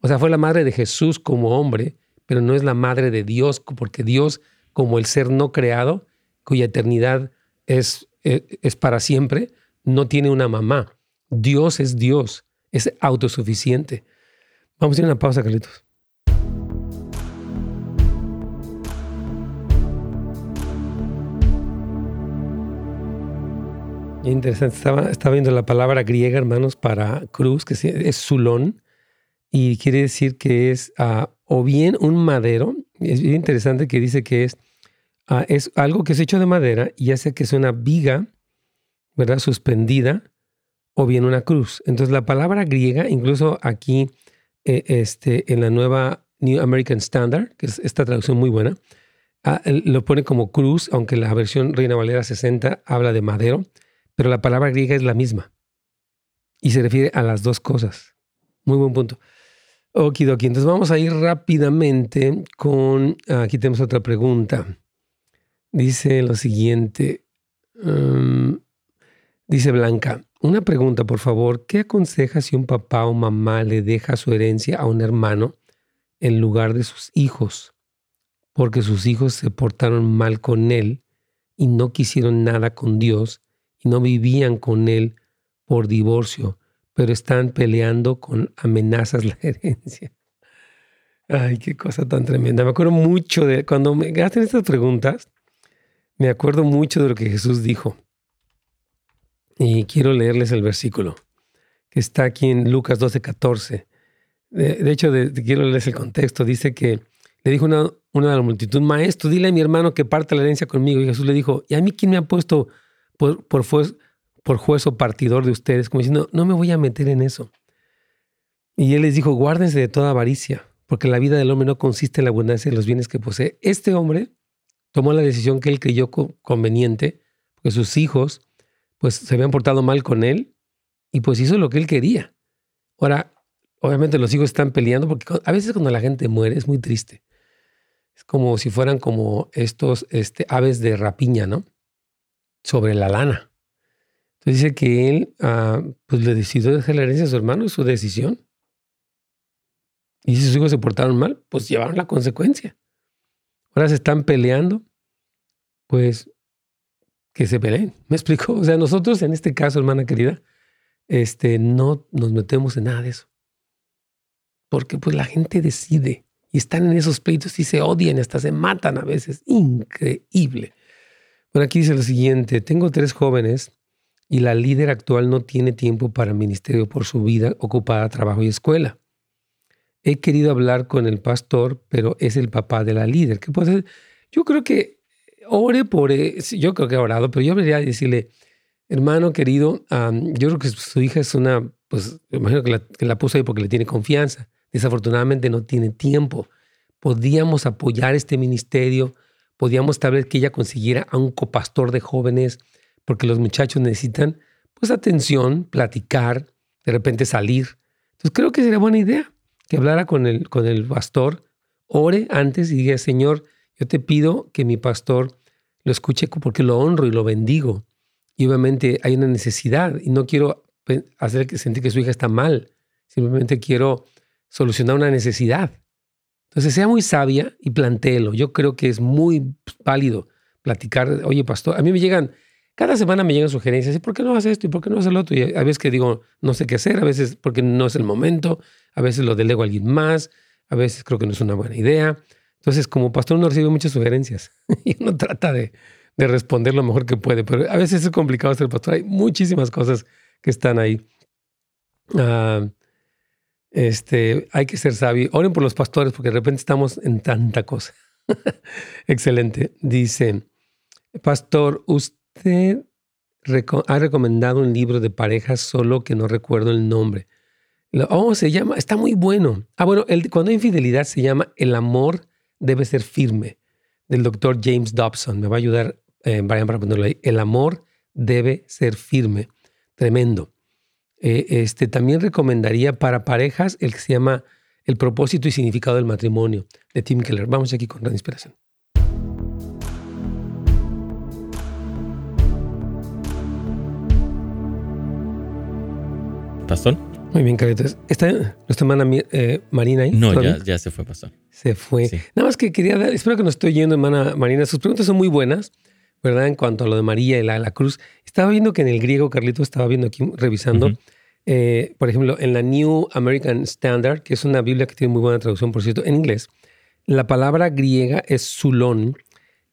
O 0.01 0.09
sea, 0.09 0.19
fue 0.19 0.29
la 0.29 0.37
madre 0.37 0.65
de 0.65 0.73
Jesús 0.73 1.17
como 1.17 1.57
hombre, 1.57 1.95
pero 2.25 2.41
no 2.41 2.53
es 2.53 2.63
la 2.63 2.73
madre 2.73 3.09
de 3.09 3.23
Dios, 3.23 3.61
porque 3.61 4.03
Dios, 4.03 4.41
como 4.73 4.99
el 4.99 5.05
ser 5.05 5.31
no 5.31 5.53
creado, 5.53 6.05
cuya 6.45 6.65
eternidad 6.65 7.31
es, 7.65 8.07
eh, 8.23 8.59
es 8.61 8.77
para 8.77 9.01
siempre, 9.01 9.49
no 9.83 10.07
tiene 10.07 10.29
una 10.29 10.47
mamá. 10.47 10.97
Dios 11.29 11.81
es 11.81 11.97
Dios, 11.97 12.45
es 12.71 12.93
autosuficiente. 13.01 14.05
Vamos 14.79 14.97
a 14.97 15.01
ir 15.01 15.05
a 15.05 15.07
una 15.09 15.19
pausa, 15.19 15.43
Carlitos. 15.43 15.83
Interesante. 24.23 24.75
Estaba, 24.75 25.11
estaba, 25.11 25.33
viendo 25.33 25.51
la 25.51 25.65
palabra 25.65 26.03
griega, 26.03 26.37
hermanos, 26.37 26.75
para 26.75 27.25
cruz, 27.31 27.63
que 27.63 27.75
es 27.75 28.17
zulón, 28.17 28.81
y 29.51 29.77
quiere 29.77 30.01
decir 30.01 30.37
que 30.37 30.71
es 30.71 30.91
ah, 30.97 31.29
o 31.45 31.63
bien 31.63 31.95
un 31.99 32.15
madero. 32.15 32.75
Es 32.99 33.21
interesante 33.21 33.87
que 33.87 33.99
dice 33.99 34.23
que 34.23 34.43
es, 34.43 34.57
ah, 35.27 35.45
es 35.47 35.71
algo 35.75 36.03
que 36.03 36.13
es 36.13 36.19
hecho 36.19 36.39
de 36.39 36.45
madera 36.45 36.91
y 36.95 37.11
hace 37.11 37.33
que 37.33 37.43
es 37.43 37.53
una 37.53 37.71
viga, 37.71 38.27
¿verdad? 39.15 39.39
Suspendida, 39.39 40.23
o 40.93 41.05
bien 41.05 41.25
una 41.25 41.41
cruz. 41.41 41.83
Entonces, 41.85 42.11
la 42.11 42.25
palabra 42.25 42.63
griega, 42.63 43.09
incluso 43.09 43.59
aquí 43.61 44.09
eh, 44.63 44.83
este, 44.87 45.51
en 45.51 45.61
la 45.61 45.69
nueva 45.69 46.25
New 46.39 46.61
American 46.61 46.97
Standard, 46.97 47.55
que 47.57 47.65
es 47.65 47.79
esta 47.79 48.05
traducción 48.05 48.37
muy 48.37 48.49
buena, 48.49 48.75
ah, 49.43 49.61
lo 49.65 50.05
pone 50.05 50.23
como 50.23 50.51
cruz, 50.51 50.89
aunque 50.93 51.17
la 51.17 51.33
versión 51.33 51.73
Reina 51.73 51.95
Valera 51.95 52.23
60 52.23 52.81
habla 52.85 53.13
de 53.13 53.21
madero 53.21 53.65
pero 54.15 54.29
la 54.29 54.41
palabra 54.41 54.69
griega 54.69 54.95
es 54.95 55.03
la 55.03 55.13
misma 55.13 55.51
y 56.61 56.71
se 56.71 56.81
refiere 56.81 57.11
a 57.13 57.21
las 57.21 57.43
dos 57.43 57.59
cosas. 57.59 58.15
Muy 58.63 58.77
buen 58.77 58.93
punto. 58.93 59.19
Okidoki, 59.91 60.47
entonces 60.47 60.65
vamos 60.65 60.91
a 60.91 60.97
ir 60.97 61.13
rápidamente 61.13 62.43
con, 62.57 63.17
aquí 63.27 63.57
tenemos 63.57 63.81
otra 63.81 64.01
pregunta. 64.01 64.77
Dice 65.75 66.21
lo 66.21 66.35
siguiente, 66.35 67.25
um, 67.83 68.59
dice 69.45 69.71
Blanca, 69.71 70.23
una 70.39 70.61
pregunta 70.61 71.03
por 71.03 71.19
favor, 71.19 71.65
¿qué 71.65 71.79
aconseja 71.79 72.39
si 72.39 72.55
un 72.55 72.65
papá 72.65 73.05
o 73.05 73.13
mamá 73.13 73.63
le 73.63 73.81
deja 73.81 74.15
su 74.15 74.31
herencia 74.31 74.77
a 74.77 74.85
un 74.85 75.01
hermano 75.01 75.55
en 76.21 76.39
lugar 76.39 76.73
de 76.73 76.85
sus 76.85 77.11
hijos? 77.13 77.73
Porque 78.53 78.81
sus 78.81 79.05
hijos 79.05 79.33
se 79.33 79.51
portaron 79.51 80.09
mal 80.15 80.39
con 80.39 80.71
él 80.71 81.03
y 81.57 81.67
no 81.67 81.91
quisieron 81.91 82.45
nada 82.45 82.73
con 82.73 82.97
Dios 82.97 83.41
y 83.83 83.89
no 83.89 83.99
vivían 83.99 84.55
con 84.55 84.87
él 84.87 85.17
por 85.65 85.89
divorcio 85.89 86.57
pero 86.93 87.11
están 87.11 87.49
peleando 87.49 88.21
con 88.21 88.53
amenazas 88.55 89.25
la 89.25 89.37
herencia. 89.41 90.13
Ay, 91.27 91.57
qué 91.57 91.75
cosa 91.75 92.07
tan 92.07 92.23
tremenda. 92.23 92.63
Me 92.63 92.69
acuerdo 92.69 92.91
mucho 92.91 93.45
de 93.45 93.65
cuando 93.65 93.93
me 93.93 94.07
hacen 94.23 94.43
estas 94.43 94.63
preguntas, 94.63 95.29
me 96.17 96.29
acuerdo 96.29 96.63
mucho 96.63 97.01
de 97.01 97.09
lo 97.09 97.15
que 97.15 97.29
Jesús 97.29 97.63
dijo. 97.63 97.97
Y 99.57 99.85
quiero 99.85 100.13
leerles 100.13 100.51
el 100.51 100.61
versículo 100.61 101.15
que 101.89 101.99
está 101.99 102.25
aquí 102.25 102.49
en 102.49 102.71
Lucas 102.71 102.99
12, 102.99 103.21
14. 103.21 103.87
De, 104.49 104.91
hecho, 104.91 105.11
quiero 105.33 105.61
leerles 105.61 105.87
el 105.87 105.95
contexto. 105.95 106.43
Dice 106.43 106.73
que 106.73 106.99
le 107.43 107.51
dijo 107.51 107.65
una, 107.65 107.89
una 108.11 108.31
de 108.31 108.35
la 108.35 108.41
multitud, 108.41 108.81
maestro, 108.81 109.29
dile 109.29 109.47
a 109.47 109.51
mi 109.51 109.61
hermano 109.61 109.93
que 109.93 110.03
parte 110.03 110.35
la 110.35 110.41
herencia 110.41 110.67
conmigo. 110.67 110.99
Y 110.99 111.05
Jesús 111.05 111.25
le 111.25 111.33
dijo, 111.33 111.63
¿y 111.69 111.75
a 111.75 111.81
mí 111.81 111.91
quién 111.91 112.11
me 112.11 112.17
ha 112.17 112.23
puesto 112.23 112.67
por, 113.17 113.45
por, 113.45 113.63
por 114.43 114.57
juez 114.57 114.87
o 114.87 114.95
partidor 114.97 115.43
de 115.43 115.51
ustedes, 115.51 115.89
como 115.89 115.99
diciendo, 115.99 116.29
no 116.31 116.45
me 116.45 116.53
voy 116.53 116.71
a 116.71 116.77
meter 116.77 117.09
en 117.09 117.21
eso. 117.21 117.51
Y 118.77 118.93
él 118.93 119.01
les 119.01 119.15
dijo, 119.15 119.33
guárdense 119.33 119.79
de 119.79 119.87
toda 119.87 120.11
avaricia, 120.11 120.67
porque 120.85 121.07
la 121.07 121.17
vida 121.17 121.37
del 121.37 121.49
hombre 121.49 121.65
no 121.65 121.77
consiste 121.77 122.21
en 122.21 122.25
la 122.25 122.29
abundancia 122.29 122.69
de 122.69 122.75
los 122.75 122.85
bienes 122.85 123.07
que 123.07 123.19
posee. 123.19 123.57
Este 123.61 123.93
hombre 123.95 124.29
tomó 124.95 125.11
la 125.11 125.21
decisión 125.21 125.59
que 125.59 125.67
él 125.67 125.81
creyó 125.81 126.09
conveniente, 126.09 127.19
porque 127.53 127.71
sus 127.71 127.97
hijos 127.97 128.47
pues 128.97 129.15
se 129.15 129.35
habían 129.35 129.51
portado 129.51 129.83
mal 129.83 130.03
con 130.03 130.23
él 130.23 130.55
y 131.11 131.19
pues 131.19 131.41
hizo 131.41 131.57
lo 131.57 131.69
que 131.69 131.79
él 131.79 131.85
quería. 131.85 132.33
Ahora, 132.97 133.33
obviamente 133.81 134.17
los 134.17 134.33
hijos 134.33 134.45
están 134.45 134.71
peleando 134.71 135.09
porque 135.09 135.25
a 135.43 135.51
veces 135.51 135.73
cuando 135.73 135.91
la 135.91 135.99
gente 135.99 136.29
muere 136.29 136.57
es 136.57 136.69
muy 136.69 136.77
triste. 136.77 137.25
Es 138.15 138.23
como 138.23 138.57
si 138.57 138.69
fueran 138.69 138.97
como 138.97 139.49
estos 139.51 140.07
este, 140.11 140.45
aves 140.47 140.79
de 140.79 140.95
rapiña, 140.95 141.45
¿no? 141.45 141.65
Sobre 142.63 142.95
la 142.95 143.09
lana 143.09 143.51
dice 144.45 144.73
que 144.73 145.09
él 145.09 145.35
ah, 145.41 145.83
pues 146.05 146.23
le 146.23 146.35
decidió 146.35 146.73
dejar 146.73 146.95
la 146.95 147.03
herencia 147.03 147.25
a 147.25 147.27
su 147.27 147.35
hermano, 147.35 147.65
es 147.65 147.73
su 147.73 147.83
decisión. 147.83 148.47
Y 150.23 150.37
si 150.37 150.43
sus 150.43 150.55
hijos 150.55 150.71
se 150.71 150.77
portaron 150.77 151.17
mal, 151.17 151.43
pues 151.49 151.67
llevaron 151.67 151.97
la 151.97 152.07
consecuencia. 152.07 152.77
Ahora 153.75 153.89
se 153.89 153.95
están 153.95 154.23
peleando, 154.23 154.83
pues 155.87 156.31
que 157.33 157.45
se 157.45 157.59
peleen. 157.59 157.93
¿Me 158.07 158.15
explico? 158.15 158.53
O 158.53 158.63
sea, 158.63 158.77
nosotros 158.77 159.21
en 159.21 159.33
este 159.33 159.53
caso, 159.53 159.79
hermana 159.79 160.05
querida, 160.05 160.41
este, 161.07 161.59
no 161.59 162.07
nos 162.11 162.31
metemos 162.31 162.77
en 162.77 162.85
nada 162.85 163.01
de 163.01 163.09
eso. 163.09 163.27
Porque 164.69 164.97
pues 164.97 165.15
la 165.15 165.25
gente 165.25 165.61
decide 165.61 166.25
y 166.51 166.57
están 166.57 166.85
en 166.85 166.97
esos 166.97 167.19
pleitos 167.19 167.59
y 167.59 167.65
se 167.65 167.81
odian, 167.81 168.17
hasta 168.17 168.39
se 168.39 168.53
matan 168.53 168.97
a 168.97 169.01
veces. 169.01 169.43
Increíble. 169.45 170.73
Bueno, 171.53 171.65
aquí 171.65 171.79
dice 171.79 171.93
lo 171.93 172.01
siguiente, 172.01 172.61
tengo 172.61 172.89
tres 172.91 173.11
jóvenes 173.11 173.73
y 174.29 174.39
la 174.39 174.55
líder 174.55 174.89
actual 174.89 175.29
no 175.29 175.41
tiene 175.41 175.73
tiempo 175.73 176.13
para 176.13 176.31
el 176.31 176.37
ministerio 176.37 176.87
por 176.87 177.05
su 177.05 177.23
vida 177.23 177.55
ocupada 177.59 178.07
trabajo 178.09 178.41
y 178.41 178.47
escuela. 178.47 178.97
He 180.07 180.19
querido 180.19 180.51
hablar 180.51 180.87
con 180.87 181.07
el 181.07 181.19
pastor, 181.19 181.83
pero 181.89 182.15
es 182.19 182.37
el 182.37 182.49
papá 182.49 182.83
de 182.83 182.93
la 182.93 183.07
líder. 183.07 183.39
¿Qué 183.39 183.51
puede 183.51 183.71
hacer? 183.71 183.85
Yo 184.31 184.45
creo 184.45 184.63
que 184.63 184.99
ore 185.47 185.83
por, 185.83 186.13
yo 186.13 186.73
creo 186.75 186.87
que 186.87 186.95
ha 186.95 187.01
orado, 187.01 187.31
pero 187.31 187.43
yo 187.43 187.55
debería 187.55 187.79
decirle, 187.79 188.29
hermano 188.87 189.33
querido, 189.33 189.83
yo 189.89 190.47
creo 190.47 190.59
que 190.59 190.69
su 190.69 191.01
hija 191.01 191.21
es 191.21 191.33
una, 191.33 191.67
pues, 191.87 192.19
imagino 192.29 192.61
que 192.61 192.69
la, 192.69 192.79
que 192.87 193.07
la 193.07 193.17
puso 193.17 193.39
ahí 193.39 193.43
porque 193.43 193.63
le 193.63 193.67
tiene 193.67 193.87
confianza. 193.87 194.47
Desafortunadamente 194.71 195.49
no 195.49 195.63
tiene 195.63 195.89
tiempo. 195.89 196.49
Podíamos 196.99 197.65
apoyar 197.65 198.13
este 198.13 198.37
ministerio, 198.37 199.15
podíamos 199.57 199.97
tal 199.97 200.11
vez 200.11 200.27
que 200.27 200.37
ella 200.37 200.51
consiguiera 200.51 201.07
a 201.09 201.17
un 201.17 201.31
copastor 201.31 201.91
de 201.91 201.99
jóvenes, 201.99 202.59
porque 203.05 203.25
los 203.25 203.39
muchachos 203.39 203.81
necesitan 203.81 204.37
pues 204.75 204.91
atención, 204.91 205.63
platicar, 205.63 206.45
de 206.85 206.91
repente 206.91 207.25
salir. 207.25 207.79
Entonces 208.11 208.31
creo 208.35 208.51
que 208.51 208.61
sería 208.61 208.77
buena 208.77 208.99
idea 208.99 209.31
que 209.67 209.77
hablara 209.77 210.05
con 210.05 210.27
el, 210.27 210.49
con 210.49 210.65
el 210.65 210.85
pastor, 210.85 211.43
ore 211.87 212.27
antes 212.29 212.71
y 212.71 212.75
diga, 212.75 212.97
Señor, 212.97 213.43
yo 213.77 213.87
te 213.87 213.99
pido 213.99 214.49
que 214.51 214.65
mi 214.65 214.77
pastor 214.77 215.37
lo 215.83 215.91
escuche 215.91 216.27
porque 216.27 216.63
lo 216.63 216.79
honro 216.79 217.05
y 217.05 217.11
lo 217.11 217.23
bendigo. 217.23 217.85
Y 218.35 218.47
obviamente 218.47 218.99
hay 219.03 219.15
una 219.15 219.27
necesidad 219.27 219.99
y 220.01 220.09
no 220.09 220.25
quiero 220.25 220.65
hacer 221.17 221.47
que 221.47 221.57
sentir 221.57 221.81
que 221.81 221.91
su 221.91 221.99
hija 221.99 222.11
está 222.11 222.27
mal, 222.27 222.71
simplemente 223.07 223.59
quiero 223.59 224.05
solucionar 224.49 224.95
una 224.95 225.09
necesidad. 225.09 225.71
Entonces 226.49 226.73
sea 226.73 226.87
muy 226.87 227.01
sabia 227.01 227.55
y 227.59 227.71
plantéelo. 227.71 228.33
Yo 228.33 228.53
creo 228.53 228.75
que 228.75 228.87
es 228.87 228.99
muy 228.99 229.55
válido 229.83 230.27
platicar, 230.61 231.21
oye 231.25 231.43
pastor, 231.43 231.77
a 231.77 231.81
mí 231.81 231.91
me 231.91 231.99
llegan 231.99 232.31
cada 232.75 232.97
semana 232.97 233.23
me 233.23 233.33
llegan 233.33 233.49
sugerencias, 233.49 233.95
¿y 233.95 233.99
por 233.99 234.13
qué 234.13 234.21
no 234.21 234.35
haces 234.35 234.53
esto? 234.53 234.67
¿Y 234.67 234.69
por 234.69 234.81
qué 234.81 234.89
no 234.89 234.99
haces 234.99 235.11
lo 235.11 235.21
otro? 235.21 235.35
Y 235.35 235.55
a 235.55 235.63
veces 235.63 235.79
que 235.79 235.89
digo, 235.89 236.21
no 236.41 236.53
sé 236.53 236.67
qué 236.67 236.75
hacer, 236.75 236.97
a 236.97 237.05
veces 237.05 237.37
porque 237.37 237.61
no 237.61 237.85
es 237.85 237.95
el 237.95 238.03
momento, 238.03 238.59
a 238.95 239.01
veces 239.01 239.25
lo 239.25 239.35
delego 239.35 239.61
a 239.61 239.65
alguien 239.65 239.85
más, 239.85 240.31
a 240.69 240.75
veces 240.75 241.03
creo 241.03 241.19
que 241.19 241.25
no 241.25 241.33
es 241.33 241.41
una 241.41 241.53
buena 241.53 241.75
idea. 241.75 242.17
Entonces, 242.59 242.87
como 242.87 243.11
pastor 243.11 243.37
uno 243.37 243.49
recibe 243.49 243.69
muchas 243.69 243.91
sugerencias 243.91 244.51
y 244.85 245.01
uno 245.01 245.15
trata 245.15 245.53
de, 245.53 245.71
responder 246.17 246.73
lo 246.73 246.81
mejor 246.81 247.05
que 247.05 247.17
puede, 247.17 247.43
pero 247.43 247.69
a 247.69 247.75
veces 247.75 248.03
es 248.03 248.09
complicado 248.09 248.53
ser 248.55 248.69
pastor. 248.69 248.95
Hay 248.95 249.03
muchísimas 249.03 249.69
cosas 249.69 250.05
que 250.41 250.49
están 250.49 250.79
ahí. 250.79 251.05
Ah, 252.17 252.67
este, 253.71 254.47
hay 254.53 254.65
que 254.65 254.77
ser 254.77 254.95
sabio. 254.95 255.29
Oren 255.33 255.51
por 255.51 255.61
los 255.61 255.73
pastores 255.73 256.13
porque 256.13 256.29
de 256.29 256.35
repente 256.35 256.59
estamos 256.59 256.99
en 257.03 257.19
tanta 257.19 257.63
cosa. 257.63 257.93
Excelente. 259.07 259.75
Dice, 259.81 260.43
pastor, 261.21 261.83
usted 261.85 262.15
usted 262.35 262.85
ha 263.87 263.99
recomendado 263.99 264.59
un 264.59 264.73
libro 264.73 264.99
de 264.99 265.09
parejas, 265.09 265.59
solo 265.59 266.03
que 266.03 266.15
no 266.15 266.27
recuerdo 266.27 266.71
el 266.71 266.89
nombre. 266.89 267.27
Oh, 268.09 268.35
se 268.35 268.51
llama, 268.51 268.75
está 268.75 268.97
muy 268.97 269.13
bueno. 269.13 269.63
Ah, 269.77 269.85
bueno, 269.85 270.05
cuando 270.29 270.49
hay 270.49 270.55
infidelidad 270.55 271.05
se 271.05 271.21
llama 271.21 271.53
El 271.55 271.73
amor 271.75 272.27
debe 272.59 272.83
ser 272.83 273.01
firme, 273.01 273.57
del 274.09 274.21
doctor 274.21 274.59
James 274.61 274.93
Dobson. 274.93 275.39
Me 275.39 275.47
va 275.47 275.55
a 275.55 275.59
ayudar 275.59 275.97
eh, 276.25 276.41
Brian 276.43 276.67
para 276.67 276.77
ponerlo 276.77 277.05
ahí. 277.05 277.17
El 277.23 277.39
amor 277.39 277.85
debe 278.13 278.65
ser 278.67 278.95
firme. 278.95 279.47
Tremendo. 279.95 280.51
Eh, 281.21 281.45
este, 281.49 281.87
también 281.87 282.19
recomendaría 282.19 282.99
para 282.99 283.23
parejas 283.23 283.77
el 283.79 283.93
que 283.93 283.99
se 283.99 284.11
llama 284.11 284.43
El 284.83 284.97
propósito 284.97 285.47
y 285.47 285.51
significado 285.51 285.95
del 285.95 286.05
matrimonio, 286.05 286.67
de 286.93 287.01
Tim 287.01 287.21
Keller. 287.21 287.47
Vamos 287.47 287.71
aquí 287.71 287.87
con 287.87 288.03
la 288.03 288.11
inspiración. 288.11 288.53
Pastor. 296.67 297.14
Muy 297.35 297.43
bien, 297.43 297.57
Carlitos. 297.57 297.97
¿Está 298.07 298.31
nuestra 298.31 298.87
hermana 298.87 299.05
eh, 299.33 299.59
Marina 299.69 300.03
ahí? 300.03 300.11
No, 300.11 300.41
ya, 300.41 300.77
se 300.77 300.89
fue, 300.89 301.03
Pastor. 301.03 301.33
Se 301.49 301.75
fue. 301.75 302.09
Nada 302.33 302.47
más 302.47 302.55
que 302.55 302.71
quería 302.71 302.97
dar, 302.97 303.09
espero 303.09 303.35
que 303.35 303.43
nos 303.43 303.55
estoy 303.55 303.73
yendo, 303.73 303.95
hermana 303.95 304.37
Marina. 304.37 304.65
Sus 304.65 304.79
preguntas 304.79 305.05
son 305.05 305.17
muy 305.17 305.27
buenas, 305.27 305.73
¿verdad? 306.23 306.47
En 306.47 306.55
cuanto 306.55 306.85
a 306.85 306.87
lo 306.87 306.95
de 306.95 307.01
María 307.01 307.37
y 307.37 307.43
la, 307.43 307.59
la 307.59 307.71
cruz. 307.71 307.99
Estaba 308.25 308.51
viendo 308.51 308.71
que 308.71 308.83
en 308.83 308.87
el 308.87 309.01
griego, 309.01 309.29
Carlitos, 309.29 309.63
estaba 309.63 309.85
viendo 309.85 310.07
aquí, 310.07 310.23
revisando, 310.37 310.93
eh, 311.45 311.93
por 311.97 312.07
ejemplo, 312.07 312.37
en 312.39 312.53
la 312.53 312.61
New 312.61 313.09
American 313.11 313.63
Standard, 313.63 314.21
que 314.21 314.33
es 314.33 314.45
una 314.45 314.61
Biblia 314.61 314.87
que 314.87 314.95
tiene 314.95 315.11
muy 315.11 315.21
buena 315.21 315.37
traducción, 315.37 315.73
por 315.73 315.83
cierto, 315.83 316.05
en 316.05 316.15
inglés, 316.15 316.47
la 317.05 317.27
palabra 317.27 317.69
griega 317.69 318.23
es 318.27 318.43
zulón 318.43 319.17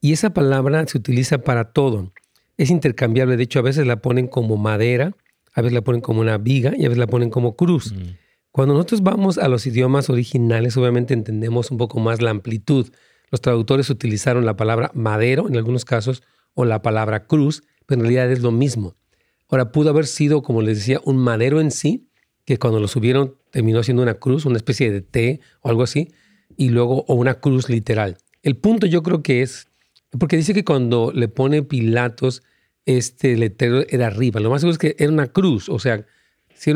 y 0.01 0.13
esa 0.13 0.35
palabra 0.35 0.85
se 0.89 0.99
utiliza 0.99 1.39
para 1.39 1.71
todo. 1.71 2.13
Es 2.57 2.71
intercambiable, 2.71 3.37
de 3.37 3.45
hecho, 3.45 3.61
a 3.61 3.63
veces 3.63 3.87
la 3.87 4.03
ponen 4.03 4.27
como 4.27 4.57
madera 4.57 5.15
a 5.53 5.61
veces 5.61 5.75
la 5.75 5.83
ponen 5.83 6.01
como 6.01 6.21
una 6.21 6.39
viga 6.39 6.73
y 6.77 6.85
a 6.85 6.89
veces 6.89 6.99
la 6.99 7.07
ponen 7.07 7.31
como 7.31 7.57
cruz. 7.57 7.93
Mm. 7.93 8.17
Cuando 8.51 8.75
nosotros 8.75 9.03
vamos 9.03 9.39
a 9.39 9.49
los 9.49 9.67
idiomas 9.67 10.11
originales, 10.11 10.77
obviamente 10.77 11.15
entendemos 11.15 11.71
un 11.71 11.79
poco 11.79 12.01
más 12.01 12.21
la 12.21 12.31
amplitud. 12.31 12.91
Los 13.31 13.41
traductores 13.41 13.89
utilizaron 13.89 14.45
la 14.45 14.57
palabra 14.57 14.91
madero 14.95 15.49
en 15.49 15.57
algunos 15.57 15.85
casos 15.85 16.23
o 16.55 16.65
la 16.65 16.83
palabra 16.83 17.27
cruz, 17.27 17.63
pero 17.87 18.01
en 18.01 18.07
realidad 18.07 18.31
es 18.31 18.43
lo 18.43 18.53
mismo. 18.53 18.95
Ahora, 19.49 19.73
pudo 19.73 19.91
haber 19.91 20.07
sido, 20.07 20.43
como 20.43 20.63
les 20.63 20.79
decía, 20.79 21.01
un 21.05 21.17
madero 21.17 21.61
en 21.61 21.71
sí, 21.71 22.09
que 22.45 22.59
cuando 22.59 22.81
lo 22.81 22.89
subieron 22.89 23.37
terminó 23.51 23.83
siendo 23.83 24.03
una 24.03 24.15
cruz, 24.15 24.45
una 24.47 24.57
especie 24.57 24.91
de 24.91 25.03
T 25.03 25.41
o 25.61 25.69
algo 25.69 25.83
así, 25.83 26.13
y 26.57 26.71
luego, 26.71 27.05
o 27.07 27.15
una 27.15 27.35
cruz 27.35 27.69
literal. 27.69 28.19
El 28.43 28.57
punto 28.57 28.87
yo 28.87 29.03
creo 29.03 29.23
que 29.23 29.43
es, 29.43 29.69
porque 30.19 30.37
dice 30.37 30.53
que 30.55 30.65
cuando 30.65 31.13
le 31.15 31.29
pone 31.29 31.63
Pilatos 31.63 32.43
este 32.87 33.37
letrero 33.37 33.85
era 33.89 34.09
arriba. 34.09 34.41
Lo 34.41 34.51
más 34.51 34.61
seguro 34.61 34.73
es 34.73 34.79
que 34.79 34.97
era 34.99 35.13
una 35.13 35.29
cruz, 35.29 35.69
o 35.69 35.79
sea, 35.79 36.05
si 36.55 36.71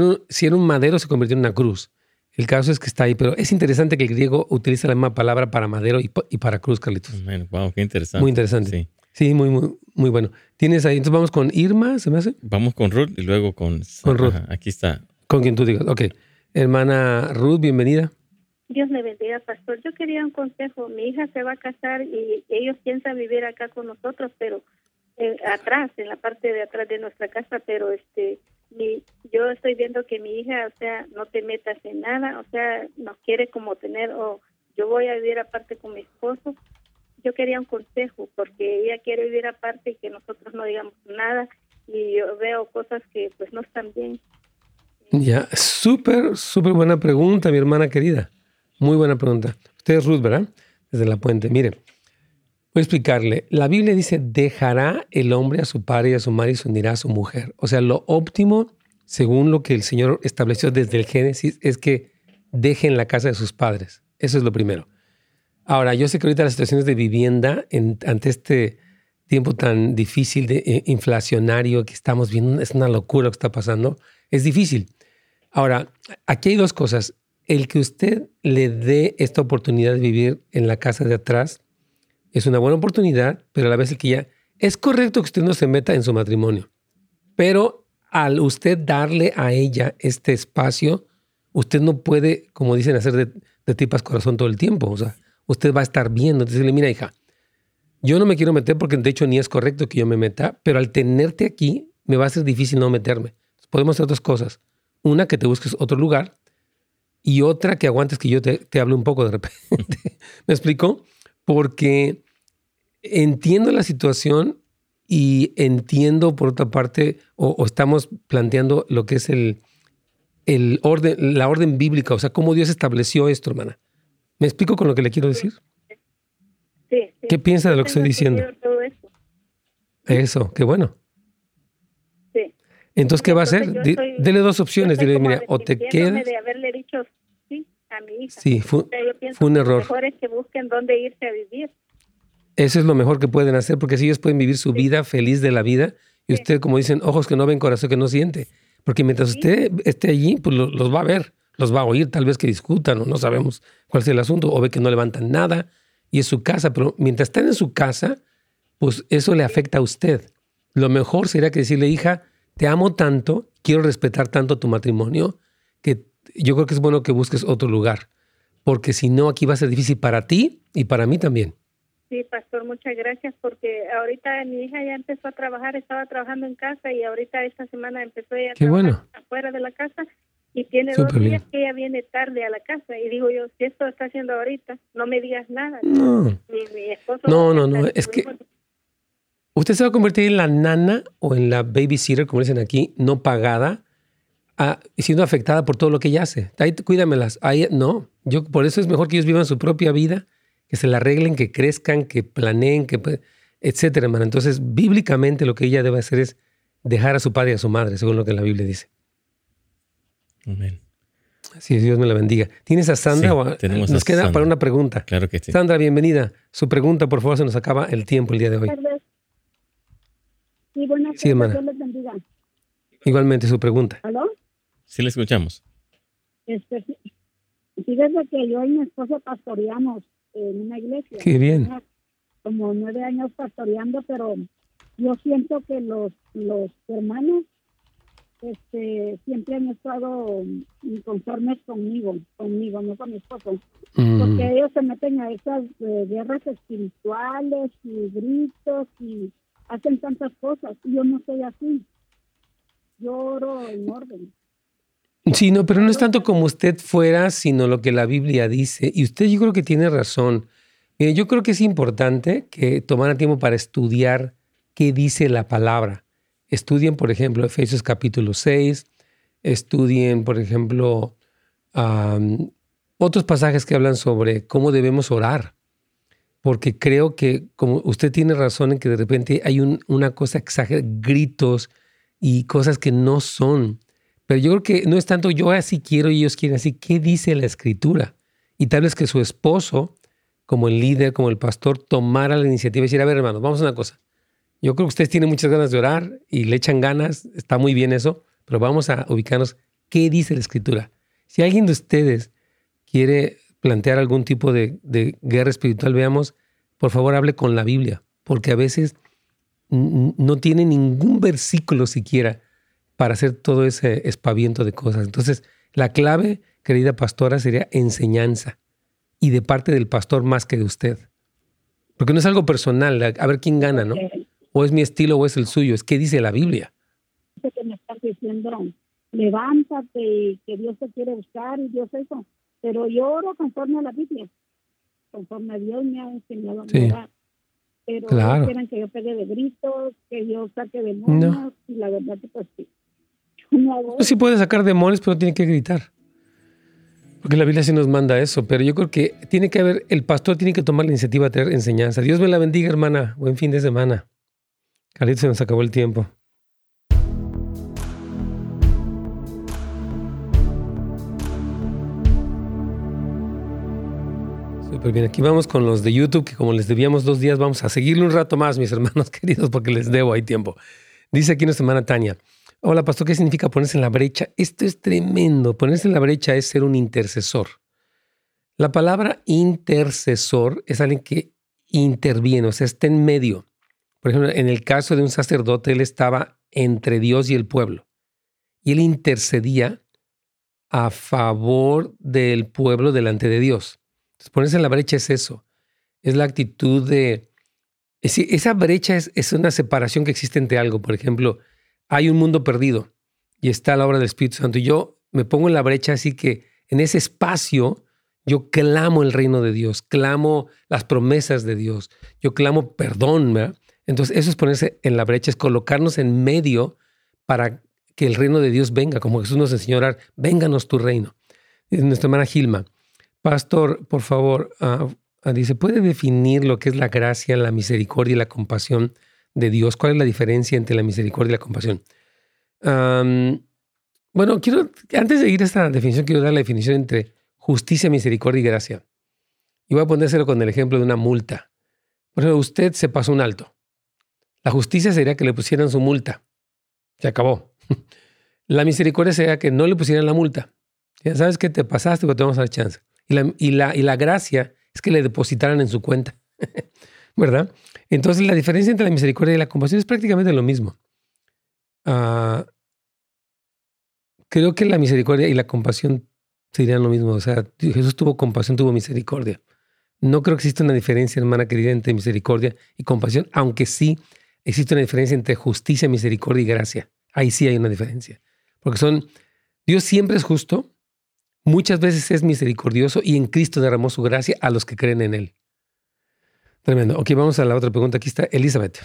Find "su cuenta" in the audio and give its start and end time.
455.68-456.16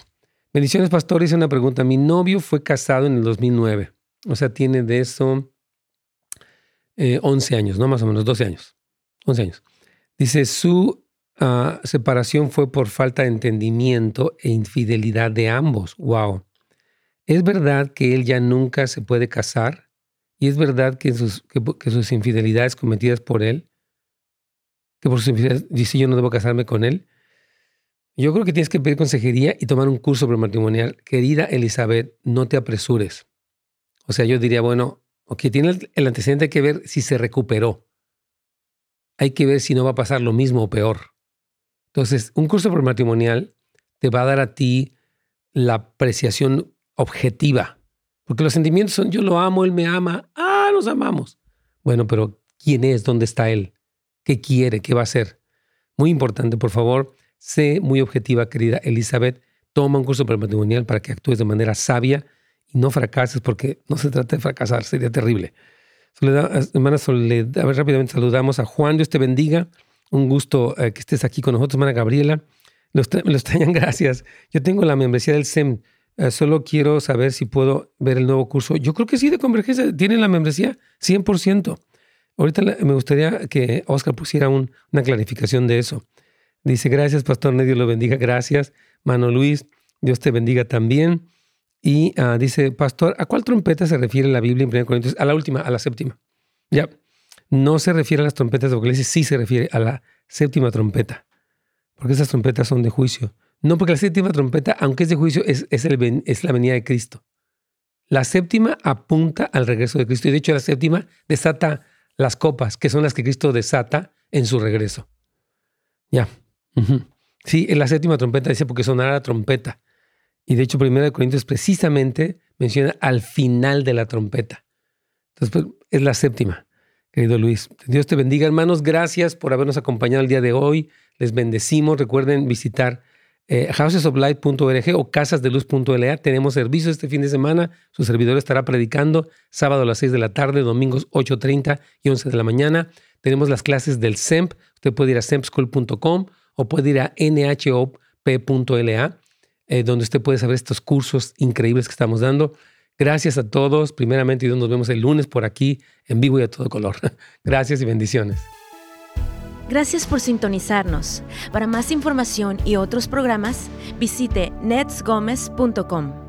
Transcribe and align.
Bendiciones, 0.54 0.92
pastor. 0.92 1.24
Hice 1.24 1.34
una 1.34 1.50
pregunta. 1.50 1.84
Mi 1.84 1.98
novio 1.98 2.40
fue 2.40 2.62
casado 2.62 3.08
en 3.08 3.16
el 3.18 3.24
2009. 3.24 3.92
O 4.28 4.36
sea, 4.36 4.54
tiene 4.54 4.84
de 4.84 5.00
eso 5.00 5.52
11 6.96 7.56
eh, 7.56 7.58
años, 7.58 7.80
¿no? 7.80 7.88
Más 7.88 8.04
o 8.04 8.06
menos, 8.06 8.24
12 8.24 8.46
años. 8.46 8.78
11 9.26 9.42
años. 9.42 9.64
Dice, 10.16 10.46
su 10.46 11.04
ah, 11.40 11.82
separación 11.84 12.52
fue 12.52 12.72
por 12.72 12.88
falta 12.88 13.24
de 13.24 13.30
entendimiento 13.30 14.38
e 14.44 14.50
infidelidad 14.50 15.32
de 15.32 15.50
ambos. 15.50 15.96
Wow. 15.98 16.46
¿Es 17.26 17.42
verdad 17.42 17.94
que 17.94 18.14
él 18.14 18.26
ya 18.26 18.40
nunca 18.40 18.86
se 18.86 19.02
puede 19.02 19.28
casar? 19.28 19.90
¿Y 20.38 20.50
es 20.50 20.56
verdad 20.56 21.00
que 21.00 21.14
sus, 21.14 21.42
que, 21.42 21.90
sus 21.90 22.12
infidelidades 22.12 22.76
cometidas 22.76 23.22
por 23.22 23.42
él, 23.42 23.72
que 25.00 25.10
por 25.10 25.18
sus 25.18 25.30
infidelidades 25.30 25.68
dice 25.72 25.98
yo 25.98 26.08
no 26.08 26.16
debo 26.16 26.30
casarme 26.30 26.68
con 26.68 26.84
él? 26.84 27.08
Yo 28.18 28.34
creo 28.34 28.46
que 28.46 28.54
tienes 28.54 28.70
que 28.70 28.80
pedir 28.80 28.98
consejería 28.98 29.56
y 29.60 29.66
tomar 29.66 29.88
un 29.88 29.98
curso 29.98 30.28
prematrimonial. 30.28 30.98
Querida 31.04 31.46
Elizabeth, 31.46 32.14
no 32.24 32.48
te 32.48 32.58
apresures. 32.58 33.28
O 34.08 34.14
sea, 34.14 34.26
yo 34.26 34.38
diría, 34.40 34.62
bueno, 34.62 35.02
ok, 35.26 35.44
tiene 35.52 35.80
el 35.94 36.08
antecedente, 36.08 36.46
hay 36.46 36.50
que 36.50 36.62
ver 36.62 36.88
si 36.88 37.02
se 37.02 37.18
recuperó. 37.18 37.88
Hay 39.18 39.32
que 39.32 39.46
ver 39.46 39.62
si 39.62 39.76
no 39.76 39.84
va 39.84 39.92
a 39.92 39.96
pasar 39.96 40.22
lo 40.22 40.34
mismo 40.34 40.64
o 40.64 40.70
peor. 40.70 41.12
Entonces, 41.94 42.32
un 42.36 42.48
curso 42.48 42.72
prematrimonial 42.72 43.56
te 44.00 44.10
va 44.10 44.24
a 44.24 44.26
dar 44.26 44.40
a 44.40 44.56
ti 44.56 44.96
la 45.54 45.76
apreciación 45.76 46.74
objetiva. 46.96 47.80
Porque 48.26 48.44
los 48.44 48.54
sentimientos 48.54 48.96
son 48.96 49.12
yo 49.12 49.22
lo 49.22 49.40
amo, 49.40 49.66
él 49.66 49.72
me 49.72 49.86
ama, 49.86 50.30
ah, 50.36 50.70
nos 50.74 50.88
amamos. 50.88 51.40
Bueno, 51.84 52.08
pero 52.08 52.42
¿quién 52.58 52.84
es? 52.84 53.04
¿Dónde 53.04 53.26
está 53.26 53.50
él? 53.50 53.74
¿Qué 54.24 54.42
quiere? 54.42 54.82
¿Qué 54.82 54.94
va 54.94 55.02
a 55.02 55.04
hacer? 55.04 55.42
Muy 55.98 56.10
importante, 56.10 56.58
por 56.58 56.70
favor, 56.70 57.14
Sé 57.42 57.80
muy 57.82 58.02
objetiva, 58.02 58.48
querida 58.50 58.78
Elizabeth. 58.84 59.42
Toma 59.74 59.98
un 59.98 60.06
curso 60.06 60.28
prematrimonial 60.28 60.86
para 60.86 61.02
que 61.02 61.12
actúes 61.12 61.40
de 61.40 61.44
manera 61.44 61.74
sabia 61.74 62.24
y 62.68 62.78
no 62.78 62.92
fracases, 62.92 63.42
porque 63.42 63.82
no 63.90 63.98
se 63.98 64.12
trata 64.12 64.36
de 64.36 64.42
fracasar, 64.44 64.84
sería 64.84 65.10
terrible. 65.10 65.52
Soledad, 66.14 66.70
hermana 66.72 67.00
Soledad, 67.00 67.58
a 67.58 67.66
ver, 67.66 67.76
rápidamente 67.78 68.14
saludamos 68.14 68.60
a 68.60 68.66
Juan, 68.66 68.98
Dios 68.98 69.10
te 69.10 69.18
bendiga. 69.18 69.70
Un 70.12 70.30
gusto 70.30 70.76
eh, 70.78 70.94
que 70.94 71.00
estés 71.00 71.24
aquí 71.24 71.42
con 71.42 71.54
nosotros, 71.54 71.78
hermana 71.78 71.94
Gabriela. 71.94 72.44
Los, 72.94 73.08
extrañan, 73.08 73.74
gracias. 73.74 74.24
Yo 74.52 74.62
tengo 74.62 74.86
la 74.86 74.96
membresía 74.96 75.34
del 75.34 75.46
SEM. 75.46 75.80
Eh, 76.18 76.30
solo 76.30 76.64
quiero 76.64 77.00
saber 77.00 77.32
si 77.32 77.46
puedo 77.46 77.92
ver 77.98 78.20
el 78.20 78.28
nuevo 78.28 78.48
curso. 78.50 78.76
Yo 78.76 78.94
creo 78.94 79.08
que 79.08 79.18
sí, 79.18 79.32
de 79.32 79.40
Convergencia. 79.40 79.92
¿Tienen 79.98 80.22
la 80.22 80.28
membresía? 80.28 80.78
100%. 81.02 81.80
Ahorita 82.38 82.62
me 82.62 82.94
gustaría 82.94 83.48
que 83.48 83.84
Oscar 83.88 84.14
pusiera 84.14 84.48
una 84.48 85.02
clarificación 85.04 85.66
de 85.66 85.80
eso. 85.80 86.06
Dice, 86.64 86.90
gracias, 86.90 87.24
Pastor, 87.24 87.56
Dios 87.64 87.78
lo 87.78 87.88
bendiga. 87.88 88.18
Gracias, 88.18 88.74
Mano 89.04 89.32
Luis, 89.32 89.66
Dios 90.02 90.20
te 90.20 90.32
bendiga 90.32 90.66
también. 90.66 91.30
Y 91.82 92.14
ah, 92.18 92.38
dice, 92.38 92.72
Pastor, 92.72 93.16
¿a 93.18 93.26
cuál 93.26 93.44
trompeta 93.44 93.88
se 93.88 93.98
refiere 93.98 94.30
la 94.30 94.40
Biblia 94.40 94.64
en 94.64 94.70
1 94.70 94.86
Corintios? 94.86 95.16
A 95.18 95.26
la 95.26 95.34
última, 95.34 95.62
a 95.62 95.72
la 95.72 95.80
séptima. 95.80 96.20
Ya, 96.70 96.90
no 97.50 97.80
se 97.80 97.92
refiere 97.92 98.22
a 98.22 98.26
las 98.26 98.34
trompetas 98.34 98.70
de 98.70 98.76
Apocalipsis, 98.76 99.08
sí 99.08 99.24
se 99.24 99.38
refiere 99.38 99.68
a 99.72 99.80
la 99.80 100.04
séptima 100.28 100.72
trompeta, 100.72 101.26
porque 101.96 102.14
esas 102.14 102.30
trompetas 102.30 102.68
son 102.68 102.84
de 102.84 102.90
juicio. 102.90 103.34
No, 103.62 103.78
porque 103.78 103.94
la 103.94 103.98
séptima 103.98 104.32
trompeta, 104.32 104.76
aunque 104.80 105.04
es 105.04 105.10
de 105.10 105.16
juicio, 105.16 105.44
es, 105.46 105.68
es, 105.70 105.86
es 105.86 106.44
la 106.44 106.52
venida 106.52 106.74
de 106.74 106.84
Cristo. 106.84 107.24
La 108.08 108.24
séptima 108.24 108.78
apunta 108.84 109.46
al 109.46 109.68
regreso 109.68 109.98
de 109.98 110.06
Cristo 110.06 110.28
y 110.28 110.32
de 110.32 110.38
hecho 110.38 110.54
la 110.54 110.60
séptima 110.60 111.08
desata 111.28 111.82
las 112.18 112.36
copas, 112.36 112.78
que 112.78 112.90
son 112.90 113.04
las 113.04 113.14
que 113.14 113.24
Cristo 113.24 113.52
desata 113.52 114.14
en 114.32 114.46
su 114.46 114.60
regreso. 114.60 115.08
Ya. 116.10 116.28
Sí, 117.44 117.66
en 117.70 117.80
la 117.80 117.88
séptima 117.88 118.18
trompeta 118.18 118.50
dice 118.50 118.66
porque 118.66 118.84
sonará 118.84 119.12
la 119.12 119.24
trompeta. 119.24 119.80
Y 120.46 120.56
de 120.56 120.64
hecho, 120.64 120.78
1 120.80 121.12
Corintios 121.14 121.46
precisamente 121.46 122.40
menciona 122.58 122.96
al 123.00 123.22
final 123.22 123.84
de 123.84 123.94
la 123.94 124.08
trompeta. 124.08 124.66
Entonces, 125.36 125.52
pues, 125.52 125.76
es 125.90 126.02
la 126.02 126.14
séptima, 126.14 126.68
querido 127.12 127.38
Luis. 127.38 127.70
Dios 127.88 128.06
te 128.06 128.16
bendiga, 128.16 128.46
hermanos. 128.46 128.84
Gracias 128.84 129.36
por 129.36 129.54
habernos 129.54 129.78
acompañado 129.78 130.22
el 130.22 130.28
día 130.28 130.42
de 130.42 130.54
hoy. 130.54 130.90
Les 131.18 131.34
bendecimos. 131.34 131.98
Recuerden 131.98 132.48
visitar 132.48 133.02
eh, 133.48 133.72
housesoflight.org 133.74 134.96
o 134.96 135.12
casasdeluz.la. 135.12 136.18
Tenemos 136.18 136.54
servicio 136.54 136.92
este 136.92 137.08
fin 137.08 137.22
de 137.22 137.30
semana. 137.30 137.72
Su 137.92 138.04
servidor 138.04 138.38
estará 138.38 138.66
predicando 138.66 139.30
sábado 139.50 139.82
a 139.84 139.86
las 139.86 140.00
6 140.00 140.12
de 140.12 140.20
la 140.20 140.34
tarde, 140.34 140.62
domingos 140.62 141.10
8.30 141.10 141.80
y 142.04 142.10
11 142.10 142.30
de 142.30 142.38
la 142.38 142.44
mañana. 142.44 142.90
Tenemos 143.22 143.50
las 143.50 143.64
clases 143.64 144.00
del 144.00 144.16
SEMP. 144.16 144.54
Usted 144.76 144.94
puede 144.94 145.12
ir 145.12 145.18
a 145.18 145.22
sempschool.com 145.22 146.28
o 146.56 146.68
puede 146.68 146.90
ir 146.90 147.00
a 147.00 147.14
nhop.la, 147.18 149.18
eh, 149.68 149.84
donde 149.84 150.04
usted 150.04 150.22
puede 150.22 150.38
saber 150.38 150.56
estos 150.56 150.82
cursos 150.82 151.34
increíbles 151.38 151.88
que 151.88 151.92
estamos 151.92 152.20
dando. 152.20 152.54
Gracias 152.98 153.38
a 153.38 153.50
todos. 153.50 153.94
Primeramente, 153.94 154.46
y 154.46 154.50
nos 154.50 154.70
vemos 154.70 154.90
el 154.90 155.00
lunes 155.00 155.28
por 155.28 155.46
aquí 155.46 155.82
en 156.06 156.22
vivo 156.22 156.40
y 156.40 156.44
a 156.44 156.50
todo 156.50 156.70
color. 156.70 156.98
Gracias 157.44 157.82
y 157.82 157.86
bendiciones. 157.86 158.42
Gracias 159.70 160.06
por 160.06 160.20
sintonizarnos. 160.20 161.24
Para 161.54 161.66
más 161.66 161.92
información 161.92 162.60
y 162.66 162.76
otros 162.76 163.08
programas, 163.08 163.70
visite 163.98 164.52
netsgomez.com. 164.62 166.21